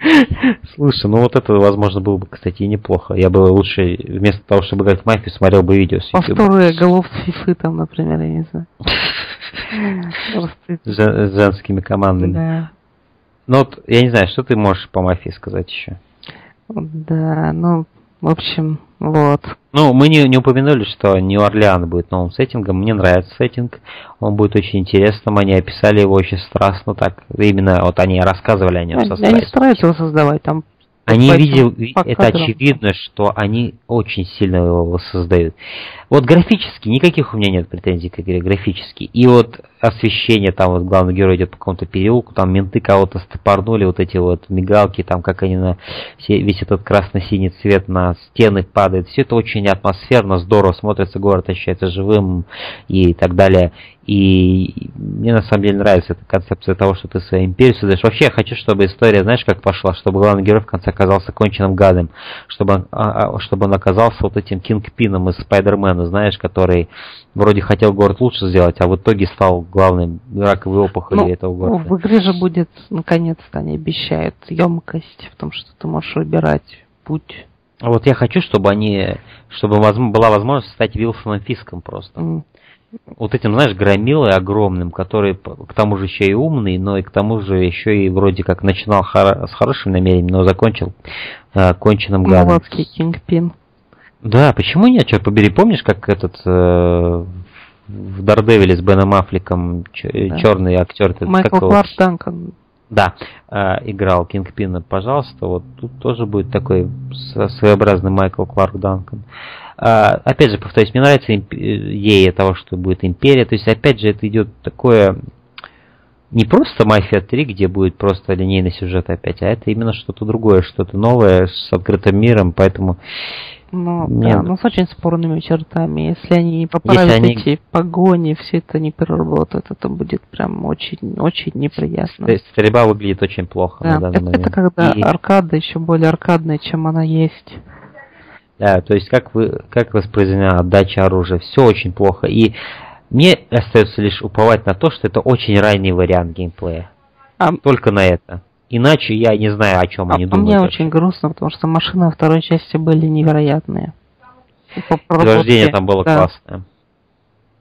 Слушай, 0.74 1.08
ну 1.08 1.18
вот 1.18 1.36
это, 1.36 1.52
возможно, 1.54 2.00
было 2.00 2.18
бы, 2.18 2.26
кстати, 2.26 2.62
и 2.62 2.68
неплохо. 2.68 3.14
Я 3.14 3.30
бы 3.30 3.38
лучше, 3.38 3.96
вместо 4.04 4.40
того, 4.42 4.62
чтобы 4.62 4.84
играть 4.84 5.02
в 5.02 5.06
мафию, 5.06 5.30
смотрел 5.30 5.62
бы 5.62 5.76
видео 5.76 6.00
с 6.00 6.12
YouTube. 6.12 6.36
Повторы 6.36 6.72
голов 6.74 7.06
фифы 7.24 7.54
там, 7.54 7.76
например, 7.76 8.20
я 8.20 8.28
не 8.28 8.46
знаю. 8.50 8.66
С 10.84 11.34
женскими 11.34 11.80
командами. 11.80 12.32
Да. 12.32 12.70
Ну 13.46 13.58
вот, 13.58 13.82
я 13.86 14.02
не 14.02 14.10
знаю, 14.10 14.28
что 14.28 14.42
ты 14.42 14.56
можешь 14.56 14.88
по 14.90 15.00
мафии 15.00 15.30
сказать 15.30 15.70
еще? 15.70 15.96
Да, 16.68 17.52
ну, 17.52 17.86
в 18.20 18.28
общем, 18.28 18.80
вот. 18.98 19.42
Ну, 19.72 19.92
мы 19.92 20.08
не, 20.08 20.24
не 20.28 20.38
упомянули, 20.38 20.84
что 20.84 21.18
Нью-Орлеан 21.18 21.88
будет 21.88 22.10
новым 22.10 22.32
сеттингом. 22.32 22.78
Мне 22.78 22.94
нравится 22.94 23.32
сеттинг. 23.36 23.80
Он 24.18 24.34
будет 24.34 24.56
очень 24.56 24.80
интересным. 24.80 25.38
Они 25.38 25.54
описали 25.54 26.00
его 26.00 26.14
очень 26.14 26.38
страстно 26.38 26.94
так. 26.94 27.22
Именно 27.36 27.80
вот 27.82 28.00
они 28.00 28.20
рассказывали 28.20 28.78
о 28.78 28.84
нем 28.84 28.98
Они 28.98 29.06
страстью. 29.06 29.46
стараются 29.48 29.86
его 29.86 29.94
создавать 29.94 30.42
там. 30.42 30.64
Они 31.08 31.30
видел, 31.32 31.74
это 31.94 32.26
очевидно, 32.26 32.92
что 32.92 33.32
они 33.34 33.74
очень 33.86 34.26
сильно 34.38 34.56
его 34.56 34.84
воссоздают. 34.84 35.54
Вот 36.10 36.24
графически, 36.24 36.88
никаких 36.88 37.34
у 37.34 37.36
меня 37.36 37.50
нет 37.50 37.68
претензий 37.68 38.08
к 38.08 38.20
игре, 38.20 38.40
графически. 38.40 39.04
И 39.04 39.26
вот 39.26 39.60
освещение, 39.80 40.52
там 40.52 40.72
вот 40.72 40.82
главный 40.82 41.14
герой 41.14 41.36
идет 41.36 41.50
по 41.50 41.56
какому-то 41.56 41.86
переулку, 41.86 42.34
там 42.34 42.52
менты 42.52 42.80
кого-то 42.80 43.18
стопорнули, 43.20 43.84
вот 43.84 44.00
эти 44.00 44.16
вот 44.16 44.48
мигалки, 44.48 45.02
там 45.02 45.22
как 45.22 45.42
они 45.42 45.56
на 45.56 45.78
все, 46.18 46.40
весь 46.40 46.62
этот 46.62 46.82
красно-синий 46.82 47.50
цвет 47.62 47.88
на 47.88 48.14
стены 48.28 48.62
падает. 48.62 49.08
Все 49.08 49.22
это 49.22 49.34
очень 49.34 49.66
атмосферно, 49.66 50.38
здорово 50.38 50.72
смотрится, 50.72 51.18
город 51.18 51.48
ощущается 51.48 51.88
живым 51.88 52.44
и 52.88 53.14
так 53.14 53.34
далее. 53.34 53.72
И 54.08 54.88
мне 54.94 55.34
на 55.34 55.42
самом 55.42 55.64
деле 55.64 55.78
нравится 55.80 56.14
эта 56.14 56.24
концепция 56.24 56.74
того, 56.74 56.94
что 56.94 57.08
ты 57.08 57.20
свою 57.20 57.44
империю 57.44 57.74
создаешь. 57.74 58.02
Вообще 58.02 58.24
я 58.24 58.30
хочу, 58.30 58.54
чтобы 58.56 58.86
история, 58.86 59.22
знаешь, 59.22 59.44
как 59.44 59.60
пошла, 59.60 59.92
чтобы 59.92 60.20
главный 60.20 60.42
герой 60.42 60.62
в 60.62 60.66
конце 60.66 60.88
оказался 60.88 61.30
конченным 61.30 61.74
гадом, 61.74 62.08
чтобы 62.46 62.72
он, 62.76 62.86
а, 62.90 63.28
а, 63.28 63.38
чтобы 63.40 63.66
он 63.66 63.74
оказался 63.74 64.16
вот 64.22 64.38
этим 64.38 64.60
кингпином 64.60 65.28
из 65.28 65.36
Спайдермена, 65.36 66.06
знаешь, 66.06 66.38
который 66.38 66.88
вроде 67.34 67.60
хотел 67.60 67.92
город 67.92 68.22
лучше 68.22 68.48
сделать, 68.48 68.80
а 68.80 68.88
в 68.88 68.96
итоге 68.96 69.26
стал 69.26 69.60
главным 69.60 70.20
раковой 70.34 70.86
опухолью 70.86 71.26
Ну, 71.26 71.30
этого 71.30 71.54
города. 71.54 71.84
в 71.84 71.98
игре 72.00 72.22
же 72.22 72.32
будет, 72.32 72.70
наконец-то, 72.88 73.58
они 73.58 73.74
обещают 73.74 74.36
емкость 74.48 75.28
в 75.30 75.36
том, 75.36 75.52
что 75.52 75.68
ты 75.78 75.86
можешь 75.86 76.16
выбирать 76.16 76.78
путь. 77.04 77.44
А 77.80 77.90
Вот 77.90 78.06
я 78.06 78.14
хочу, 78.14 78.40
чтобы 78.40 78.70
они, 78.70 79.16
чтобы 79.50 79.78
была 79.78 80.30
возможность 80.30 80.72
стать 80.72 80.96
Вилсоном 80.96 81.40
Фиском 81.40 81.82
просто. 81.82 82.18
М. 82.18 82.44
Вот 83.18 83.34
этим, 83.34 83.52
знаешь, 83.52 83.76
громилой 83.76 84.30
огромным, 84.30 84.90
который 84.90 85.34
к 85.34 85.74
тому 85.74 85.98
же 85.98 86.04
еще 86.04 86.24
и 86.24 86.32
умный, 86.34 86.78
но 86.78 86.96
и 86.96 87.02
к 87.02 87.10
тому 87.10 87.40
же 87.40 87.58
еще 87.62 87.96
и 88.04 88.08
вроде 88.08 88.42
как 88.42 88.62
начинал 88.62 89.02
хоро- 89.02 89.46
с 89.46 89.52
хорошим 89.52 89.92
намерением, 89.92 90.28
но 90.28 90.44
закончил 90.44 90.94
э, 91.54 91.74
конченным 91.74 92.24
гадом. 92.24 92.48
Молодский 92.48 92.84
кингпин. 92.84 93.52
Да, 94.22 94.52
почему 94.54 94.86
нет? 94.86 95.06
Черт 95.06 95.22
побери, 95.22 95.50
помнишь, 95.50 95.82
как 95.82 96.08
этот 96.08 96.34
э, 96.46 97.24
в 97.88 98.22
Дардевиле 98.22 98.74
с 98.76 98.80
Беном 98.80 99.12
Аффлеком 99.14 99.84
ч- 99.92 100.28
Да. 100.30 100.38
черный 100.38 100.76
актер? 100.76 101.10
этот, 101.10 101.28
Майкл? 101.28 101.58
Кларк 101.58 101.88
Данкан. 101.98 102.52
Да, 102.88 103.14
э, 103.50 103.90
играл 103.90 104.24
Кингпина, 104.24 104.80
пожалуйста. 104.80 105.46
Вот 105.46 105.62
тут 105.78 105.90
тоже 106.00 106.24
будет 106.24 106.50
такой 106.50 106.88
своеобразный 107.58 108.10
Майкл 108.10 108.44
Кларк 108.46 108.76
Данкан. 108.76 109.24
А, 109.24 109.67
опять 109.78 110.50
же, 110.50 110.58
повторюсь, 110.58 110.92
мне 110.92 111.02
нравится 111.02 111.34
идея 111.34 112.32
того, 112.32 112.54
что 112.54 112.76
будет 112.76 113.04
империя. 113.04 113.44
То 113.44 113.54
есть, 113.54 113.68
опять 113.68 114.00
же, 114.00 114.08
это 114.08 114.26
идет 114.26 114.48
такое 114.62 115.18
не 116.30 116.44
просто 116.44 116.86
Мафия 116.86 117.20
3, 117.20 117.44
где 117.44 117.68
будет 117.68 117.96
просто 117.96 118.34
линейный 118.34 118.72
сюжет 118.72 119.08
опять, 119.08 119.40
а 119.40 119.46
это 119.46 119.70
именно 119.70 119.94
что-то 119.94 120.24
другое, 120.26 120.60
что-то 120.62 120.98
новое 120.98 121.46
с 121.46 121.68
открытым 121.72 122.20
миром, 122.20 122.52
поэтому 122.52 122.98
Ну, 123.70 124.06
Нет. 124.08 124.32
да, 124.32 124.42
но 124.42 124.56
с 124.56 124.64
очень 124.64 124.86
спорными 124.88 125.40
чертами. 125.40 126.16
Если 126.22 126.34
они 126.34 126.58
не 126.60 126.66
поправят 126.66 127.12
они- 127.12 127.32
эти 127.34 127.60
погони, 127.70 128.34
все 128.34 128.58
это 128.58 128.78
не 128.78 128.92
переработают, 128.92 129.66
это 129.70 129.88
будет 129.90 130.22
прям 130.22 130.64
очень, 130.64 130.98
очень 131.18 131.52
неприятно. 131.54 132.26
то 132.26 132.32
есть 132.32 132.46
стрельба 132.52 132.86
выглядит 132.86 133.22
очень 133.22 133.46
плохо 133.46 133.84
Да, 133.84 133.90
на 133.94 134.00
данный 134.00 134.16
это, 134.16 134.24
момент. 134.24 134.40
это 134.46 134.50
когда 134.50 134.90
И- 134.92 135.02
аркада 135.02 135.56
еще 135.56 135.78
более 135.78 136.08
аркадная, 136.08 136.58
чем 136.58 136.86
она 136.86 137.02
есть. 137.02 137.54
Да, 138.58 138.80
то 138.80 138.94
есть 138.94 139.08
как 139.08 139.34
вы 139.34 139.60
как 139.70 139.94
воспроизведена 139.94 140.58
отдача 140.58 141.04
оружия, 141.04 141.38
все 141.38 141.64
очень 141.64 141.92
плохо. 141.92 142.26
И 142.26 142.54
мне 143.10 143.38
остается 143.50 144.02
лишь 144.02 144.20
уповать 144.22 144.66
на 144.66 144.74
то, 144.74 144.90
что 144.90 145.06
это 145.06 145.20
очень 145.20 145.58
ранний 145.58 145.92
вариант 145.92 146.36
геймплея. 146.36 146.90
А, 147.38 147.52
Только 147.52 147.92
на 147.92 148.04
это. 148.04 148.42
Иначе 148.68 149.14
я 149.14 149.36
не 149.36 149.50
знаю, 149.50 149.80
о 149.80 149.86
чем 149.86 150.10
а 150.10 150.16
они 150.16 150.26
думают. 150.26 150.46
мне 150.46 150.60
очень 150.60 150.88
грустно, 150.90 151.30
потому 151.30 151.50
что 151.50 151.66
машины 151.66 152.06
во 152.06 152.10
второй 152.10 152.42
части 152.42 152.76
были 152.76 153.06
невероятные. 153.06 153.94
По 154.88 154.98
проработке, 154.98 155.68
там 155.68 155.86
было 155.86 156.04
да, 156.04 156.16
классное. 156.16 156.62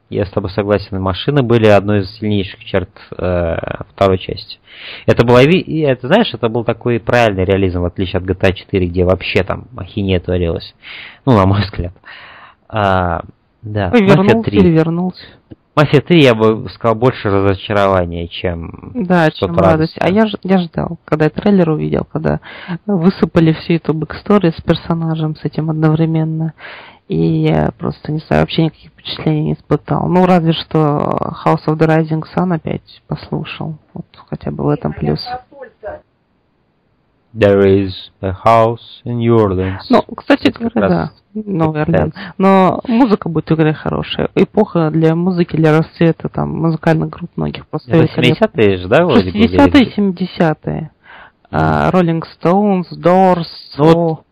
Я 0.10 0.26
с 0.26 0.30
тобой 0.30 0.49
согласен. 0.51 1.01
Машины 1.01 1.43
были 1.43 1.68
одной 1.68 2.01
из 2.01 2.12
сильнейших 2.18 2.64
черт 2.64 2.89
э, 3.18 3.55
второй 3.91 4.18
части. 4.18 4.58
Это 5.05 5.26
было, 5.26 5.41
и 5.43 5.80
это 5.82 6.08
знаешь, 6.08 6.34
это 6.34 6.47
был 6.47 6.64
такой 6.64 6.99
правильный 6.99 7.43
реализм, 7.43 7.82
в 7.82 7.86
отличие 7.86 8.20
от 8.20 8.26
GTA 8.26 8.53
4, 8.53 8.88
где 8.88 9.03
вообще 9.03 9.43
там 9.43 9.66
ахинея 9.76 10.22
творилась. 10.22 10.74
Ну, 11.26 11.34
на 11.34 11.45
мой 11.45 11.62
взгляд. 11.64 11.93
А, 12.70 13.24
да. 13.62 13.91
Ой, 13.93 14.01
вернулся 14.01 14.49
или 14.49 14.70
вернулся. 14.70 15.24
Мафия 15.78 16.01
3, 16.01 16.24
я 16.24 16.34
бы 16.34 16.68
сказал, 16.72 16.95
больше 16.95 17.30
разочарования, 17.30 18.28
чем 18.28 18.93
Да, 18.95 19.30
чем 19.30 19.55
радость. 19.55 19.95
А 19.99 20.10
я, 20.10 20.26
я 20.41 20.58
ждал, 20.58 20.97
когда 21.05 21.26
я 21.26 21.30
трейлер 21.30 21.70
увидел, 21.70 22.03
когда 22.12 22.39
высыпали 22.88 23.53
всю 23.53 23.74
эту 23.74 23.93
backstory 23.93 24.50
с 24.58 24.62
персонажем, 24.64 25.36
с 25.36 25.45
этим 25.45 25.70
одновременно. 25.70 26.53
И 27.08 27.16
я 27.16 27.72
просто, 27.78 28.12
не 28.12 28.20
знаю, 28.20 28.43
вообще 28.43 28.66
никаких 28.66 28.91
впечатлений 28.91 29.41
не 29.41 29.53
испытал. 29.53 30.08
Ну, 30.08 30.26
разве 30.26 30.51
что 30.53 31.36
House 31.45 31.66
of 31.68 31.78
the 31.78 31.88
Rising 31.88 32.24
Sun 32.36 32.53
опять 32.53 33.01
послушал. 33.08 33.78
Вот 33.93 34.05
хотя 34.30 34.51
бы 34.51 34.66
в 34.66 34.70
этом 34.70 34.93
плюс. 34.93 35.26
There 37.34 37.62
is 37.66 37.91
a 38.22 38.32
house 38.45 39.03
in 39.05 39.18
New 39.18 39.36
Orleans. 39.36 39.82
Ну, 39.89 40.01
кстати 40.01 40.51
говоря, 40.51 40.89
да, 40.89 41.12
Новый 41.34 41.84
Орлеан. 41.84 42.14
Но 42.38 42.82
музыка 42.88 43.30
будет 43.30 43.49
в 43.49 43.53
игре 43.53 43.74
хорошая. 43.74 44.30
Эпоха 44.34 44.89
для 44.89 45.14
музыки, 45.14 45.55
для 45.55 45.78
расцвета 45.78 46.30
там 46.30 46.49
музыкальных 46.49 47.10
групп 47.10 47.30
многих 47.36 47.68
поставили. 47.68 48.10
70-е 48.18 48.78
же, 48.78 48.88
да, 48.88 49.05
вроде 49.05 49.30
60-е, 49.30 49.93
70-е. 49.95 50.91
Rolling 51.51 52.24
Stones, 52.41 52.86
Doors, 52.97 53.45
ну, 53.78 53.93
вот, 53.93 54.26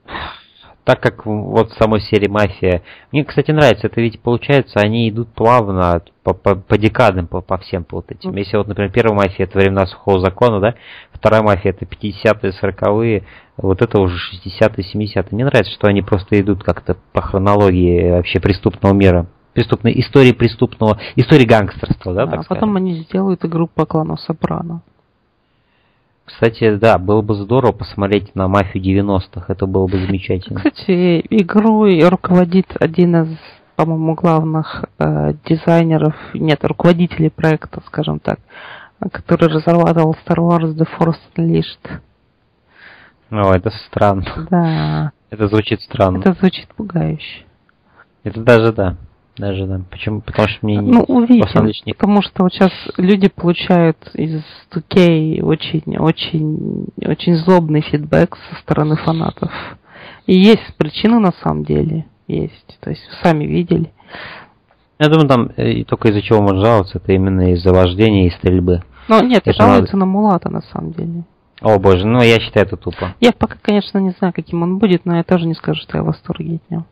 так 0.86 1.02
как 1.02 1.26
вот 1.26 1.72
в 1.72 1.78
самой 1.78 2.00
серии 2.00 2.28
Мафия. 2.28 2.84
Мне, 3.12 3.26
кстати, 3.26 3.50
нравится, 3.50 3.88
это 3.88 4.00
ведь 4.00 4.22
получается, 4.22 4.80
они 4.80 5.10
идут 5.10 5.30
плавно 5.30 6.02
по, 6.24 6.34
по, 6.34 6.56
по 6.56 6.78
декадам, 6.78 7.28
по, 7.28 7.42
по 7.42 7.58
всем 7.58 7.84
по 7.84 7.98
вот 7.98 8.12
этим. 8.12 8.36
Если 8.36 8.56
вот, 8.56 8.68
например, 8.68 8.92
первая 8.92 9.16
мафия 9.16 9.46
это 9.46 9.58
времена 9.58 9.88
сухого 9.88 10.20
закона, 10.20 10.60
да, 10.60 10.76
вторая 11.12 11.42
мафия 11.42 11.72
это 11.72 11.86
50-е, 11.86 12.54
40-е, 12.62 13.24
вот 13.58 13.82
это 13.82 14.00
уже 14.00 14.16
60-е, 14.16 14.86
70-е. 14.94 15.26
Мне 15.32 15.46
нравится, 15.46 15.74
что 15.74 15.88
они 15.88 16.04
просто 16.04 16.40
идут 16.40 16.64
как-то 16.64 16.96
по 17.14 17.22
хронологии 17.22 18.12
вообще 18.12 18.40
преступного 18.40 18.94
мира 18.94 19.28
преступной 19.54 19.98
истории 20.02 20.34
преступного, 20.34 21.00
истории 21.16 21.46
гангстерства, 21.46 22.14
да, 22.14 22.24
а, 22.24 22.28
так 22.28 22.42
А 22.42 22.44
потом 22.44 22.76
они 22.76 23.04
сделают 23.04 23.44
игру 23.46 23.68
по 23.74 23.86
клану 23.86 24.18
Сопрано. 24.18 24.82
Кстати, 26.26 26.76
да, 26.76 26.98
было 26.98 27.22
бы 27.22 27.36
здорово 27.36 27.72
посмотреть 27.72 28.36
на 28.36 28.48
мафию 28.48 28.84
90-х, 28.84 29.46
это 29.48 29.68
было 29.68 29.88
бы 29.88 30.00
замечательно. 30.00 30.58
Кстати, 30.58 31.20
игрой 31.30 32.00
руководит 32.08 32.76
один 32.80 33.16
из, 33.16 33.38
по-моему, 33.76 34.16
главных 34.16 34.86
э, 34.98 35.34
дизайнеров, 35.46 36.16
нет, 36.34 36.66
руководителей 36.66 37.30
проекта, 37.30 37.82
скажем 37.86 38.20
так, 38.20 38.40
который 39.12 39.50
разрабатывал 39.50 40.16
Star 40.26 40.38
Wars 40.38 40.76
The 40.76 40.88
Force 40.98 41.20
Unleashed. 41.38 42.00
О, 43.30 43.54
это 43.54 43.70
странно. 43.88 44.48
Да. 44.50 45.12
Это 45.30 45.48
звучит 45.48 45.82
странно. 45.82 46.20
Это 46.20 46.34
звучит 46.34 46.68
пугающе. 46.76 47.46
Это 48.24 48.42
даже 48.42 48.72
да. 48.74 48.96
Даже 49.38 49.66
да. 49.66 49.82
Почему? 49.92 50.22
Потому 50.22 50.48
что 50.48 50.66
мне 50.66 50.80
ну, 50.80 51.02
увидим, 51.02 51.66
не... 51.86 51.94
Потому 51.94 52.22
что 52.22 52.44
вот 52.44 52.54
сейчас 52.54 52.72
люди 52.98 53.28
получают 53.28 53.98
из 54.14 54.42
2K 54.74 55.42
очень, 55.42 55.98
очень, 55.98 56.88
очень 57.06 57.36
злобный 57.36 57.82
фидбэк 57.82 58.38
со 58.50 58.62
стороны 58.62 58.96
фанатов. 58.96 59.52
И 60.26 60.38
есть 60.38 60.76
причина 60.78 61.20
на 61.20 61.34
самом 61.44 61.66
деле. 61.66 62.06
Есть. 62.28 62.78
То 62.80 62.90
есть 62.90 63.04
сами 63.22 63.46
видели. 63.46 63.92
Я 65.00 65.10
думаю, 65.10 65.28
там 65.28 65.52
э, 65.58 65.72
и 65.72 65.84
только 65.84 66.10
из-за 66.10 66.22
чего 66.22 66.42
можно 66.42 66.62
жаловаться, 66.62 67.00
это 67.00 67.12
именно 67.12 67.54
из-за 67.54 67.74
вождения 67.74 68.28
и 68.28 68.32
стрельбы. 68.32 68.84
Ну 69.10 69.22
нет, 69.22 69.44
это 69.46 69.54
жалуются 69.54 69.98
надо... 69.98 70.06
на 70.06 70.06
Мулата 70.06 70.50
на 70.50 70.62
самом 70.62 70.94
деле. 70.94 71.26
О 71.62 71.78
боже, 71.80 72.08
ну 72.08 72.22
я 72.22 72.40
считаю 72.40 72.66
это 72.66 72.78
тупо. 72.78 73.16
Я 73.20 73.32
пока, 73.32 73.58
конечно, 73.62 73.98
не 73.98 74.12
знаю, 74.12 74.34
каким 74.34 74.64
он 74.64 74.78
будет, 74.78 75.06
но 75.06 75.18
я 75.18 75.24
тоже 75.24 75.46
не 75.46 75.54
скажу, 75.54 75.82
что 75.82 75.98
я 75.98 76.04
в 76.04 76.08
восторге 76.08 76.56
от 76.56 76.72
него. 76.72 76.86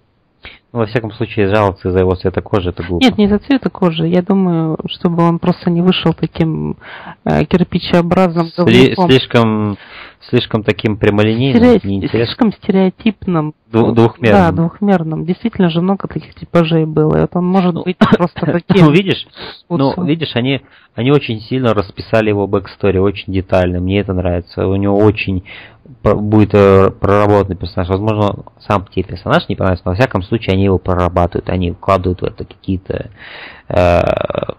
Ну, 0.74 0.80
во 0.80 0.86
всяком 0.88 1.12
случае, 1.12 1.54
жаловаться 1.54 1.88
из-за 1.88 2.00
его 2.00 2.16
цвета 2.16 2.42
кожи 2.42 2.70
это 2.70 2.82
глупо. 2.82 3.04
Нет, 3.04 3.16
не 3.16 3.26
из-за 3.26 3.38
цвета 3.38 3.70
кожи. 3.70 4.08
Я 4.08 4.24
думаю, 4.24 4.80
чтобы 4.88 5.22
он 5.22 5.38
просто 5.38 5.70
не 5.70 5.84
вышел 5.84 6.14
таким 6.14 6.78
э, 7.26 7.46
кирпичеобразным 7.46 8.48
Сли- 8.58 8.96
Слишком, 8.96 9.78
слишком 10.30 10.64
таким 10.64 10.98
прямолинейным, 10.98 11.78
Стере... 11.78 12.08
Слишком 12.08 12.52
стереотипным. 12.54 13.54
Дву- 13.72 13.92
двухмерным. 13.92 14.42
Да, 14.42 14.52
двухмерным. 14.52 15.26
Действительно 15.26 15.70
же 15.70 15.82
много 15.82 16.08
таких 16.08 16.34
типажей 16.34 16.86
было. 16.86 17.18
И 17.18 17.22
вот 17.22 17.36
он 17.36 17.46
может 17.46 17.76
ну, 17.76 17.84
быть 17.84 17.98
просто 17.98 18.40
таким. 18.68 18.86
Ну, 18.88 18.92
видишь, 18.92 19.28
ну, 19.70 20.04
видишь, 20.04 20.36
они, 20.36 20.62
они 20.96 21.12
очень 21.12 21.40
сильно 21.42 21.76
расписали 21.76 22.30
его 22.30 22.48
backstory, 22.48 22.98
очень 22.98 23.32
детально. 23.32 23.80
Мне 23.80 24.00
это 24.00 24.14
нравится. 24.14 24.68
У 24.68 24.76
него 24.76 24.98
очень 24.98 25.44
будет 26.04 26.54
э, 26.54 26.92
проработанный 26.92 27.56
персонаж. 27.56 27.90
Возможно, 27.90 28.44
сам 28.60 28.86
тебе 28.88 29.04
персонаж 29.04 29.48
не 29.48 29.56
понравится, 29.56 29.84
но 29.86 29.92
во 29.92 29.96
всяком 29.96 30.22
случае 30.22 30.54
они 30.54 30.66
его 30.66 30.78
прорабатывают, 30.78 31.50
они 31.50 31.72
вкладывают 31.72 32.22
в 32.22 32.26
это 32.26 32.46
какие-то... 32.46 33.10
Э, 33.70 34.02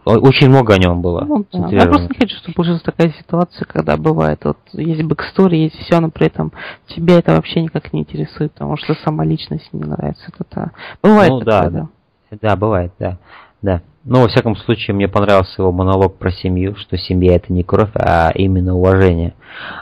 очень 0.05 0.49
много 0.49 0.75
о 0.75 0.79
нем 0.79 1.03
было. 1.03 1.25
Ну, 1.25 1.45
да. 1.53 1.69
Я 1.69 1.87
просто 1.87 2.09
не 2.09 2.19
хочу, 2.19 2.37
чтобы 2.37 2.55
получилась 2.55 2.83
такая 2.83 3.13
ситуация, 3.19 3.67
когда 3.67 3.97
бывает, 3.97 4.41
вот 4.45 4.59
есть 4.73 5.03
backstory, 5.03 5.57
есть 5.57 5.77
все, 5.77 6.01
но 6.01 6.11
при 6.11 6.27
этом 6.27 6.53
тебя 6.87 7.19
это 7.19 7.35
вообще 7.35 7.61
никак 7.61 7.93
не 7.93 8.01
интересует, 8.01 8.53
потому 8.53 8.77
что 8.77 8.95
сама 9.05 9.25
личность 9.25 9.69
не 9.73 9.83
нравится. 9.83 10.33
Это 10.39 10.73
бывает 11.03 11.31
ну, 11.31 11.41
такое, 11.41 11.71
да, 11.71 11.71
да. 11.71 11.89
Да, 12.41 12.57
бывает, 12.57 12.93
да. 12.99 13.19
Да. 13.63 13.83
Но, 14.05 14.21
во 14.21 14.29
всяком 14.29 14.55
случае, 14.57 14.95
мне 14.95 15.09
понравился 15.09 15.63
его 15.63 15.73
монолог 15.73 16.19
про 16.19 16.31
семью, 16.31 16.77
что 16.77 16.99
семья 16.99 17.37
это 17.37 17.53
не 17.53 17.63
кровь, 17.63 17.91
а 17.95 18.31
именно 18.35 18.77
уважение. 18.77 19.35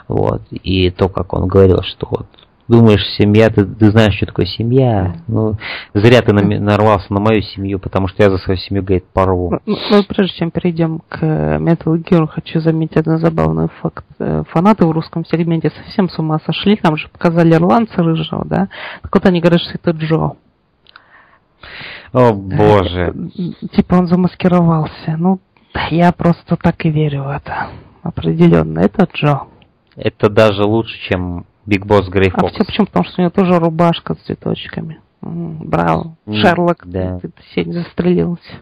Вот. 0.07 0.41
И 0.51 0.89
то, 0.91 1.09
как 1.09 1.33
он 1.33 1.47
говорил, 1.47 1.81
что 1.83 2.07
вот 2.09 2.27
думаешь, 2.67 3.05
семья, 3.17 3.49
ты, 3.49 3.65
ты 3.65 3.91
знаешь, 3.91 4.15
что 4.15 4.25
такое 4.25 4.45
семья. 4.45 5.15
Ну, 5.27 5.55
зря 5.93 6.21
ты 6.21 6.33
нарвался 6.33 7.11
на 7.13 7.19
мою 7.19 7.41
семью, 7.41 7.79
потому 7.79 8.07
что 8.07 8.23
я 8.23 8.29
за 8.29 8.37
свою 8.37 8.57
семью, 8.57 8.83
говорит, 8.83 9.05
порву. 9.13 9.51
Ну, 9.51 9.59
ну, 9.65 9.77
ну 9.91 10.03
прежде 10.03 10.37
чем 10.37 10.51
перейдем 10.51 11.01
к 11.09 11.21
Metal 11.23 11.95
Gear, 12.03 12.27
хочу 12.27 12.59
заметить 12.59 12.97
один 12.97 13.19
забавный 13.19 13.67
факт. 13.81 14.05
Э, 14.19 14.43
фанаты 14.49 14.85
в 14.85 14.91
русском 14.91 15.25
сегменте 15.25 15.71
совсем 15.85 16.09
с 16.09 16.17
ума 16.17 16.39
сошли, 16.45 16.77
там 16.77 16.97
же 16.97 17.07
показали 17.09 17.53
ирландца 17.53 18.01
рыжего, 18.01 18.45
да? 18.45 18.69
Так 19.01 19.13
вот 19.13 19.25
они 19.25 19.41
говорят, 19.41 19.61
что 19.61 19.71
это 19.73 19.91
Джо. 19.91 20.33
О 22.13 22.31
боже. 22.31 23.13
Типа 23.75 23.95
он 23.95 24.07
замаскировался. 24.07 25.17
Ну, 25.17 25.39
я 25.89 26.11
просто 26.11 26.55
так 26.55 26.85
и 26.85 26.89
верю 26.89 27.23
в 27.23 27.29
это. 27.29 27.69
Определенно, 28.03 28.79
это 28.79 29.07
Джо. 29.11 29.47
Это 29.95 30.29
даже 30.29 30.63
лучше, 30.63 30.95
чем 31.09 31.45
Биг 31.65 31.85
Босс 31.85 32.07
Грей 32.09 32.31
А 32.35 32.47
все 32.47 32.65
почему? 32.65 32.87
Потому 32.87 33.05
что 33.05 33.21
у 33.21 33.21
него 33.21 33.31
тоже 33.31 33.59
рубашка 33.59 34.15
с 34.15 34.19
цветочками. 34.19 35.01
Браво. 35.21 36.15
Шерлок, 36.29 36.83
да. 36.85 37.19
ты 37.19 37.31
сегодня 37.53 37.81
застрелился. 37.81 38.61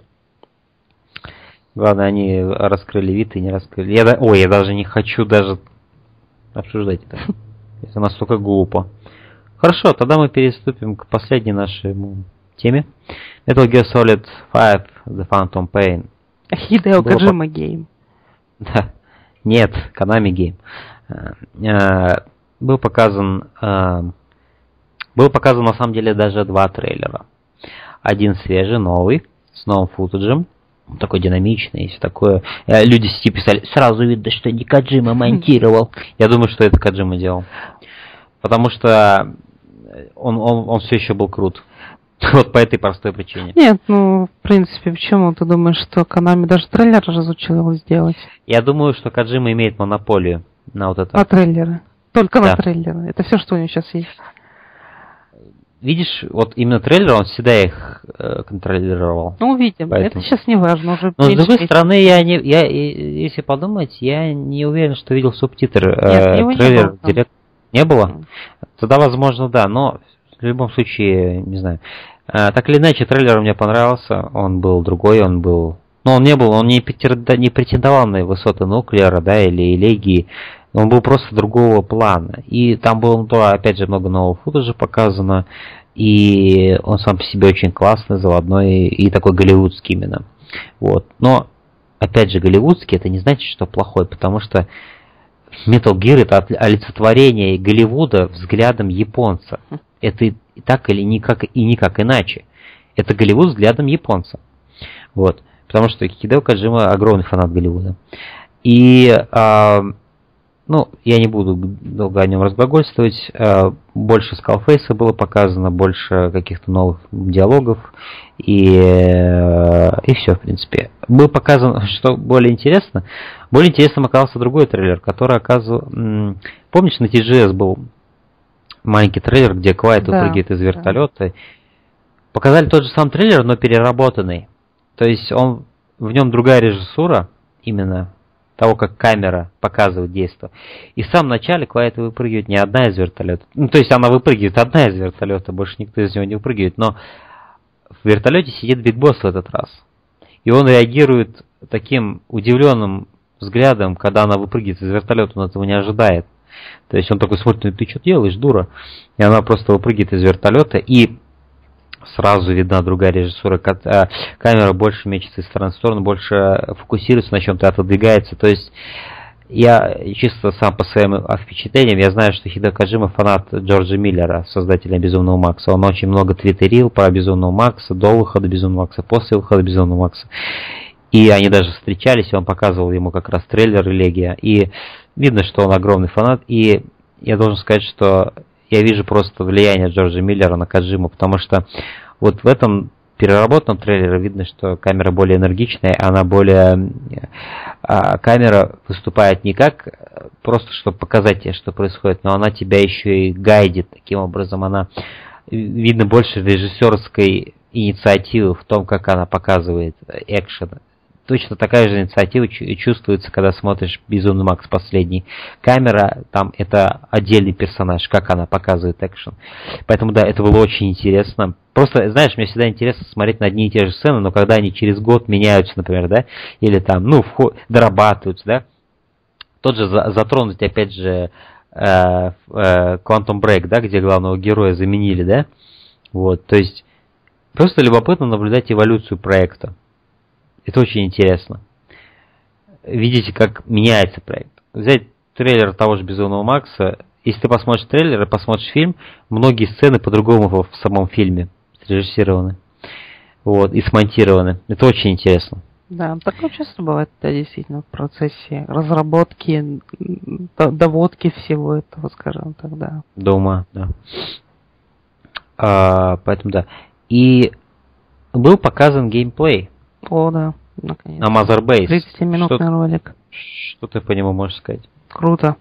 Главное, 1.73 2.05
они 2.05 2.41
раскрыли 2.41 3.11
вид 3.11 3.35
и 3.35 3.41
не 3.41 3.49
раскрыли. 3.49 3.93
Я, 3.93 4.17
ой, 4.19 4.39
я 4.39 4.47
даже 4.47 4.73
не 4.73 4.83
хочу 4.83 5.25
даже 5.25 5.59
обсуждать 6.53 7.01
это. 7.05 7.17
Это 7.81 7.99
настолько 7.99 8.37
глупо. 8.37 8.87
Хорошо, 9.57 9.93
тогда 9.93 10.17
мы 10.17 10.29
переступим 10.29 10.95
к 10.95 11.07
последней 11.07 11.53
нашему 11.53 12.23
теме. 12.57 12.85
Metal 13.47 13.67
Gear 13.67 13.85
Solid 13.93 14.25
5 14.53 14.87
The 15.07 15.27
Phantom 15.27 15.69
Pain. 15.69 16.05
Hideo 16.55 17.03
Kojima 17.03 17.47
game. 17.47 17.87
Да. 18.59 18.91
Нет, 19.43 19.71
Konami 19.97 20.29
game. 20.29 20.55
Э, 21.09 21.33
э, 21.63 22.15
был 22.59 22.77
показан 22.77 23.49
э, 23.61 24.03
был 25.15 25.29
показан 25.29 25.63
на 25.63 25.73
самом 25.73 25.93
деле 25.93 26.13
даже 26.13 26.45
два 26.45 26.67
трейлера. 26.67 27.25
Один 28.01 28.35
свежий, 28.35 28.77
новый, 28.77 29.23
с 29.53 29.65
новым 29.65 29.87
футажем, 29.87 30.47
такой 30.99 31.19
динамичный, 31.19 31.87
все 31.87 31.99
такое. 31.99 32.41
Люди 32.67 33.07
в 33.07 33.11
сети 33.11 33.31
писали, 33.31 33.63
сразу 33.73 34.03
видно, 34.05 34.31
что 34.31 34.51
не 34.51 34.63
Каджима 34.63 35.13
монтировал. 35.15 35.91
Я 36.17 36.27
думаю, 36.27 36.49
что 36.49 36.63
это 36.63 36.79
Каджима 36.79 37.17
делал. 37.17 37.43
Потому 38.41 38.69
что 38.69 39.35
он, 40.15 40.37
он, 40.37 40.69
он 40.69 40.79
все 40.79 40.95
еще 40.95 41.13
был 41.13 41.27
крут. 41.27 41.61
Вот 42.33 42.51
по 42.51 42.59
этой 42.59 42.77
простой 42.79 43.13
причине. 43.13 43.53
Нет, 43.55 43.81
ну, 43.87 44.27
в 44.27 44.41
принципе, 44.41 44.91
почему 44.91 45.33
ты 45.33 45.45
думаешь, 45.45 45.77
что 45.77 46.05
Канами 46.05 46.45
даже 46.45 46.67
трейлер 46.67 47.03
разучил 47.05 47.57
его 47.57 47.73
сделать? 47.73 48.17
Я 48.45 48.61
думаю, 48.61 48.93
что 48.93 49.09
Каджима 49.09 49.51
имеет 49.51 49.79
монополию 49.79 50.43
на 50.73 50.89
вот 50.89 50.99
это. 50.99 51.15
На 51.15 51.25
трейлеры. 51.25 51.81
Только 52.13 52.41
да. 52.41 52.51
на 52.51 52.55
трейлеры. 52.57 53.09
Это 53.09 53.23
все, 53.23 53.37
что 53.37 53.55
у 53.55 53.57
него 53.57 53.67
сейчас 53.67 53.91
есть. 53.93 54.09
Видишь, 55.81 56.23
вот 56.29 56.53
именно 56.57 56.79
трейлер, 56.79 57.13
он 57.13 57.23
всегда 57.25 57.59
их 57.59 58.05
э, 58.19 58.43
контролировал. 58.43 59.35
Ну, 59.39 59.53
увидим. 59.53 59.89
Поэтому... 59.89 60.21
Это 60.21 60.21
сейчас 60.21 60.45
не 60.45 60.55
важно. 60.55 60.93
Уже 60.93 61.11
Но 61.17 61.23
с 61.23 61.33
другой 61.33 61.55
есть. 61.55 61.65
стороны, 61.65 62.03
я 62.03 62.21
не, 62.21 62.37
я, 62.37 62.67
если 62.67 63.41
подумать, 63.41 63.97
я 63.99 64.31
не 64.31 64.67
уверен, 64.67 64.95
что 64.95 65.15
видел 65.15 65.33
субтитр 65.33 65.89
э, 65.89 66.37
Нет, 66.37 66.57
трейлер. 66.57 66.83
Не 66.83 66.83
было. 66.83 66.99
Директ... 67.03 67.31
Не 67.73 67.85
было? 67.85 68.21
Тогда, 68.79 68.99
возможно, 68.99 69.49
да, 69.49 69.67
но 69.67 69.99
в 70.41 70.45
любом 70.45 70.69
случае, 70.71 71.41
не 71.41 71.57
знаю. 71.57 71.79
А, 72.27 72.51
так 72.51 72.67
или 72.69 72.77
иначе, 72.77 73.05
трейлер 73.05 73.39
мне 73.41 73.53
понравился. 73.53 74.29
Он 74.33 74.59
был 74.59 74.81
другой, 74.81 75.21
он 75.21 75.41
был... 75.41 75.77
Ну, 76.03 76.13
он 76.13 76.23
не 76.23 76.35
был, 76.35 76.51
он 76.51 76.67
не, 76.67 76.83
не 77.37 77.49
претендовал 77.49 78.07
на 78.07 78.25
высоты 78.25 78.65
нуклеара, 78.65 79.21
да, 79.21 79.41
или 79.41 79.75
элегии. 79.75 80.27
Он 80.73 80.89
был 80.89 81.01
просто 81.01 81.35
другого 81.35 81.81
плана. 81.81 82.43
И 82.47 82.75
там 82.75 82.99
было, 82.99 83.17
ну, 83.29 83.41
опять 83.41 83.77
же, 83.77 83.85
много 83.85 84.09
нового 84.09 84.35
футажа 84.35 84.73
показано. 84.73 85.45
И 85.93 86.77
он 86.83 86.97
сам 86.99 87.17
по 87.17 87.23
себе 87.23 87.49
очень 87.49 87.71
классный, 87.71 88.19
заводной 88.19 88.87
и 88.87 89.09
такой 89.09 89.33
голливудский 89.33 89.95
именно. 89.95 90.23
Вот. 90.79 91.05
Но, 91.19 91.47
опять 91.99 92.31
же, 92.31 92.39
голливудский 92.39 92.97
это 92.97 93.09
не 93.09 93.19
значит, 93.19 93.43
что 93.51 93.65
плохой, 93.65 94.05
потому 94.05 94.39
что 94.39 94.67
Metal 95.67 95.93
Gear 95.93 96.21
это 96.21 96.37
олицетворение 96.57 97.57
Голливуда 97.57 98.27
взглядом 98.27 98.87
японца. 98.87 99.59
Это 100.01 100.25
и 100.25 100.33
так 100.65 100.89
или 100.89 101.01
никак, 101.01 101.45
и 101.53 101.63
никак 101.63 101.99
иначе. 101.99 102.45
Это 102.95 103.13
Голливуд 103.13 103.49
взглядом 103.49 103.85
японца. 103.85 104.39
Вот. 105.15 105.43
Потому 105.67 105.89
что 105.89 106.07
Хидео 106.07 106.41
Каджима 106.41 106.87
огромный 106.87 107.23
фанат 107.23 107.51
Голливуда. 107.51 107.95
И 108.63 109.15
а, 109.31 109.81
ну, 110.71 110.87
я 111.03 111.17
не 111.17 111.27
буду 111.27 111.55
долго 111.55 112.21
о 112.21 112.27
нем 112.27 112.41
разглагольствовать. 112.41 113.29
Э, 113.33 113.71
больше 113.93 114.37
скалфейса 114.37 114.93
было 114.93 115.11
показано, 115.11 115.69
больше 115.69 116.29
каких-то 116.31 116.71
новых 116.71 116.99
диалогов. 117.11 117.77
И, 118.37 118.77
э, 118.77 119.89
и 120.03 120.15
все, 120.15 120.35
в 120.35 120.39
принципе. 120.39 120.89
Был 121.09 121.27
показан, 121.27 121.81
что 121.99 122.15
более 122.15 122.53
интересно. 122.53 123.03
Более 123.51 123.69
интересным 123.69 124.05
оказался 124.05 124.39
другой 124.39 124.65
трейлер, 124.65 125.01
который 125.01 125.35
оказывал... 125.35 125.89
Помнишь, 126.71 126.99
на 126.99 127.05
TGS 127.07 127.51
был 127.51 127.79
маленький 128.83 129.19
трейлер, 129.19 129.55
где 129.55 129.73
Квайт 129.73 130.03
да, 130.05 130.11
выпрыгивает 130.11 130.51
из 130.51 130.61
вертолета. 130.61 131.27
Да. 131.27 131.33
Показали 132.33 132.67
тот 132.67 132.83
же 132.83 132.89
сам 132.89 133.09
трейлер, 133.09 133.43
но 133.43 133.55
переработанный. 133.55 134.47
То 134.95 135.05
есть 135.05 135.31
он 135.31 135.65
в 135.99 136.11
нем 136.11 136.31
другая 136.31 136.59
режиссура, 136.59 137.29
именно 137.63 138.13
того, 138.55 138.75
как 138.75 138.95
камера 138.95 139.51
показывает 139.59 140.11
действие. 140.11 140.51
И 140.95 141.03
в 141.03 141.07
самом 141.07 141.29
начале 141.29 141.65
Квайт 141.65 141.97
выпрыгивает 141.97 142.47
не 142.47 142.57
одна 142.57 142.89
из 142.89 142.97
вертолета. 142.97 143.43
Ну, 143.55 143.67
то 143.67 143.79
есть 143.79 143.91
она 143.91 144.09
выпрыгивает 144.09 144.57
одна 144.57 144.85
из 144.85 144.95
вертолета, 144.95 145.51
больше 145.51 145.75
никто 145.79 146.01
из 146.01 146.13
него 146.13 146.25
не 146.25 146.35
выпрыгивает. 146.35 146.77
Но 146.77 146.95
в 147.89 148.07
вертолете 148.07 148.51
сидит 148.51 148.79
Биг 148.79 148.95
Босс 148.95 149.17
в 149.17 149.25
этот 149.25 149.49
раз. 149.49 149.69
И 150.43 150.51
он 150.51 150.67
реагирует 150.67 151.43
таким 151.69 152.21
удивленным 152.27 153.07
взглядом, 153.39 153.95
когда 153.95 154.23
она 154.23 154.37
выпрыгивает 154.37 154.81
из 154.81 154.89
вертолета, 154.89 155.39
он 155.39 155.47
этого 155.47 155.63
не 155.63 155.73
ожидает. 155.73 156.25
То 156.89 156.97
есть 156.97 157.11
он 157.11 157.19
такой 157.19 157.37
смотрит, 157.37 157.63
«Ну, 157.63 157.71
ты 157.71 157.89
что 157.89 157.99
делаешь, 157.99 158.35
дура? 158.35 158.67
И 159.17 159.23
она 159.23 159.41
просто 159.41 159.71
выпрыгивает 159.71 160.13
из 160.13 160.21
вертолета, 160.21 160.77
и 160.77 161.17
сразу 162.15 162.51
видна 162.53 162.81
другая 162.81 163.11
режиссура, 163.11 163.61
э, 163.63 164.05
камера 164.37 164.73
больше 164.73 165.07
мечется 165.07 165.41
из 165.41 165.47
стороны 165.47 165.71
в 165.71 165.75
сторону, 165.75 166.01
больше 166.01 166.75
фокусируется 166.79 167.33
на 167.33 167.41
чем-то, 167.41 167.67
отодвигается, 167.67 168.35
то 168.35 168.47
есть 168.47 168.71
я 169.51 169.97
чисто 170.15 170.53
сам 170.53 170.75
по 170.77 170.85
своим 170.85 171.25
впечатлениям, 171.43 171.99
я 171.99 172.09
знаю, 172.11 172.31
что 172.31 172.47
Хидо 172.47 172.71
Каджима 172.71 173.09
фанат 173.09 173.53
Джорджа 173.53 173.97
Миллера, 173.97 174.45
создателя 174.49 174.97
Безумного 174.97 175.35
Макса. 175.35 175.73
Он 175.73 175.83
очень 175.83 176.07
много 176.07 176.33
твиттерил 176.33 176.89
про 176.89 177.09
Безумного 177.11 177.51
Макса, 177.51 177.93
до 177.93 178.15
выхода 178.15 178.47
Безумного 178.47 178.83
Макса, 178.83 179.03
после 179.03 179.35
выхода 179.35 179.61
Безумного 179.61 179.99
Макса. 179.99 180.25
И 181.11 181.29
они 181.29 181.49
даже 181.49 181.71
встречались, 181.73 182.31
и 182.31 182.35
он 182.35 182.45
показывал 182.45 182.91
ему 182.91 183.11
как 183.11 183.29
раз 183.29 183.43
трейлер 183.45 183.87
Легия. 183.89 184.37
И 184.41 184.71
видно, 185.15 185.43
что 185.43 185.65
он 185.65 185.73
огромный 185.73 186.07
фанат. 186.07 186.41
И 186.47 186.83
я 187.19 187.37
должен 187.37 187.57
сказать, 187.57 187.83
что 187.83 188.33
я 188.69 188.81
вижу 188.81 189.03
просто 189.03 189.43
влияние 189.43 189.89
Джорджа 189.89 190.21
Миллера 190.21 190.55
на 190.55 190.65
Каджиму, 190.65 191.09
потому 191.09 191.37
что 191.37 191.65
вот 192.19 192.43
в 192.43 192.47
этом 192.47 192.91
переработанном 193.17 193.77
трейлере 193.77 194.19
видно, 194.19 194.45
что 194.45 194.77
камера 194.77 195.11
более 195.11 195.37
энергичная, 195.37 195.95
она 195.99 196.23
более... 196.23 196.91
А, 197.83 198.17
камера 198.17 198.79
выступает 198.87 199.43
не 199.43 199.53
как 199.53 199.87
просто, 200.41 200.71
чтобы 200.71 200.97
показать 200.97 201.43
тебе, 201.43 201.53
что 201.53 201.71
происходит, 201.71 202.23
но 202.23 202.33
она 202.33 202.49
тебя 202.49 202.79
еще 202.79 203.27
и 203.27 203.33
гайдит. 203.33 203.89
Таким 203.91 204.19
образом, 204.19 204.63
она 204.63 204.87
видно 205.51 206.05
больше 206.05 206.41
режиссерской 206.41 207.53
инициативы 207.73 208.55
в 208.55 208.63
том, 208.63 208.85
как 208.85 209.07
она 209.09 209.25
показывает 209.25 209.95
экшен 210.27 210.79
точно 211.25 211.55
такая 211.55 211.87
же 211.87 212.01
инициатива 212.01 212.47
чувствуется, 212.47 213.31
когда 213.31 213.51
смотришь 213.51 214.01
«Безумный 214.07 214.43
Макс» 214.43 214.67
последний. 214.67 215.25
Камера, 215.61 216.23
там 216.31 216.53
это 216.57 217.07
отдельный 217.09 217.53
персонаж, 217.53 218.07
как 218.09 218.29
она 218.29 218.45
показывает 218.45 219.01
экшен. 219.01 219.33
Поэтому, 219.87 220.11
да, 220.11 220.21
это 220.27 220.43
было 220.43 220.59
очень 220.59 220.89
интересно. 220.89 221.55
Просто, 221.73 222.09
знаешь, 222.11 222.35
мне 222.35 222.47
всегда 222.47 222.67
интересно 222.67 223.05
смотреть 223.11 223.39
на 223.39 223.47
одни 223.47 223.67
и 223.67 223.71
те 223.71 223.85
же 223.85 223.91
сцены, 223.93 224.19
но 224.19 224.31
когда 224.31 224.55
они 224.55 224.73
через 224.73 224.99
год 224.99 225.27
меняются, 225.27 225.73
например, 225.77 226.09
да, 226.09 226.25
или 226.59 226.79
там, 226.79 227.03
ну, 227.05 227.21
вход, 227.21 227.55
дорабатываются, 227.69 228.45
да, 228.45 228.63
тот 229.61 229.75
же 229.75 229.87
затронуть, 229.87 230.61
опять 230.61 230.91
же, 230.91 231.31
э, 231.71 231.81
э, 231.81 232.97
Quantum 233.05 233.39
Break, 233.39 233.67
да, 233.67 233.79
где 233.79 234.01
главного 234.01 234.37
героя 234.37 234.73
заменили, 234.73 235.23
да, 235.23 235.45
вот, 236.11 236.45
то 236.45 236.57
есть, 236.57 236.83
просто 237.53 237.81
любопытно 237.81 238.25
наблюдать 238.25 238.71
эволюцию 238.71 239.17
проекта. 239.17 239.73
Это 240.65 240.79
очень 240.79 241.05
интересно. 241.05 241.61
Видите, 242.83 243.33
как 243.33 243.65
меняется 243.67 244.21
проект. 244.21 244.51
Взять 244.73 245.03
трейлер 245.35 245.73
того 245.73 245.95
же 245.95 246.03
Безумного 246.03 246.43
Макса. 246.43 246.99
Если 247.23 247.41
ты 247.41 247.47
посмотришь 247.47 247.85
трейлер 247.85 248.21
и 248.21 248.29
посмотришь 248.29 248.71
фильм, 248.71 248.95
многие 249.29 249.65
сцены 249.65 249.99
по-другому 249.99 250.47
в 250.49 250.67
самом 250.81 251.07
фильме 251.07 251.49
срежиссированы. 251.85 252.57
Вот, 253.43 253.73
и 253.73 253.81
смонтированы. 253.81 254.59
Это 254.67 254.85
очень 254.85 255.11
интересно. 255.11 255.61
Да, 255.89 256.17
такое 256.23 256.49
часто 256.51 256.81
бывает, 256.81 257.09
да, 257.21 257.31
действительно, 257.31 257.81
в 257.81 257.85
процессе 257.87 258.65
разработки, 258.67 259.81
доводки 260.57 261.31
всего 261.31 261.75
этого, 261.75 262.07
скажем 262.09 262.53
так, 262.53 262.77
да. 262.77 263.03
Дома, 263.17 263.65
да. 263.73 263.89
А, 265.57 266.17
поэтому 266.17 266.51
да. 266.51 266.65
И 267.09 267.51
был 268.31 268.57
показан 268.57 269.09
геймплей. 269.09 269.70
О, 270.09 270.31
да, 270.31 270.53
наконец. 270.81 271.19
На 271.19 271.27
Mother 271.27 271.59
Base. 271.61 271.87
30-минутный 271.87 272.57
что, 272.57 272.69
ролик. 272.69 273.15
Что 273.29 273.87
ты 273.87 274.01
по 274.01 274.11
нему 274.11 274.33
можешь 274.33 274.57
сказать? 274.57 274.81
Круто. 275.09 275.55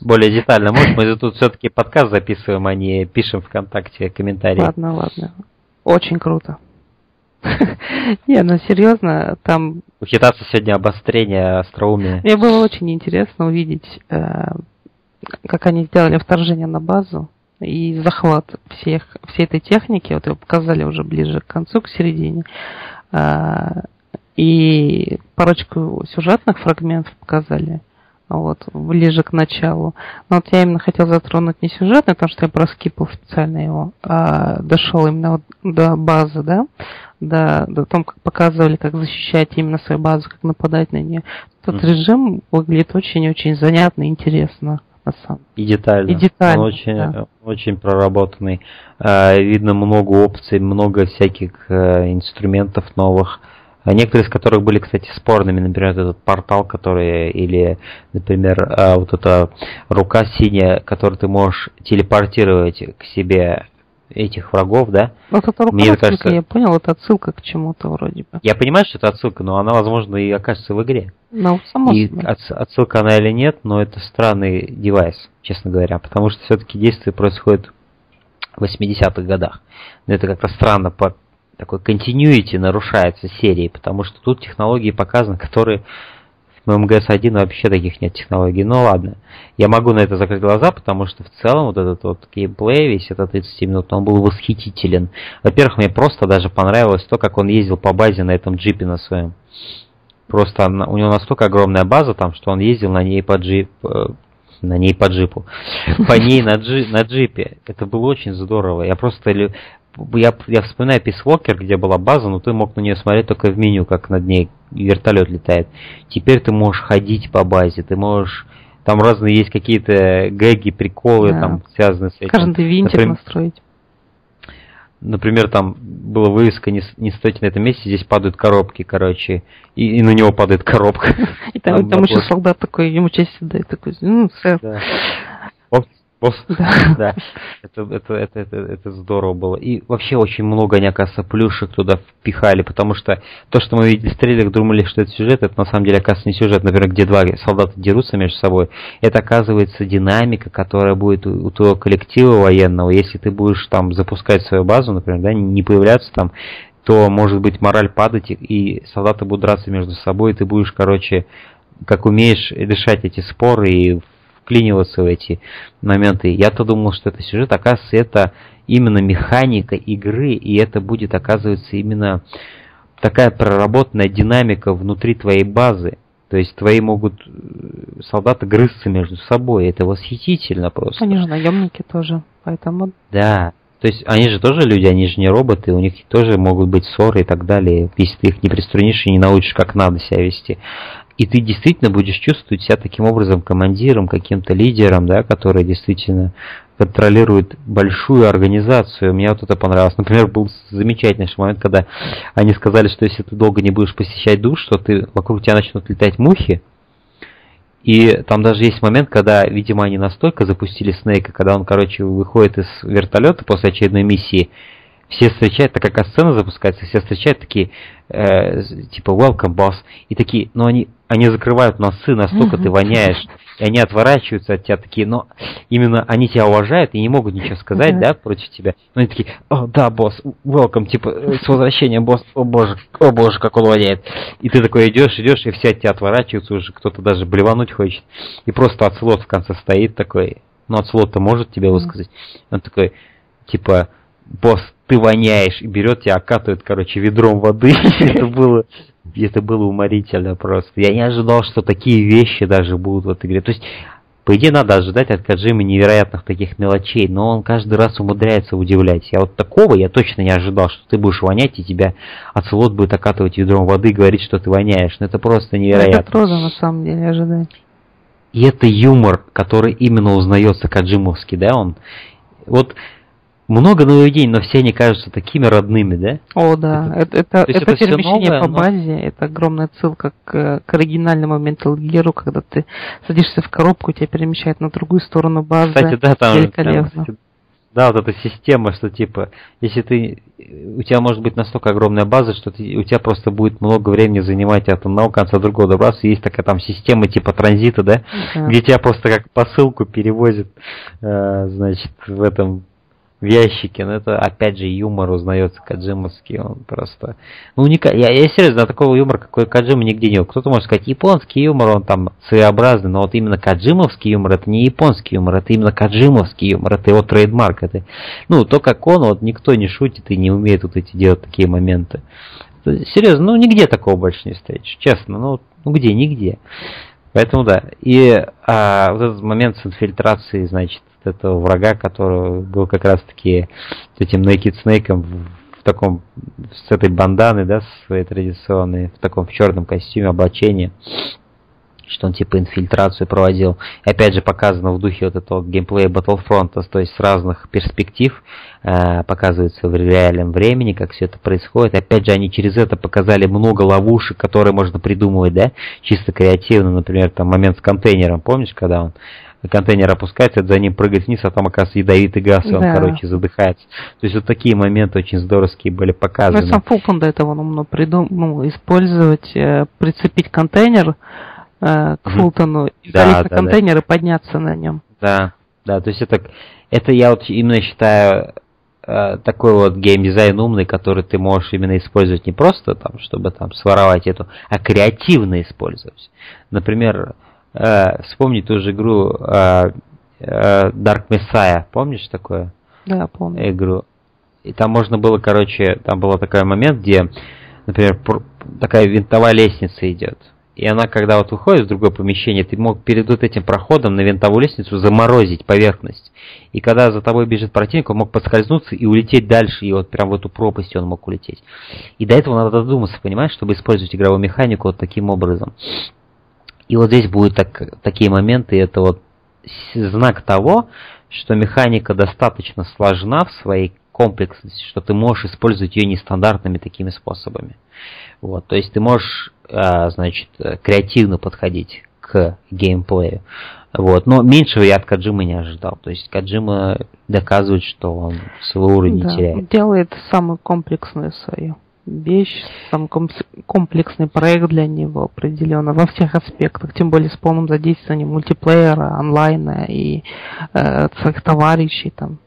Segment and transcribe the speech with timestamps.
[0.00, 0.72] Более детально.
[0.72, 4.60] Может, мы тут все-таки подкаст записываем, а не пишем ВКонтакте комментарии.
[4.60, 5.32] Ладно, ладно.
[5.84, 6.58] Очень круто.
[8.26, 9.82] Не, ну серьезно, там...
[10.00, 12.20] Ухитаться сегодня обострение остроумия.
[12.24, 14.46] Мне было очень интересно увидеть, э,
[15.46, 20.84] как они сделали вторжение на базу и захват всех, всей этой техники, вот его показали
[20.84, 22.44] уже ближе к концу, к середине,
[23.10, 23.84] а,
[24.36, 27.80] и парочку сюжетных фрагментов показали,
[28.28, 29.94] вот, ближе к началу.
[30.30, 34.62] Но вот я именно хотел затронуть не сюжетный, потому что я проскипал специально его, а
[34.62, 36.66] дошел именно вот до базы, да,
[37.20, 41.24] до, до том, как показывали, как защищать именно свою базу, как нападать на нее.
[41.64, 41.88] Тот mm-hmm.
[41.88, 46.10] режим выглядит очень-очень занятно и интересно на самом И детально.
[46.10, 46.62] И детально.
[46.62, 47.26] Он очень, да.
[47.42, 48.60] очень проработанный.
[48.98, 53.40] А, видно много опций, много всяких э, инструментов новых.
[53.84, 57.78] А некоторые из которых были, кстати, спорными, например, этот портал, который, или,
[58.12, 59.50] например, а, вот эта
[59.88, 63.66] рука синяя, которую ты можешь телепортировать к себе
[64.10, 65.12] этих врагов, да?
[65.30, 68.40] Вот это рука Мне кажется, я понял, это отсылка к чему-то вроде бы.
[68.42, 71.12] Я понимаю, что это отсылка, но она, возможно, и окажется в игре.
[71.30, 76.42] Ну, само и отсылка она или нет, но это странный девайс, честно говоря, потому что
[76.44, 77.70] все-таки действие происходит
[78.56, 79.60] в 80-х годах.
[80.06, 81.16] Но это как-то странно по
[81.56, 85.82] такой continuity нарушается серии, потому что тут технологии показаны, которые
[86.68, 88.62] В МГС-1 вообще таких нет технологий.
[88.62, 89.16] Ну ладно,
[89.56, 93.10] я могу на это закрыть глаза, потому что в целом вот этот вот геймплей, весь
[93.10, 95.08] этот 30 минут, он был восхитителен.
[95.42, 98.98] Во-первых, мне просто даже понравилось то, как он ездил по базе на этом джипе на
[98.98, 99.32] своем.
[100.26, 104.08] Просто у него настолько огромная база там, что он ездил на ней по джип, э,
[104.62, 105.46] на ней по джипу,
[106.06, 107.58] по ней на, джи, на джипе.
[107.66, 108.82] Это было очень здорово.
[108.82, 109.30] Я просто
[110.14, 113.50] я, я вспоминаю Peace Walker, где была база, но ты мог на нее смотреть только
[113.50, 115.68] в меню, как над ней вертолет летает.
[116.08, 118.46] Теперь ты можешь ходить по базе, ты можешь...
[118.84, 121.40] Там разные есть какие-то гэги, приколы, да.
[121.40, 122.30] там связанные с этим.
[122.30, 123.62] Каждый винтик Например, настроить.
[125.00, 129.42] Например, там была вывеска не, не стойте на этом месте, здесь падают коробки, короче,
[129.76, 131.14] и, и на него падает коробка.
[131.54, 134.58] И там, там, там еще солдат такой, ему честь отдает, такой, ну, сэр.
[134.60, 134.80] Да.
[136.98, 137.14] Да.
[137.62, 139.56] Это, это, это, это, это здорово было.
[139.56, 144.10] И вообще очень много, они, оказывается, плюшек туда впихали, потому что то, что мы видели
[144.10, 146.64] в трейлерах, думали, что это сюжет, это на самом деле, оказывается, не сюжет.
[146.64, 148.68] Например, где два солдата дерутся между собой.
[149.00, 152.90] Это, оказывается, динамика, которая будет у, у твоего коллектива военного.
[152.90, 156.32] Если ты будешь там запускать свою базу, например, да, не появляться там,
[156.84, 161.26] то может быть мораль падать, и солдаты будут драться между собой, и ты будешь, короче,
[161.86, 164.00] как умеешь решать эти споры и
[164.48, 165.40] вклиниваться в эти
[165.82, 166.34] моменты.
[166.34, 168.32] Я-то думал, что это сюжет, оказывается, это
[168.66, 172.22] именно механика игры, и это будет, оказывается, именно
[173.00, 175.98] такая проработанная динамика внутри твоей базы.
[176.30, 179.68] То есть твои могут э, солдаты грызться между собой.
[179.68, 181.04] Это восхитительно просто.
[181.04, 182.90] Они же наемники тоже, поэтому...
[183.10, 186.68] Да, то есть они же тоже люди, они же не роботы, у них тоже могут
[186.68, 190.00] быть ссоры и так далее, если ты их не приструнишь и не научишь, как надо
[190.00, 190.58] себя вести
[191.18, 196.32] и ты действительно будешь чувствовать себя таким образом командиром, каким-то лидером, да, который действительно
[196.78, 199.12] контролирует большую организацию.
[199.12, 199.98] Мне вот это понравилось.
[199.98, 201.86] Например, был замечательный момент, когда
[202.34, 205.90] они сказали, что если ты долго не будешь посещать душ, то ты, вокруг тебя начнут
[205.90, 206.62] летать мухи.
[207.82, 212.58] И там даже есть момент, когда, видимо, они настолько запустили Снейка, когда он, короче, выходит
[212.58, 214.50] из вертолета после очередной миссии,
[215.08, 217.70] все встречают, так как сцена запускается, все встречают такие,
[218.08, 219.74] э, типа, welcome, boss,
[220.08, 223.24] и такие, но они, они закрывают носы, настолько ты воняешь,
[223.58, 225.26] и они отворачиваются от тебя такие, но
[225.70, 228.74] именно они тебя уважают и не могут ничего сказать, да, против тебя.
[228.94, 233.10] Но они такие, о, да, босс, welcome, типа, э, с возвращением, босс, о боже, о
[233.10, 234.04] боже, как он воняет.
[234.40, 238.02] И ты такой идешь, идешь, и все от тебя отворачиваются уже, кто-то даже блевануть хочет.
[238.44, 242.10] И просто отслот в конце стоит такой, ну, отслот-то может тебе высказать.
[242.50, 242.92] Он такой,
[243.46, 243.88] типа,
[244.42, 247.72] босс, ты воняешь, и берет тебя, окатывает, короче, ведром воды.
[248.00, 248.64] это было
[249.16, 250.70] это было уморительно просто.
[250.76, 253.40] Я не ожидал, что такие вещи даже будут в этой игре.
[253.40, 253.62] То есть,
[254.24, 259.08] по идее, надо ожидать от Каджимы невероятных таких мелочей, но он каждый раз умудряется удивлять.
[259.10, 261.94] Я вот такого я точно не ожидал, что ты будешь вонять, и тебя
[262.34, 264.96] оцелот будет окатывать ведром воды и говорить, что ты воняешь.
[265.00, 266.00] Но ну, это просто невероятно.
[266.00, 267.48] Это трудно, на самом деле, ожидать.
[268.32, 271.76] И это юмор, который именно узнается Каджимовский, да, он...
[272.44, 272.74] Вот
[273.48, 276.18] много нововведений, но все они кажутся такими родными, да?
[276.34, 276.92] О, да.
[276.94, 279.00] Это, это, это, это перемещение новое, по базе, но...
[279.00, 282.66] это огромная ссылка к, к оригинальному Metal Gear, когда ты
[283.06, 285.72] садишься в коробку, тебя перемещает на другую сторону базы.
[285.72, 287.04] Кстати, да, там, Великолепно.
[287.06, 287.16] Там,
[287.74, 289.30] да, вот эта система, что типа,
[289.60, 293.60] если ты, у тебя может быть настолько огромная база, что ты, у тебя просто будет
[293.60, 296.06] много времени занимать от одного конца до другого добраться.
[296.06, 298.02] Есть такая там система типа транзита, да,
[298.34, 298.48] uh-huh.
[298.48, 300.48] где тебя просто как посылку перевозят,
[301.02, 302.64] э, значит, в этом
[303.20, 307.16] в ящике, но это опять же юмор узнается Каджимовский, он просто...
[307.56, 307.94] Ну, уника...
[307.94, 310.28] я, я серьезно, такого юмора, какой Каджима нигде нет.
[310.28, 314.64] Кто-то может сказать, японский юмор, он там своеобразный, но вот именно Каджимовский юмор, это не
[314.64, 317.64] японский юмор, это именно Каджимовский юмор, это его trademark.
[317.64, 317.82] Это...
[318.28, 321.48] Ну, то, как он, вот никто не шутит и не умеет вот эти делать такие
[321.48, 322.02] моменты.
[322.64, 326.38] Серьезно, ну, нигде такого больше не встретишь, честно, ну, ну где, нигде.
[327.12, 327.64] Поэтому да.
[327.80, 328.14] И
[328.46, 333.48] а, вот этот момент с инфильтрацией, значит, этого врага, который был как раз таки
[333.96, 336.02] с этим Naked Snake в таком,
[336.52, 340.70] с этой банданой, да, своей традиционной, в таком в черном костюме, облачении
[341.88, 343.58] что он типа инфильтрацию проводил.
[343.86, 348.22] И опять же показано в духе вот этого геймплея Battlefront, то есть с разных перспектив
[348.62, 351.74] э, показывается в реальном времени, как все это происходит.
[351.74, 357.10] Опять же, они через это показали много ловушек, которые можно придумывать, да, чисто креативно, например,
[357.10, 358.92] там момент с контейнером, помнишь, когда он
[359.48, 362.74] контейнер опускается, это за ним прыгает вниз, а там, оказывается, ядовитый газ, и он, да.
[362.74, 363.64] короче, задыхается.
[364.00, 366.46] То есть вот такие моменты очень здоровские были показаны.
[366.46, 368.08] Ну, сам Фулкон до этого ну, придум...
[368.10, 370.96] ну, использовать, э, прицепить контейнер,
[371.60, 373.80] э, к Фултону, и да, залезть да, на контейнер да.
[373.80, 374.82] и подняться на нем.
[375.00, 375.32] Да,
[375.64, 376.20] да, то есть это,
[376.70, 378.34] это я вот именно считаю
[378.86, 383.52] э, такой вот геймдизайн умный, который ты можешь именно использовать не просто там, чтобы там
[383.52, 386.10] своровать эту, а креативно использовать.
[386.50, 387.14] Например,
[387.54, 389.72] э, вспомни ту же игру э,
[390.20, 392.52] э, Dark Messiah, помнишь такое?
[392.86, 393.50] Да, помню.
[393.50, 393.84] Игру.
[394.44, 397.10] И там можно было, короче, там был такой момент, где,
[397.66, 398.00] например,
[398.60, 400.18] такая винтовая лестница идет
[400.58, 404.00] и она, когда вот выходит в другое помещение, ты мог перед вот этим проходом на
[404.00, 406.10] винтовую лестницу заморозить поверхность.
[406.52, 410.08] И когда за тобой бежит противник, он мог подскользнуться и улететь дальше, и вот прям
[410.08, 411.44] в эту пропасть он мог улететь.
[412.00, 415.54] И до этого надо додуматься, понимаешь, чтобы использовать игровую механику вот таким образом.
[416.66, 419.00] И вот здесь будут так, такие моменты, и это вот
[419.74, 420.70] знак того,
[421.08, 427.56] что механика достаточно сложна в своей комплексности, что ты можешь использовать ее нестандартными такими способами.
[428.20, 430.28] Вот, то есть ты можешь, а, значит,
[430.62, 433.22] креативно подходить к геймплею.
[433.76, 434.06] Вот.
[434.06, 435.78] Но меньшего я от Каджимы не ожидал.
[435.82, 438.14] То есть Каджима доказывает, что он
[438.50, 439.48] свой уровень да, не теряет.
[439.50, 442.88] Делает самую комплексную свою вещь, самый
[443.46, 449.64] комплексный проект для него определенно во всех аспектах, тем более с полным задействованием мультиплеера, онлайна
[449.68, 450.02] и
[450.52, 452.18] э, своих товарищей там,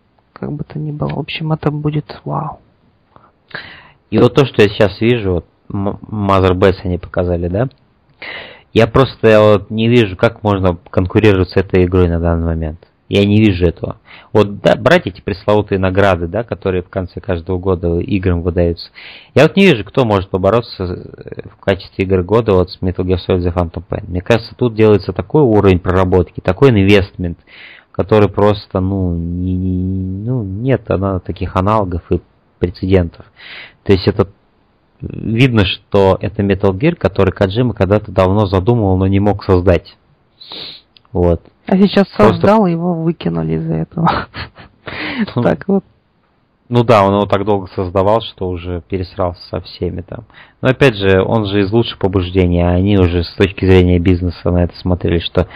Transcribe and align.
как 0.42 0.52
бы 0.52 0.64
то 0.64 0.80
ни 0.80 0.92
было. 0.92 1.10
В 1.10 1.20
общем, 1.20 1.54
это 1.54 1.70
будет 1.70 2.20
вау. 2.26 2.60
И 4.10 4.18
вот 4.18 4.34
то, 4.34 4.44
что 4.46 4.64
я 4.64 4.70
сейчас 4.70 5.00
вижу, 5.00 5.34
вот 5.34 5.46
Mother 5.70 6.54
Base 6.54 6.80
они 6.84 6.98
показали, 6.98 7.48
да? 7.48 7.70
Я 8.74 8.88
просто 8.88 9.40
вот 9.40 9.70
не 9.70 9.88
вижу, 9.88 10.18
как 10.18 10.42
можно 10.44 10.78
конкурировать 10.90 11.50
с 11.50 11.58
этой 11.58 11.86
игрой 11.86 12.10
на 12.10 12.20
данный 12.20 12.48
момент. 12.48 12.88
Я 13.08 13.24
не 13.26 13.38
вижу 13.38 13.66
этого. 13.66 13.98
Вот 14.34 14.62
да, 14.62 14.76
брать 14.76 15.06
эти 15.06 15.22
пресловутые 15.22 15.78
награды, 15.78 16.28
да, 16.28 16.44
которые 16.44 16.82
в 16.82 16.90
конце 16.90 17.20
каждого 17.20 17.60
года 17.60 18.00
играм 18.00 18.42
выдаются. 18.42 18.90
Я 19.36 19.44
вот 19.44 19.58
не 19.58 19.66
вижу, 19.66 19.84
кто 19.84 20.06
может 20.06 20.30
побороться 20.30 20.86
в 20.86 21.60
качестве 21.60 22.06
игры 22.06 22.24
года 22.24 22.54
вот 22.54 22.72
с 22.72 22.82
Metal 22.82 23.06
Gear 23.06 23.20
Solid 23.28 23.46
The 23.46 23.54
Phantom 23.54 23.84
Pain. 23.88 24.06
Мне 24.08 24.22
кажется, 24.22 24.56
тут 24.56 24.74
делается 24.74 25.14
такой 25.14 25.44
уровень 25.44 25.80
проработки, 25.80 26.40
такой 26.40 26.70
инвестмент, 26.70 27.38
который 27.92 28.30
просто, 28.30 28.80
ну, 28.80 29.16
не, 29.16 29.56
не, 29.56 30.30
ну 30.30 30.44
нет 30.44 30.90
она, 30.90 31.20
таких 31.20 31.56
аналогов 31.56 32.04
и 32.12 32.22
прецедентов. 32.60 33.26
То 33.84 33.94
есть 33.94 34.08
это 34.08 34.28
видно, 35.02 35.66
что 35.66 36.18
это 36.22 36.44
Metal 36.44 36.72
Gear, 36.72 36.96
который 36.96 37.32
Каджима 37.32 37.74
когда-то 37.74 38.12
давно 38.12 38.46
задумывал, 38.46 38.98
но 38.98 39.08
не 39.08 39.20
мог 39.20 39.44
создать. 39.44 39.98
Вот. 41.12 41.42
А 41.68 41.78
сейчас 41.78 42.08
создал, 42.10 42.60
Просто... 42.60 42.72
его 42.72 42.94
выкинули 42.94 43.56
из-за 43.56 43.74
этого. 43.76 44.28
Ну, 45.36 45.44
так 45.44 45.68
вот. 45.68 45.84
Ну 46.68 46.84
да, 46.84 47.04
он 47.06 47.14
его 47.14 47.26
так 47.26 47.46
долго 47.46 47.68
создавал, 47.76 48.22
что 48.22 48.50
уже 48.50 48.82
пересрался 48.88 49.42
со 49.50 49.62
всеми 49.62 50.02
там. 50.02 50.26
Но 50.62 50.70
опять 50.70 50.96
же, 50.96 51.22
он 51.22 51.46
же 51.46 51.62
из 51.62 51.72
лучших 51.72 52.00
побуждений, 52.00 52.62
а 52.62 52.72
они 52.72 52.98
уже 52.98 53.24
с 53.24 53.34
точки 53.36 53.66
зрения 53.66 54.00
бизнеса 54.00 54.50
на 54.50 54.64
это 54.64 54.76
смотрели, 54.78 55.20
что 55.20 55.48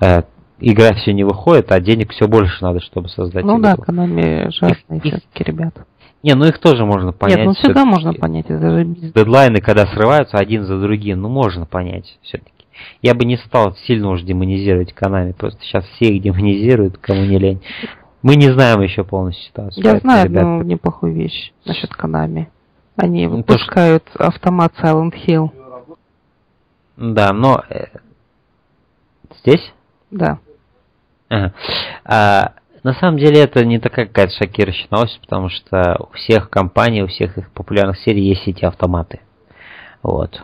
э, 0.00 0.22
игра 0.60 0.94
все 0.94 1.12
не 1.12 1.24
выходит, 1.24 1.72
а 1.72 1.80
денег 1.80 2.12
все 2.12 2.28
больше 2.28 2.62
надо, 2.62 2.80
чтобы 2.80 3.08
создать 3.08 3.44
Ну 3.44 3.54
игру. 3.54 3.62
да, 3.62 3.74
экономия 3.74 4.50
жадные 4.50 5.00
все-таки 5.00 5.44
ребята. 5.44 5.86
Не, 6.22 6.34
ну 6.34 6.44
их 6.44 6.58
тоже 6.58 6.84
можно 6.84 7.12
понять. 7.12 7.38
Нет, 7.38 7.46
ну 7.46 7.54
всегда 7.54 7.84
можно 7.84 8.12
понять. 8.12 8.44
Это 8.48 8.70
же 8.70 8.84
Дедлайны, 8.84 9.60
когда 9.60 9.86
срываются 9.86 10.36
один 10.36 10.64
за 10.64 10.78
другим, 10.78 11.22
ну 11.22 11.28
можно 11.28 11.64
понять 11.64 12.18
все-таки. 12.22 12.52
Я 13.02 13.14
бы 13.14 13.24
не 13.24 13.36
стал 13.36 13.74
сильно 13.86 14.10
уж 14.10 14.22
демонизировать 14.22 14.92
Канами, 14.92 15.32
просто 15.32 15.62
сейчас 15.62 15.84
все 15.86 16.14
их 16.14 16.22
демонизируют, 16.22 16.98
кому 16.98 17.24
не 17.24 17.38
лень. 17.38 17.62
Мы 18.22 18.36
не 18.36 18.52
знаем 18.52 18.80
еще 18.82 19.02
полностью 19.02 19.44
ситуацию. 19.46 19.84
Я 19.84 19.98
знаю 19.98 20.26
ребят... 20.26 20.42
одну 20.42 20.62
неплохую 20.62 21.14
вещь 21.14 21.52
насчет 21.64 21.90
Канами. 21.90 22.50
Они 22.96 23.26
ну, 23.26 23.38
выпускают 23.38 24.04
то, 24.04 24.10
что... 24.12 24.26
автомат 24.26 24.72
Silent 24.82 25.14
Hill. 25.26 25.50
Да, 26.98 27.32
но... 27.32 27.62
Э, 27.70 27.86
здесь? 29.42 29.72
Да. 30.10 30.38
Ага. 31.30 31.54
А, 32.04 32.52
на 32.82 32.92
самом 32.94 33.18
деле 33.18 33.42
это 33.42 33.64
не 33.64 33.78
такая 33.78 34.06
какая-то 34.06 34.34
шокирующая 34.34 34.88
новость, 34.90 35.20
потому 35.20 35.48
что 35.48 35.96
у 36.10 36.16
всех 36.16 36.50
компаний, 36.50 37.02
у 37.02 37.06
всех 37.06 37.38
их 37.38 37.50
популярных 37.52 37.98
серий 38.00 38.26
есть 38.26 38.46
эти 38.46 38.64
автоматы. 38.64 39.20
Вот. 40.02 40.42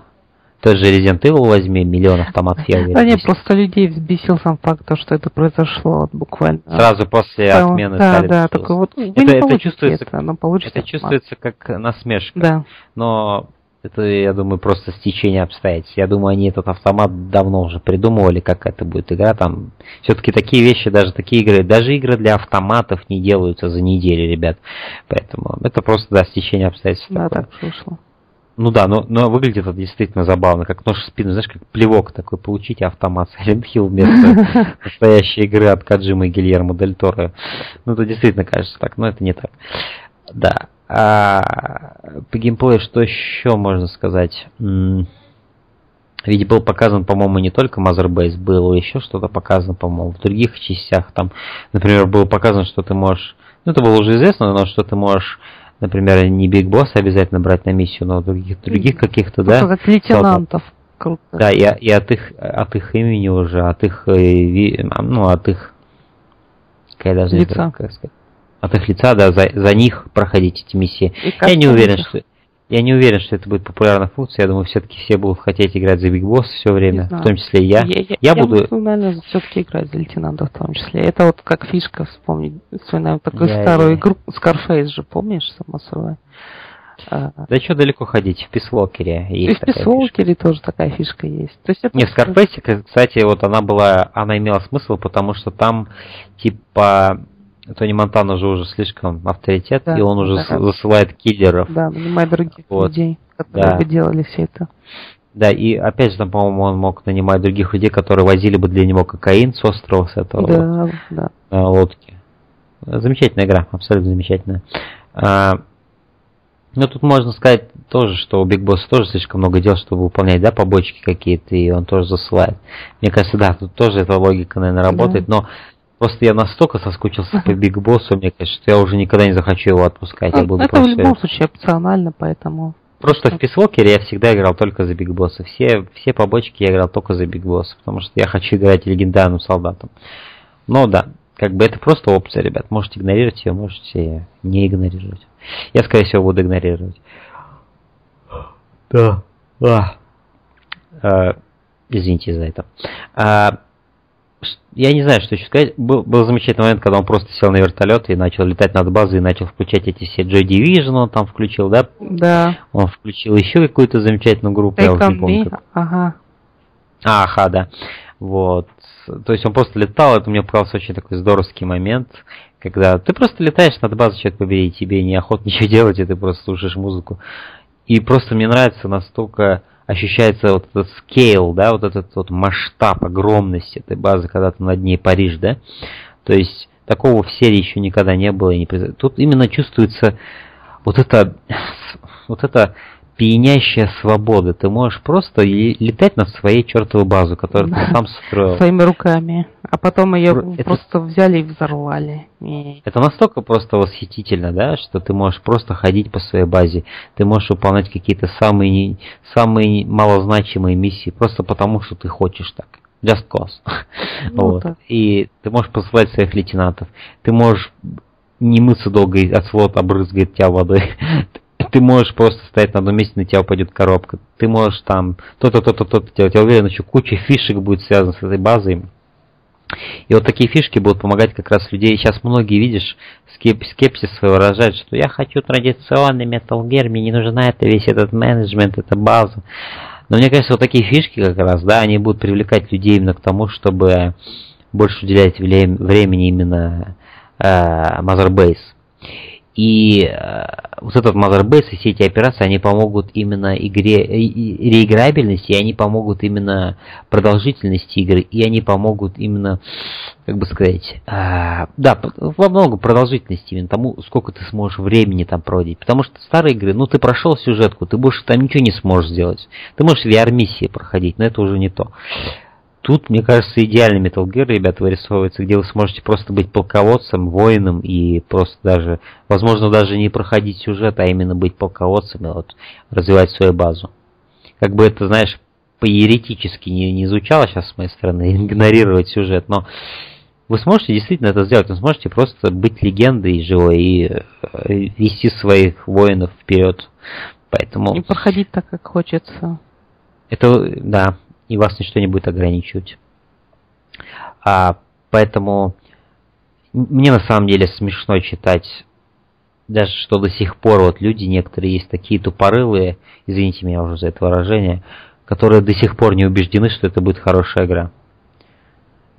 Тот 0.60 0.78
же 0.78 0.84
Resident 0.84 1.20
Evil 1.20 1.46
возьми, 1.46 1.84
миллион 1.84 2.20
автоматов, 2.20 2.64
я 2.68 2.78
уверен. 2.78 2.94
Да 2.94 3.04
нет, 3.04 3.22
просто 3.22 3.54
людей 3.54 3.88
взбесил 3.88 4.38
сам 4.38 4.58
факт, 4.58 4.82
что 4.96 5.14
это 5.14 5.30
произошло 5.30 6.08
буквально. 6.12 6.60
Сразу 6.66 7.06
после 7.06 7.48
да, 7.48 7.66
отмены 7.66 7.98
Да, 7.98 8.22
да, 8.22 8.48
такой 8.48 8.76
вот, 8.76 8.92
это, 8.96 9.36
это 9.36 9.58
чувствуется, 9.58 10.04
это, 10.04 10.20
но 10.22 10.34
получится 10.34 10.78
это 10.78 10.88
чувствуется 10.88 11.36
как 11.36 11.68
насмешка. 11.68 12.40
Да. 12.40 12.64
Но 12.94 13.50
это, 13.86 14.02
я 14.02 14.32
думаю, 14.32 14.58
просто 14.58 14.92
стечение 14.92 15.42
обстоятельств. 15.42 15.96
Я 15.96 16.06
думаю, 16.06 16.32
они 16.32 16.48
этот 16.48 16.68
автомат 16.68 17.30
давно 17.30 17.62
уже 17.62 17.80
придумывали, 17.80 18.40
как 18.40 18.66
это 18.66 18.84
будет 18.84 19.10
игра. 19.12 19.34
Там 19.34 19.72
все-таки 20.02 20.32
такие 20.32 20.62
вещи, 20.62 20.90
даже 20.90 21.12
такие 21.12 21.42
игры, 21.42 21.62
даже 21.62 21.94
игры 21.96 22.16
для 22.16 22.34
автоматов 22.34 23.08
не 23.08 23.20
делаются 23.20 23.70
за 23.70 23.80
неделю, 23.80 24.30
ребят. 24.30 24.58
Поэтому 25.08 25.58
это 25.62 25.82
просто, 25.82 26.06
да, 26.10 26.24
стечение 26.24 26.68
обстоятельств. 26.68 27.10
Да, 27.10 27.28
такое. 27.28 27.44
так 27.44 27.62
вышло. 27.62 27.98
Ну 28.56 28.70
да, 28.70 28.88
но, 28.88 29.04
но 29.06 29.28
выглядит 29.28 29.66
это 29.66 29.74
действительно 29.74 30.24
забавно, 30.24 30.64
как 30.64 30.84
нож 30.86 30.96
в 30.96 31.06
спину, 31.06 31.32
знаешь, 31.32 31.48
как 31.48 31.66
плевок 31.66 32.12
такой, 32.12 32.38
получите 32.38 32.86
автомат 32.86 33.28
Silent 33.46 33.64
Hill 33.74 33.88
вместо 33.88 34.76
настоящей 34.84 35.42
игры 35.42 35.66
от 35.66 35.84
Каджима 35.84 36.26
и 36.26 36.30
Гильермо 36.30 36.74
Дель 36.74 36.94
Торо. 36.94 37.32
Ну 37.84 37.92
это 37.92 38.06
действительно 38.06 38.44
кажется 38.44 38.78
так, 38.78 38.96
но 38.96 39.08
это 39.08 39.22
не 39.22 39.34
так. 39.34 39.50
Да. 40.32 40.68
А, 40.88 42.22
по 42.30 42.38
геймплею 42.38 42.80
что 42.80 43.00
еще 43.00 43.56
можно 43.56 43.86
сказать? 43.86 44.46
Ведь 46.24 46.48
был 46.48 46.60
показан, 46.60 47.04
по-моему, 47.04 47.38
не 47.38 47.50
только 47.50 47.80
Mother 47.80 48.06
Base, 48.06 48.36
было 48.36 48.74
еще 48.74 49.00
что-то 49.00 49.28
показано, 49.28 49.74
по-моему, 49.74 50.12
в 50.12 50.20
других 50.20 50.58
частях. 50.58 51.12
Там, 51.12 51.30
например, 51.72 52.06
было 52.06 52.24
показано, 52.24 52.64
что 52.64 52.82
ты 52.82 52.94
можешь... 52.94 53.36
Ну, 53.64 53.72
это 53.72 53.82
было 53.82 53.98
уже 54.00 54.12
известно, 54.12 54.52
но 54.52 54.66
что 54.66 54.82
ты 54.82 54.96
можешь, 54.96 55.38
например, 55.80 56.26
не 56.28 56.48
Биг 56.48 56.68
Босс 56.68 56.90
обязательно 56.94 57.40
брать 57.40 57.64
на 57.64 57.70
миссию, 57.70 58.08
но 58.08 58.20
других, 58.22 58.60
других 58.62 58.96
каких-то, 58.96 59.44
да? 59.44 59.66
Как 59.66 59.86
лейтенантов. 59.86 60.62
Круто. 60.98 61.22
Да, 61.32 61.50
и, 61.50 61.60
и 61.60 61.90
от 61.90 62.10
их 62.10 62.32
от 62.38 62.74
их 62.74 62.94
имени 62.94 63.28
уже, 63.28 63.60
от 63.60 63.84
их 63.84 64.04
э, 64.08 64.82
ну, 64.82 65.28
от 65.28 65.46
их 65.46 65.74
как 66.96 67.14
даже 67.14 67.36
Лица. 67.36 67.70
как 67.70 67.92
сказать, 67.92 68.12
от 68.66 68.74
их 68.74 68.88
лица, 68.88 69.14
да, 69.14 69.32
за, 69.32 69.50
за 69.52 69.74
них 69.74 70.06
проходить 70.12 70.64
эти 70.66 70.76
миссии. 70.76 71.12
Я 71.42 71.56
не 71.56 71.66
уверен, 71.66 71.98
что 71.98 72.22
я 72.68 72.82
не 72.82 72.94
уверен, 72.94 73.20
что 73.20 73.36
это 73.36 73.48
будет 73.48 73.62
популярная 73.62 74.08
функция. 74.08 74.42
Я 74.42 74.48
думаю, 74.48 74.64
все-таки 74.64 74.98
все 74.98 75.16
будут 75.16 75.38
хотеть 75.38 75.76
играть 75.76 76.00
за 76.00 76.10
Биг 76.10 76.24
Босс 76.24 76.46
все 76.46 76.72
время, 76.72 77.04
в 77.04 77.22
том 77.22 77.36
числе 77.36 77.60
и 77.60 77.66
я. 77.66 77.84
Я, 77.86 78.00
я, 78.08 78.16
я, 78.20 78.34
буду... 78.34 78.66
буду, 78.68 78.80
наверное, 78.80 79.20
все-таки 79.28 79.62
играть 79.62 79.88
за 79.92 79.98
лейтенанта 79.98 80.46
в 80.46 80.50
том 80.50 80.74
числе. 80.74 81.02
Это 81.02 81.26
вот 81.26 81.42
как 81.44 81.64
фишка 81.66 82.06
вспомнить. 82.06 82.54
Вспоминаем 82.82 83.20
такую 83.20 83.48
я, 83.48 83.62
старую 83.62 83.90
я... 83.90 83.96
игру. 83.96 84.16
Scarface 84.28 84.86
же, 84.86 85.04
помнишь, 85.04 85.48
само 85.56 85.78
собой? 85.78 86.16
А. 87.08 87.30
Да 87.48 87.56
что 87.56 87.74
далеко 87.76 88.04
ходить, 88.04 88.42
в 88.42 88.48
Писвокере 88.48 89.26
есть 89.30 89.60
И 89.60 89.62
в 89.62 89.66
Писвокере 89.66 90.34
тоже 90.34 90.60
такая 90.60 90.90
фишка 90.90 91.26
есть. 91.26 91.56
То 91.62 91.70
есть 91.70 91.84
это 91.84 91.96
Не, 91.96 92.06
в 92.06 92.10
Скарфейсе, 92.10 92.60
кстати, 92.60 93.22
вот 93.22 93.44
она 93.44 93.60
была, 93.60 94.10
она 94.14 94.38
имела 94.38 94.60
смысл, 94.60 94.96
потому 94.96 95.34
что 95.34 95.50
там, 95.50 95.88
типа, 96.38 97.20
Тони 97.74 97.92
Монтана 97.92 98.36
же 98.36 98.46
уже 98.46 98.64
слишком 98.66 99.26
авторитет, 99.26 99.82
да, 99.86 99.98
и 99.98 100.00
он 100.00 100.18
уже 100.18 100.36
да. 100.36 100.58
засылает 100.58 101.14
киллеров. 101.14 101.72
Да, 101.72 101.90
нанимает 101.90 102.30
других 102.30 102.64
вот. 102.68 102.88
людей, 102.88 103.18
которые 103.36 103.70
да. 103.72 103.76
бы 103.76 103.84
делали 103.84 104.22
все 104.22 104.42
это. 104.44 104.68
Да, 105.34 105.50
и 105.50 105.74
опять 105.74 106.12
же, 106.12 106.18
там, 106.18 106.30
по-моему, 106.30 106.62
он 106.62 106.78
мог 106.78 107.04
нанимать 107.04 107.42
других 107.42 107.74
людей, 107.74 107.90
которые 107.90 108.24
возили 108.24 108.56
бы 108.56 108.68
для 108.68 108.86
него 108.86 109.04
кокаин 109.04 109.52
с 109.52 109.62
острова, 109.64 110.06
с 110.06 110.16
этого 110.16 110.46
да, 110.46 111.30
да. 111.50 111.68
лодки. 111.68 112.14
Замечательная 112.86 113.46
игра, 113.46 113.66
абсолютно 113.70 114.10
замечательная. 114.10 114.62
А, 115.12 115.60
ну, 116.74 116.86
тут 116.86 117.02
можно 117.02 117.32
сказать 117.32 117.64
тоже, 117.88 118.16
что 118.16 118.40
у 118.40 118.44
Биг 118.44 118.60
Босса 118.60 118.88
тоже 118.88 119.10
слишком 119.10 119.40
много 119.40 119.60
дел, 119.60 119.76
чтобы 119.76 120.04
выполнять, 120.04 120.40
да, 120.40 120.52
побочки 120.52 121.02
какие-то, 121.02 121.56
и 121.56 121.70
он 121.70 121.84
тоже 121.84 122.08
засылает. 122.08 122.56
Мне 123.00 123.10
кажется, 123.10 123.36
да, 123.38 123.54
тут 123.54 123.74
тоже 123.74 124.00
эта 124.00 124.16
логика, 124.18 124.60
наверное, 124.60 124.84
работает, 124.84 125.26
да. 125.26 125.36
но 125.36 125.48
Просто 125.98 126.24
я 126.26 126.34
настолько 126.34 126.78
соскучился 126.78 127.42
по 127.44 127.54
Биг 127.54 127.78
Боссу, 127.78 128.16
мне 128.16 128.30
кажется, 128.30 128.62
что 128.62 128.70
я 128.70 128.78
уже 128.78 128.96
никогда 128.96 129.26
не 129.26 129.32
захочу 129.32 129.70
его 129.70 129.84
отпускать. 129.84 130.36
Я 130.36 130.44
буду 130.44 130.64
это 130.64 130.70
просто... 130.70 130.94
в 130.94 130.98
любом 130.98 131.16
случае 131.16 131.46
опционально, 131.46 132.12
поэтому... 132.12 132.74
Просто 132.98 133.30
в 133.30 133.38
Peace 133.38 133.61
Walker 133.61 133.88
е 133.88 133.92
я 133.92 133.98
всегда 134.00 134.32
играл 134.34 134.54
только 134.54 134.84
за 134.84 134.94
Биг 134.94 135.10
Босса. 135.10 135.44
Все, 135.44 135.86
все 135.94 136.12
побочки 136.12 136.62
я 136.62 136.70
играл 136.70 136.88
только 136.88 137.14
за 137.14 137.26
Биг 137.26 137.42
Босса, 137.42 137.76
потому 137.78 138.00
что 138.00 138.12
я 138.14 138.26
хочу 138.26 138.56
играть 138.56 138.86
легендарным 138.86 139.40
солдатом. 139.40 139.90
Но 140.66 140.86
да, 140.86 141.08
как 141.36 141.52
бы 141.52 141.64
это 141.64 141.78
просто 141.78 142.10
опция, 142.10 142.42
ребят. 142.42 142.70
Можете 142.70 143.00
игнорировать 143.00 143.44
ее, 143.44 143.52
можете 143.52 144.26
не 144.42 144.66
игнорировать. 144.66 145.26
Я, 145.74 145.82
скорее 145.84 146.06
всего, 146.06 146.22
буду 146.22 146.40
игнорировать. 146.40 147.00
Да. 148.90 149.22
А. 149.60 149.96
А, 151.02 151.36
извините 151.90 152.34
за 152.34 152.44
это. 152.44 152.64
А, 153.14 153.58
я 154.72 154.92
не 154.92 155.02
знаю, 155.02 155.20
что 155.22 155.34
еще 155.34 155.46
сказать. 155.46 155.74
Был, 155.76 156.02
был 156.02 156.26
замечательный 156.26 156.64
момент, 156.64 156.82
когда 156.82 156.98
он 156.98 157.06
просто 157.06 157.32
сел 157.32 157.50
на 157.50 157.56
вертолет 157.56 158.10
и 158.10 158.16
начал 158.16 158.44
летать 158.44 158.74
над 158.74 158.90
базой 158.92 159.18
и 159.18 159.22
начал 159.22 159.46
включать 159.46 159.88
эти 159.88 160.04
все 160.04 160.22
Joy 160.22 160.42
Division, 160.42 160.92
он 160.92 161.08
там 161.08 161.26
включил, 161.26 161.70
да? 161.70 161.88
Да. 161.98 162.58
Он 162.72 162.86
включил 162.86 163.36
еще 163.36 163.66
какую-то 163.66 164.00
замечательную 164.00 164.54
группу, 164.54 164.82
я 164.82 164.92
уже 164.92 165.08
не 165.08 165.18
помню. 165.18 165.50
Как... 165.50 165.62
Ага. 165.72 166.14
А, 167.04 167.24
ага, 167.24 167.48
да. 167.48 167.68
Вот. 168.20 168.68
То 169.24 169.32
есть 169.32 169.46
он 169.46 169.52
просто 169.52 169.78
летал, 169.78 170.16
это 170.16 170.28
мне 170.28 170.42
показался 170.42 170.76
очень 170.76 170.94
такой 170.94 171.18
здоровский 171.18 171.64
момент, 171.64 172.08
когда 172.58 172.98
ты 172.98 173.12
просто 173.12 173.42
летаешь 173.42 173.80
над 173.80 173.96
базой, 173.96 174.18
человек 174.18 174.38
побери, 174.38 174.72
тебе 174.72 175.02
неохота 175.02 175.42
ничего 175.46 175.68
делать, 175.68 175.98
и 175.98 176.04
ты 176.04 176.16
просто 176.16 176.44
слушаешь 176.44 176.76
музыку. 176.76 177.18
И 177.86 178.00
просто 178.00 178.34
мне 178.34 178.48
нравится 178.48 178.88
настолько 178.88 179.62
ощущается 179.86 180.52
вот 180.52 180.68
этот 180.70 180.88
scale, 180.88 181.54
да, 181.54 181.72
вот 181.72 181.84
этот 181.84 182.14
вот 182.14 182.30
масштаб, 182.30 183.04
огромность 183.04 183.76
этой 183.76 183.96
базы, 183.96 184.28
когда 184.28 184.50
ты 184.50 184.62
над 184.62 184.80
ней 184.80 184.98
паришь, 184.98 185.36
да. 185.38 185.58
То 186.24 186.32
есть 186.32 186.68
такого 186.86 187.22
в 187.22 187.30
серии 187.32 187.58
еще 187.58 187.80
никогда 187.80 188.16
не 188.16 188.32
было 188.32 188.50
и 188.50 188.58
не 188.58 188.66
произошло. 188.66 188.94
Тут 188.98 189.18
именно 189.18 189.48
чувствуется 189.48 190.18
вот 190.84 190.98
это, 190.98 191.36
вот 192.28 192.44
это 192.44 192.74
пьянящая 193.16 193.90
свобода. 194.00 194.52
Ты 194.52 194.68
можешь 194.68 195.00
просто 195.02 195.42
летать 195.42 196.16
над 196.16 196.28
своей 196.30 196.62
чертовой 196.62 197.06
базой, 197.06 197.36
которую 197.36 197.72
ты 197.72 197.92
сам 197.92 198.06
строил. 198.06 198.56
Своими 198.58 198.82
руками. 198.82 199.46
А 199.62 199.78
потом 199.78 200.14
ее 200.14 200.54
это... 200.54 200.64
просто 200.64 201.00
взяли 201.00 201.40
и 201.40 201.42
взорвали. 201.42 202.28
И... 202.40 202.82
Это 202.84 203.00
настолько 203.00 203.40
просто 203.40 203.78
восхитительно, 203.78 204.52
да, 204.52 204.76
что 204.76 205.00
ты 205.00 205.12
можешь 205.12 205.40
просто 205.40 205.74
ходить 205.74 206.10
по 206.12 206.20
своей 206.20 206.44
базе. 206.44 206.84
Ты 207.16 207.24
можешь 207.24 207.50
выполнять 207.50 207.90
какие-то 207.90 208.28
самые, 208.38 208.98
самые 209.34 209.86
малозначимые 209.86 210.76
миссии, 210.76 211.10
просто 211.10 211.42
потому 211.42 211.80
что 211.80 211.94
ты 211.94 212.08
хочешь 212.08 212.52
так. 212.52 212.68
Just 213.02 213.26
cause. 213.28 213.84
Ну, 214.30 214.42
вот. 214.50 214.64
И 214.88 215.28
ты 215.42 215.50
можешь 215.50 215.70
посылать 215.70 216.10
своих 216.10 216.34
лейтенантов. 216.34 216.88
Ты 217.22 217.32
можешь 217.32 217.72
не 218.40 218.60
мыться 218.60 218.90
долго, 218.90 219.18
а 219.32 219.42
слот 219.42 219.76
обрызгает 219.76 220.34
тебя 220.34 220.50
водой. 220.50 220.82
ты 221.32 221.40
можешь 221.80 222.14
просто 222.14 222.44
стоять 222.46 222.74
на 222.74 222.80
одном 222.80 222.96
месте, 222.96 223.12
на 223.16 223.24
тебя 223.24 223.40
упадет 223.40 223.70
коробка. 223.72 224.18
Ты 224.38 224.48
можешь 224.48 224.80
там 224.82 225.16
то-то, 225.38 225.60
то-то, 225.60 225.84
то-то 225.84 226.14
делать. 226.14 226.34
Я 226.34 226.42
уверен, 226.42 226.66
еще 226.66 226.82
куча 226.82 227.16
фишек 227.16 227.56
будет 227.58 227.82
связана 227.82 228.12
с 228.12 228.22
этой 228.22 228.38
базой. 228.38 228.82
И 230.08 230.14
вот 230.14 230.24
такие 230.24 230.48
фишки 230.48 230.78
будут 230.78 231.00
помогать 231.00 231.34
как 231.34 231.50
раз 231.50 231.70
людей. 231.72 231.96
Сейчас 231.96 232.22
многие, 232.22 232.60
видишь, 232.60 232.96
скеп 233.34 233.64
скепсис 233.64 234.10
свой 234.18 234.30
выражают, 234.30 234.76
что 234.76 234.96
я 234.96 235.08
хочу 235.08 235.42
традиционный 235.42 236.24
Metal 236.24 236.62
Gear, 236.68 236.88
мне 236.88 237.02
не 237.02 237.12
нужна 237.12 237.48
это 237.48 237.66
весь 237.66 237.86
этот 237.88 238.12
менеджмент, 238.12 238.78
эта 238.78 238.96
база. 238.96 239.42
Но 240.08 240.18
мне 240.18 240.30
кажется, 240.30 240.52
вот 240.52 240.60
такие 240.60 240.84
фишки 240.84 241.20
как 241.20 241.36
раз, 241.36 241.62
да, 241.64 241.80
они 241.80 241.98
будут 241.98 242.20
привлекать 242.20 242.70
людей 242.70 242.96
именно 242.96 243.14
к 243.14 243.20
тому, 243.20 243.48
чтобы 243.48 244.14
больше 244.72 245.04
уделять 245.04 245.40
времени 245.40 246.28
именно 246.28 246.96
э, 247.38 248.00
Mother 248.02 248.28
Base. 248.28 248.56
И 249.56 250.02
э, 250.04 250.46
вот 250.82 250.96
этот 250.96 251.16
Motherbase 251.16 251.70
и 251.70 251.76
все 251.76 251.90
эти 251.90 252.02
операции, 252.02 252.44
они 252.44 252.58
помогут 252.58 253.08
именно 253.14 253.56
игре, 253.56 254.04
реиграбельности, 254.06 255.52
и 255.52 255.56
они 255.56 255.72
помогут 255.72 256.22
именно 256.22 256.76
продолжительности 257.08 258.00
игры, 258.00 258.20
и 258.20 258.44
они 258.44 258.60
помогут 258.60 259.14
именно, 259.16 259.60
как 260.26 260.36
бы 260.36 260.44
сказать, 260.44 261.00
э, 261.06 261.66
да, 261.78 262.00
во 262.16 262.48
много 262.50 262.76
продолжительности, 262.76 263.54
именно 263.54 263.68
тому, 263.68 263.96
сколько 264.06 264.30
ты 264.30 264.44
сможешь 264.50 264.78
времени 264.78 265.24
там 265.24 265.40
проводить. 265.40 265.78
Потому 265.78 266.02
что 266.02 266.20
старые 266.20 266.54
игры, 266.54 266.74
ну 266.74 266.86
ты 266.86 266.98
прошел 266.98 267.36
сюжетку, 267.38 267.86
ты 267.86 267.96
больше 267.96 268.24
там 268.26 268.42
ничего 268.42 268.62
не 268.62 268.72
сможешь 268.72 269.10
сделать. 269.10 269.48
Ты 269.76 269.84
можешь 269.84 270.04
VR-миссии 270.04 270.66
проходить, 270.66 271.16
но 271.16 271.24
это 271.24 271.40
уже 271.40 271.58
не 271.58 271.70
то. 271.70 271.92
Тут, 272.86 273.10
мне 273.10 273.20
кажется, 273.20 273.64
идеальный 273.64 274.08
Metal 274.08 274.24
Gear, 274.26 274.44
ребята, 274.44 274.84
вырисовывается, 274.84 275.42
где 275.42 275.56
вы 275.56 275.64
сможете 275.64 276.02
просто 276.02 276.32
быть 276.32 276.52
полководцем, 276.52 277.30
воином 277.30 277.80
и 277.80 278.20
просто 278.20 278.56
даже, 278.62 279.00
возможно, 279.28 279.72
даже 279.72 279.98
не 279.98 280.08
проходить 280.08 280.58
сюжет, 280.58 281.00
а 281.00 281.04
именно 281.04 281.34
быть 281.34 281.56
полководцем 281.56 282.24
и 282.24 282.32
вот 282.32 282.54
развивать 282.90 283.32
свою 283.32 283.52
базу. 283.52 283.90
Как 284.60 284.72
бы 284.72 284.84
это, 284.86 285.08
знаешь, 285.08 285.40
по-еретически 285.80 286.70
не, 286.70 286.92
не 286.92 287.08
звучало 287.08 287.48
сейчас 287.48 287.70
с 287.70 287.76
моей 287.76 287.90
стороны, 287.90 288.36
игнорировать 288.46 289.08
сюжет, 289.08 289.48
но 289.48 289.66
вы 290.48 290.56
сможете 290.60 290.94
действительно 290.94 291.30
это 291.30 291.44
сделать, 291.44 291.68
вы 291.68 291.74
сможете 291.74 292.08
просто 292.08 292.52
быть 292.52 292.84
легендой 292.84 293.42
живой 293.42 293.78
и 293.78 294.04
э, 294.04 294.22
вести 294.96 295.28
своих 295.30 295.88
воинов 295.88 296.30
вперед. 296.40 296.88
Поэтому... 297.50 297.96
И 297.96 298.00
проходить 298.00 298.52
так, 298.52 298.68
как 298.68 298.86
хочется. 298.86 299.58
Это, 300.30 300.70
да, 300.80 301.16
и 301.48 301.56
вас 301.56 301.78
ничто 301.78 302.00
не 302.00 302.06
будет 302.06 302.28
ограничивать. 302.28 302.98
А, 304.44 304.78
поэтому 305.10 305.74
мне 306.72 307.10
на 307.10 307.20
самом 307.20 307.48
деле 307.48 307.66
смешно 307.66 308.20
читать, 308.20 308.84
даже 309.68 309.90
что 309.92 310.18
до 310.18 310.30
сих 310.30 310.56
пор 310.56 310.82
вот 310.82 311.00
люди 311.00 311.24
некоторые 311.24 311.74
есть 311.74 311.88
такие 311.88 312.20
тупорылые, 312.20 312.98
извините 313.26 313.66
меня 313.66 313.82
уже 313.82 313.96
за 313.96 314.08
это 314.08 314.24
выражение, 314.24 314.82
которые 315.24 315.60
до 315.60 315.74
сих 315.74 315.96
пор 315.96 316.14
не 316.14 316.24
убеждены, 316.24 316.68
что 316.70 316.86
это 316.86 317.00
будет 317.00 317.18
хорошая 317.18 317.66
игра. 317.66 317.90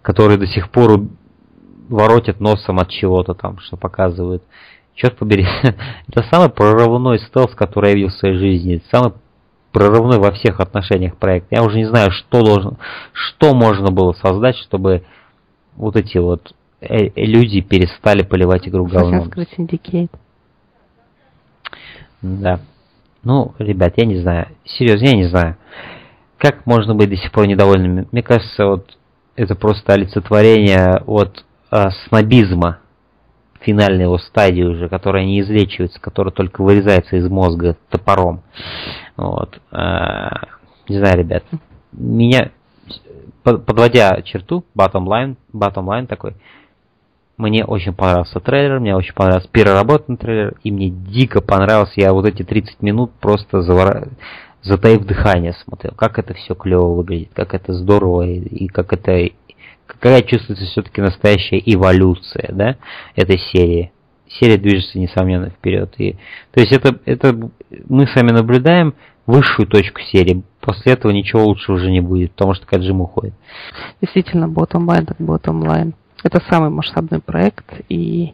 Которые 0.01 0.37
до 0.37 0.47
сих 0.47 0.69
пор 0.69 1.01
воротят 1.89 2.39
носом 2.39 2.79
от 2.79 2.89
чего-то 2.89 3.33
там, 3.33 3.59
что 3.59 3.75
показывают. 3.75 4.43
Черт 4.93 5.17
побери, 5.17 5.45
это 6.07 6.23
самый 6.31 6.49
прорывной 6.49 7.19
стелс, 7.19 7.53
который 7.53 7.89
я 7.89 7.95
видел 7.95 8.09
в 8.09 8.13
своей 8.13 8.37
жизни. 8.37 8.75
Это 8.75 8.85
самый 8.89 9.13
прорывной 9.71 10.19
во 10.19 10.31
всех 10.31 10.59
отношениях 10.59 11.17
проект. 11.17 11.47
Я 11.51 11.63
уже 11.63 11.77
не 11.77 11.85
знаю, 11.85 12.11
что 12.11 12.43
должен, 12.43 12.77
что 13.11 13.53
можно 13.53 13.91
было 13.91 14.13
создать, 14.13 14.57
чтобы 14.57 15.03
вот 15.75 15.95
эти 15.95 16.17
вот 16.17 16.53
э, 16.81 17.09
люди 17.15 17.61
перестали 17.61 18.23
поливать 18.23 18.67
игру 18.67 18.85
говном. 18.91 19.29
Да. 22.21 22.59
Ну, 23.23 23.53
ребят, 23.59 23.93
я 23.97 24.05
не 24.05 24.17
знаю. 24.17 24.47
Серьезно, 24.65 25.05
я 25.05 25.15
не 25.15 25.27
знаю. 25.27 25.57
Как 26.37 26.65
можно 26.65 26.95
быть 26.95 27.09
до 27.09 27.17
сих 27.17 27.31
пор 27.31 27.47
недовольными? 27.47 28.07
Мне 28.11 28.23
кажется, 28.23 28.65
вот 28.65 28.97
это 29.35 29.55
просто 29.55 29.93
олицетворение 29.93 31.01
от 31.05 31.45
а, 31.69 31.91
снобизма 32.07 32.79
финальной 33.61 34.03
его 34.03 34.17
стадии 34.17 34.63
уже, 34.63 34.87
которая 34.87 35.25
не 35.25 35.41
излечивается, 35.41 35.99
которая 35.99 36.31
только 36.31 36.61
вырезается 36.61 37.17
из 37.17 37.27
мозга 37.27 37.75
топором. 37.89 38.41
Вот. 39.17 39.59
А, 39.71 40.29
не 40.87 40.97
знаю, 40.97 41.17
ребят. 41.17 41.43
Меня, 41.91 42.51
подводя 43.43 44.21
черту, 44.21 44.63
bottom 44.77 45.05
line, 45.05 45.35
bottom 45.53 45.85
line 45.85 46.07
такой, 46.07 46.35
мне 47.37 47.65
очень 47.65 47.93
понравился 47.93 48.39
трейлер, 48.39 48.79
мне 48.79 48.95
очень 48.95 49.13
понравился 49.13 49.49
переработанный 49.49 50.17
трейлер, 50.17 50.55
и 50.63 50.71
мне 50.71 50.89
дико 50.89 51.41
понравился, 51.41 51.93
я 51.97 52.13
вот 52.13 52.25
эти 52.25 52.43
30 52.43 52.81
минут 52.81 53.11
просто 53.19 53.61
завора... 53.61 54.07
затаив 54.61 55.05
дыхание 55.05 55.53
смотрел, 55.53 55.93
как 55.95 56.17
это 56.19 56.33
все 56.33 56.55
клево 56.55 56.93
выглядит, 56.93 57.29
как 57.33 57.53
это 57.53 57.73
здорово, 57.73 58.23
и, 58.23 58.39
и 58.39 58.67
как 58.67 58.93
это 58.93 59.29
какая 59.85 60.21
чувствуется 60.21 60.65
все-таки 60.65 61.01
настоящая 61.01 61.61
эволюция, 61.65 62.49
да, 62.51 62.75
этой 63.15 63.39
серии. 63.39 63.91
Серия 64.29 64.57
движется, 64.57 64.99
несомненно, 64.99 65.49
вперед. 65.49 65.93
И, 65.97 66.13
то 66.51 66.59
есть 66.59 66.71
это, 66.71 66.99
это 67.05 67.49
мы 67.87 68.07
сами 68.07 68.31
наблюдаем 68.31 68.93
высшую 69.25 69.67
точку 69.67 70.01
серии. 70.01 70.43
После 70.61 70.93
этого 70.93 71.11
ничего 71.11 71.45
лучше 71.45 71.71
уже 71.71 71.89
не 71.91 72.01
будет, 72.01 72.31
потому 72.33 72.53
что 72.53 72.65
Каджим 72.65 73.01
уходит. 73.01 73.33
Действительно, 74.01 74.45
bottom 74.45 74.85
line 74.85 75.05
так 75.05 75.19
bottom 75.19 75.61
line. 75.63 75.93
Это 76.23 76.41
самый 76.49 76.69
масштабный 76.69 77.19
проект, 77.19 77.65
и 77.89 78.33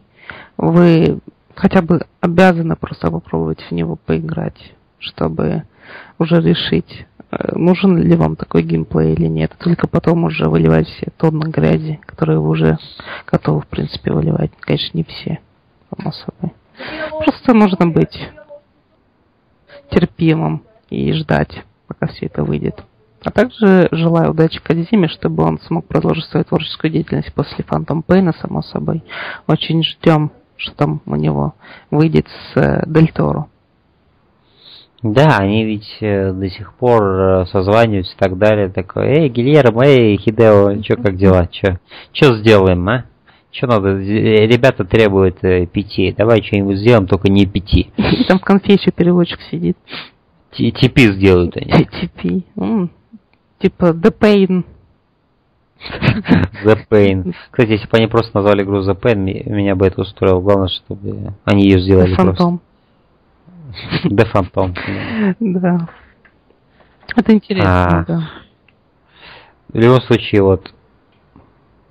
вы 0.56 1.18
хотя 1.54 1.82
бы 1.82 2.06
обязаны 2.20 2.76
просто 2.76 3.10
попробовать 3.10 3.60
в 3.68 3.72
него 3.72 3.96
поиграть, 3.96 4.72
чтобы 4.98 5.64
уже 6.18 6.40
решить, 6.40 7.06
Э, 7.34 7.56
нужен 7.56 7.96
ли 7.96 8.16
вам 8.16 8.36
такой 8.36 8.62
геймплей 8.62 9.14
или 9.14 9.26
нет. 9.26 9.52
Только 9.58 9.88
потом 9.88 10.24
уже 10.24 10.48
выливать 10.48 10.88
все 10.88 11.10
тонны 11.16 11.50
грязи, 11.50 12.00
которые 12.06 12.38
вы 12.38 12.50
уже 12.50 12.78
готовы, 13.26 13.62
в 13.62 13.66
принципе, 13.66 14.12
выливать. 14.12 14.52
Конечно, 14.60 14.96
не 14.96 15.04
все, 15.04 15.38
само 15.96 16.12
собой. 16.12 16.54
Просто 17.24 17.54
нужно 17.54 17.86
быть 17.86 18.30
терпимым 19.90 20.62
и 20.90 21.12
ждать, 21.12 21.64
пока 21.86 22.06
все 22.08 22.26
это 22.26 22.44
выйдет. 22.44 22.82
А 23.24 23.30
также 23.30 23.88
желаю 23.90 24.32
удачи 24.32 24.60
Кадзиме, 24.62 25.08
чтобы 25.08 25.44
он 25.44 25.58
смог 25.60 25.86
продолжить 25.86 26.26
свою 26.26 26.44
творческую 26.44 26.90
деятельность 26.90 27.32
после 27.32 27.64
Фантом 27.64 28.02
Пейна, 28.02 28.34
само 28.40 28.60
собой. 28.62 29.02
Очень 29.46 29.82
ждем, 29.82 30.30
что 30.56 30.74
там 30.76 31.00
у 31.06 31.16
него 31.16 31.54
выйдет 31.90 32.26
с 32.28 32.56
э, 32.60 32.82
Дель 32.86 33.10
Торо. 33.12 33.46
Да, 35.02 35.38
они 35.38 35.64
ведь 35.64 35.96
э, 36.00 36.32
до 36.32 36.50
сих 36.50 36.74
пор 36.74 37.02
э, 37.02 37.46
созваниваются 37.46 38.14
и 38.14 38.18
так 38.18 38.36
далее. 38.36 38.68
Такой, 38.68 39.06
эй, 39.06 39.28
Гильермо, 39.30 39.86
эй, 39.86 40.18
Хидео, 40.18 40.82
чё, 40.82 40.96
как 40.96 41.16
дела, 41.16 41.46
чё? 41.46 41.78
Чё 42.12 42.36
сделаем, 42.36 42.86
а? 42.88 43.04
Чё 43.54 43.68
надо? 43.68 43.96
Ребята 43.96 44.84
требуют 44.84 45.38
э, 45.44 45.66
пяти. 45.66 46.12
Давай 46.18 46.42
что-нибудь 46.42 46.76
сделаем, 46.76 47.06
только 47.06 47.30
не 47.30 47.46
пяти. 47.46 47.88
Там 48.28 48.40
в 48.40 48.42
конфе 48.42 48.74
еще 48.74 48.90
переводчик 48.90 49.38
сидит. 49.48 49.78
Типи 50.50 51.12
сделают 51.12 51.56
они. 51.56 51.84
Типи. 52.00 52.44
Типа 53.60 53.90
The 53.90 54.12
Pain. 54.12 54.64
The 56.64 56.78
Pain. 56.90 57.32
Кстати, 57.52 57.70
если 57.70 57.86
бы 57.86 57.96
они 57.98 58.08
просто 58.08 58.36
назвали 58.36 58.64
игру 58.64 58.82
The 58.82 59.00
Pain, 59.00 59.48
меня 59.48 59.76
бы 59.76 59.86
это 59.86 60.00
устроило. 60.00 60.40
Главное, 60.40 60.68
чтобы 60.68 61.32
они 61.44 61.62
ее 61.62 61.78
сделали 61.78 62.12
просто. 62.12 62.58
Да, 64.02 64.24
фантом. 64.24 64.74
Да. 65.38 65.88
Это 67.14 67.32
интересно, 67.32 68.00
а, 68.00 68.04
да. 68.04 68.30
В 69.68 69.78
любом 69.78 70.00
случае, 70.02 70.42
вот, 70.42 70.74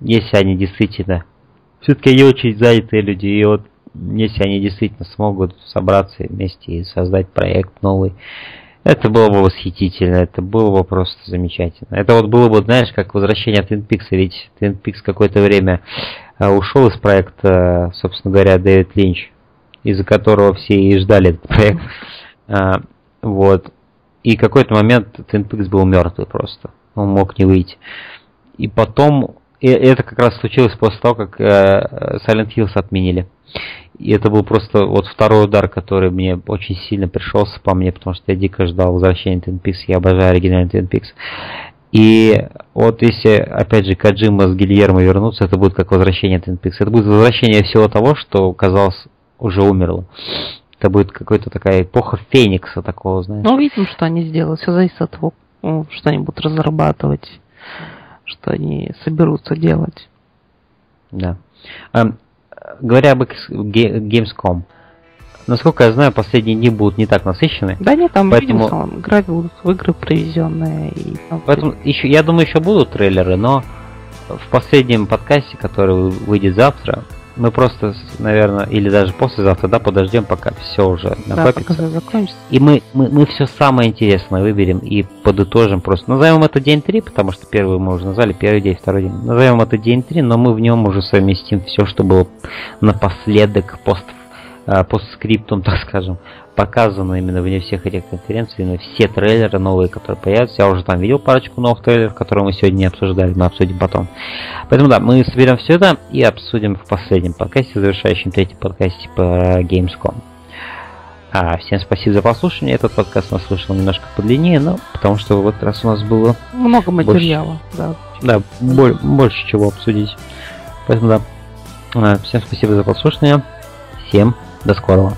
если 0.00 0.36
они 0.36 0.56
действительно, 0.56 1.24
все-таки 1.84 2.10
они 2.10 2.24
очень 2.24 2.58
занятые 2.58 3.02
люди, 3.02 3.26
и 3.26 3.44
вот, 3.44 3.62
если 3.94 4.42
они 4.42 4.60
действительно 4.60 5.06
смогут 5.14 5.54
собраться 5.66 6.24
вместе 6.28 6.72
и 6.72 6.84
создать 6.84 7.28
проект 7.28 7.80
новый, 7.82 8.12
это 8.82 9.08
было 9.08 9.30
бы 9.30 9.42
восхитительно, 9.42 10.16
это 10.16 10.42
было 10.42 10.76
бы 10.76 10.84
просто 10.84 11.18
замечательно. 11.24 11.94
Это 11.94 12.14
вот 12.14 12.26
было 12.26 12.48
бы, 12.48 12.58
знаешь, 12.58 12.92
как 12.92 13.14
возвращение 13.14 13.62
Twin 13.62 13.86
Peaks, 13.86 14.06
ведь 14.10 14.50
Twin 14.60 14.76
Peaks 14.82 15.00
какое-то 15.02 15.40
время 15.40 15.80
а, 16.38 16.50
ушел 16.50 16.88
из 16.88 16.98
проекта, 16.98 17.92
собственно 17.94 18.32
говоря, 18.32 18.58
Дэвид 18.58 18.90
Линч 18.94 19.30
из-за 19.84 20.02
которого 20.02 20.54
все 20.54 20.74
и 20.74 20.98
ждали 20.98 21.30
этот 21.30 21.46
проект. 21.46 21.80
А, 22.48 22.80
вот. 23.22 23.72
И 24.22 24.36
какой-то 24.36 24.74
момент 24.74 25.18
Twin 25.30 25.46
Peaks 25.48 25.68
был 25.68 25.84
мертвый 25.84 26.26
просто. 26.26 26.70
Он 26.94 27.10
мог 27.10 27.38
не 27.38 27.44
выйти. 27.44 27.76
И 28.56 28.66
потом, 28.66 29.36
и 29.64 29.86
это 29.86 30.02
как 30.02 30.18
раз 30.18 30.36
случилось 30.40 30.74
после 30.78 30.98
того, 31.00 31.14
как 31.14 31.40
э, 31.40 32.18
Silent 32.26 32.54
Hills 32.54 32.72
отменили. 32.74 33.26
И 33.98 34.12
это 34.12 34.28
был 34.28 34.42
просто 34.42 34.84
вот 34.84 35.06
второй 35.06 35.44
удар, 35.44 35.68
который 35.68 36.10
мне 36.10 36.38
очень 36.48 36.76
сильно 36.76 37.08
пришелся 37.08 37.58
по 37.60 37.74
мне, 37.74 37.92
потому 37.92 38.14
что 38.14 38.24
я 38.26 38.36
дико 38.36 38.66
ждал 38.66 38.92
возвращения 38.92 39.40
Twin 39.40 39.60
Peaks, 39.62 39.84
я 39.86 39.96
обожаю 39.96 40.32
оригинальный 40.32 40.68
Twin 40.68 40.88
Peaks. 40.90 41.06
И 41.92 42.46
вот 42.74 43.00
если, 43.02 43.36
опять 43.36 43.86
же, 43.86 43.94
Каджима 43.94 44.48
с 44.48 44.54
Гильермо 44.56 45.00
вернутся, 45.00 45.44
это 45.44 45.56
будет 45.56 45.74
как 45.74 45.92
возвращение 45.92 46.40
Twin 46.40 46.58
Peaks. 46.60 46.74
Это 46.80 46.90
будет 46.90 47.06
возвращение 47.06 47.62
всего 47.62 47.88
того, 47.88 48.16
что 48.16 48.52
казалось 48.52 49.06
уже 49.38 49.62
умерло. 49.62 50.04
Это 50.78 50.90
будет 50.90 51.12
какая-то 51.12 51.48
такая 51.48 51.82
эпоха 51.82 52.18
Феникса 52.30 52.82
такого, 52.82 53.22
знаешь. 53.22 53.46
Ну, 53.48 53.54
увидим, 53.54 53.86
что 53.86 54.04
они 54.04 54.24
сделают. 54.24 54.60
Все 54.60 54.72
зависит 54.72 55.00
от 55.00 55.12
того, 55.12 55.32
что 55.62 56.10
они 56.10 56.18
будут 56.18 56.40
разрабатывать, 56.40 57.26
что 58.24 58.52
они 58.52 58.92
соберутся 59.04 59.56
делать. 59.56 60.08
Да. 61.10 61.36
А, 61.92 62.12
говоря 62.80 63.12
об 63.12 63.22
Gamescom, 63.22 64.62
насколько 65.46 65.84
я 65.84 65.92
знаю, 65.92 66.12
последние 66.12 66.56
дни 66.56 66.70
будут 66.70 66.98
не 66.98 67.06
так 67.06 67.24
насыщенные. 67.24 67.76
Да 67.80 67.94
нет, 67.94 68.12
там 68.12 68.30
поэтому... 68.30 68.64
видим, 68.64 69.00
играть 69.00 69.26
будут 69.26 69.52
в 69.62 69.70
игры 69.70 69.92
привезенные. 69.92 70.90
И 70.90 71.16
там... 71.28 71.42
Поэтому 71.46 71.74
еще, 71.84 72.08
я 72.08 72.22
думаю, 72.22 72.46
еще 72.46 72.60
будут 72.60 72.90
трейлеры, 72.90 73.36
но 73.36 73.62
в 74.28 74.48
последнем 74.50 75.06
подкасте, 75.06 75.56
который 75.56 76.10
выйдет 76.10 76.56
завтра, 76.56 77.04
мы 77.36 77.50
просто, 77.50 77.94
наверное, 78.18 78.66
или 78.66 78.88
даже 78.88 79.12
послезавтра, 79.12 79.68
да, 79.68 79.78
подождем, 79.78 80.24
пока 80.24 80.52
все 80.54 80.88
уже 80.88 81.16
накопится. 81.26 81.74
Да, 81.74 81.88
закончится. 81.88 82.36
И 82.50 82.60
мы, 82.60 82.82
мы, 82.92 83.08
мы 83.08 83.26
все 83.26 83.46
самое 83.46 83.90
интересное 83.90 84.42
выберем 84.42 84.78
и 84.78 85.02
подытожим 85.02 85.80
просто. 85.80 86.10
Назовем 86.10 86.44
это 86.44 86.60
день 86.60 86.80
3, 86.80 87.00
потому 87.00 87.32
что 87.32 87.46
первый 87.46 87.78
мы 87.78 87.94
уже 87.94 88.06
назвали, 88.06 88.32
первый 88.32 88.60
день, 88.60 88.76
второй 88.80 89.02
день. 89.02 89.12
Назовем 89.12 89.60
это 89.60 89.76
день 89.76 90.02
3, 90.02 90.22
но 90.22 90.38
мы 90.38 90.54
в 90.54 90.60
нем 90.60 90.86
уже 90.86 91.02
совместим 91.02 91.62
все, 91.64 91.86
что 91.86 92.04
было 92.04 92.28
напоследок, 92.80 93.78
пост, 93.84 94.04
э, 94.66 94.84
постскриптум, 94.84 95.62
так 95.64 95.80
скажем, 95.88 96.18
показано 96.54 97.14
именно 97.14 97.42
вне 97.42 97.60
всех 97.60 97.86
этих 97.86 98.08
конференций, 98.08 98.56
именно 98.58 98.78
все 98.78 99.08
трейлеры 99.08 99.58
новые, 99.58 99.88
которые 99.88 100.20
появятся. 100.20 100.62
Я 100.62 100.68
уже 100.68 100.84
там 100.84 101.00
видел 101.00 101.18
парочку 101.18 101.60
новых 101.60 101.82
трейлеров, 101.82 102.14
которые 102.14 102.44
мы 102.44 102.52
сегодня 102.52 102.78
не 102.78 102.84
обсуждали, 102.86 103.34
мы 103.34 103.46
обсудим 103.46 103.78
потом. 103.78 104.08
Поэтому 104.68 104.88
да, 104.88 105.00
мы 105.00 105.24
соберем 105.24 105.56
все 105.56 105.74
это 105.74 105.98
и 106.10 106.22
обсудим 106.22 106.76
в 106.76 106.86
последнем 106.88 107.32
подкасте, 107.32 107.72
завершающем 107.74 108.30
третьем 108.30 108.58
подкасте 108.58 109.08
по 109.16 109.60
Gamescom. 109.60 110.14
А, 111.32 111.56
всем 111.58 111.80
спасибо 111.80 112.14
за 112.14 112.22
прослушивание. 112.22 112.76
Этот 112.76 112.92
подкаст 112.92 113.32
у 113.32 113.34
нас 113.34 113.50
вышел 113.50 113.74
немножко 113.74 114.04
подлиннее, 114.14 114.60
но 114.60 114.78
потому 114.92 115.16
что 115.16 115.42
в 115.42 115.48
этот 115.48 115.64
раз 115.64 115.84
у 115.84 115.88
нас 115.88 116.02
было 116.04 116.36
много 116.52 116.92
материала, 116.92 117.58
больше, 117.72 117.76
да. 117.76 117.94
Да, 118.22 118.42
боль, 118.60 118.96
больше 119.02 119.44
чего 119.48 119.68
обсудить. 119.68 120.16
Поэтому 120.86 121.08
да. 121.08 121.20
А, 121.96 122.18
всем 122.18 122.40
спасибо 122.40 122.74
за 122.74 122.84
прослушивание. 122.84 123.42
Всем 124.08 124.36
до 124.64 124.74
скорого. 124.74 125.14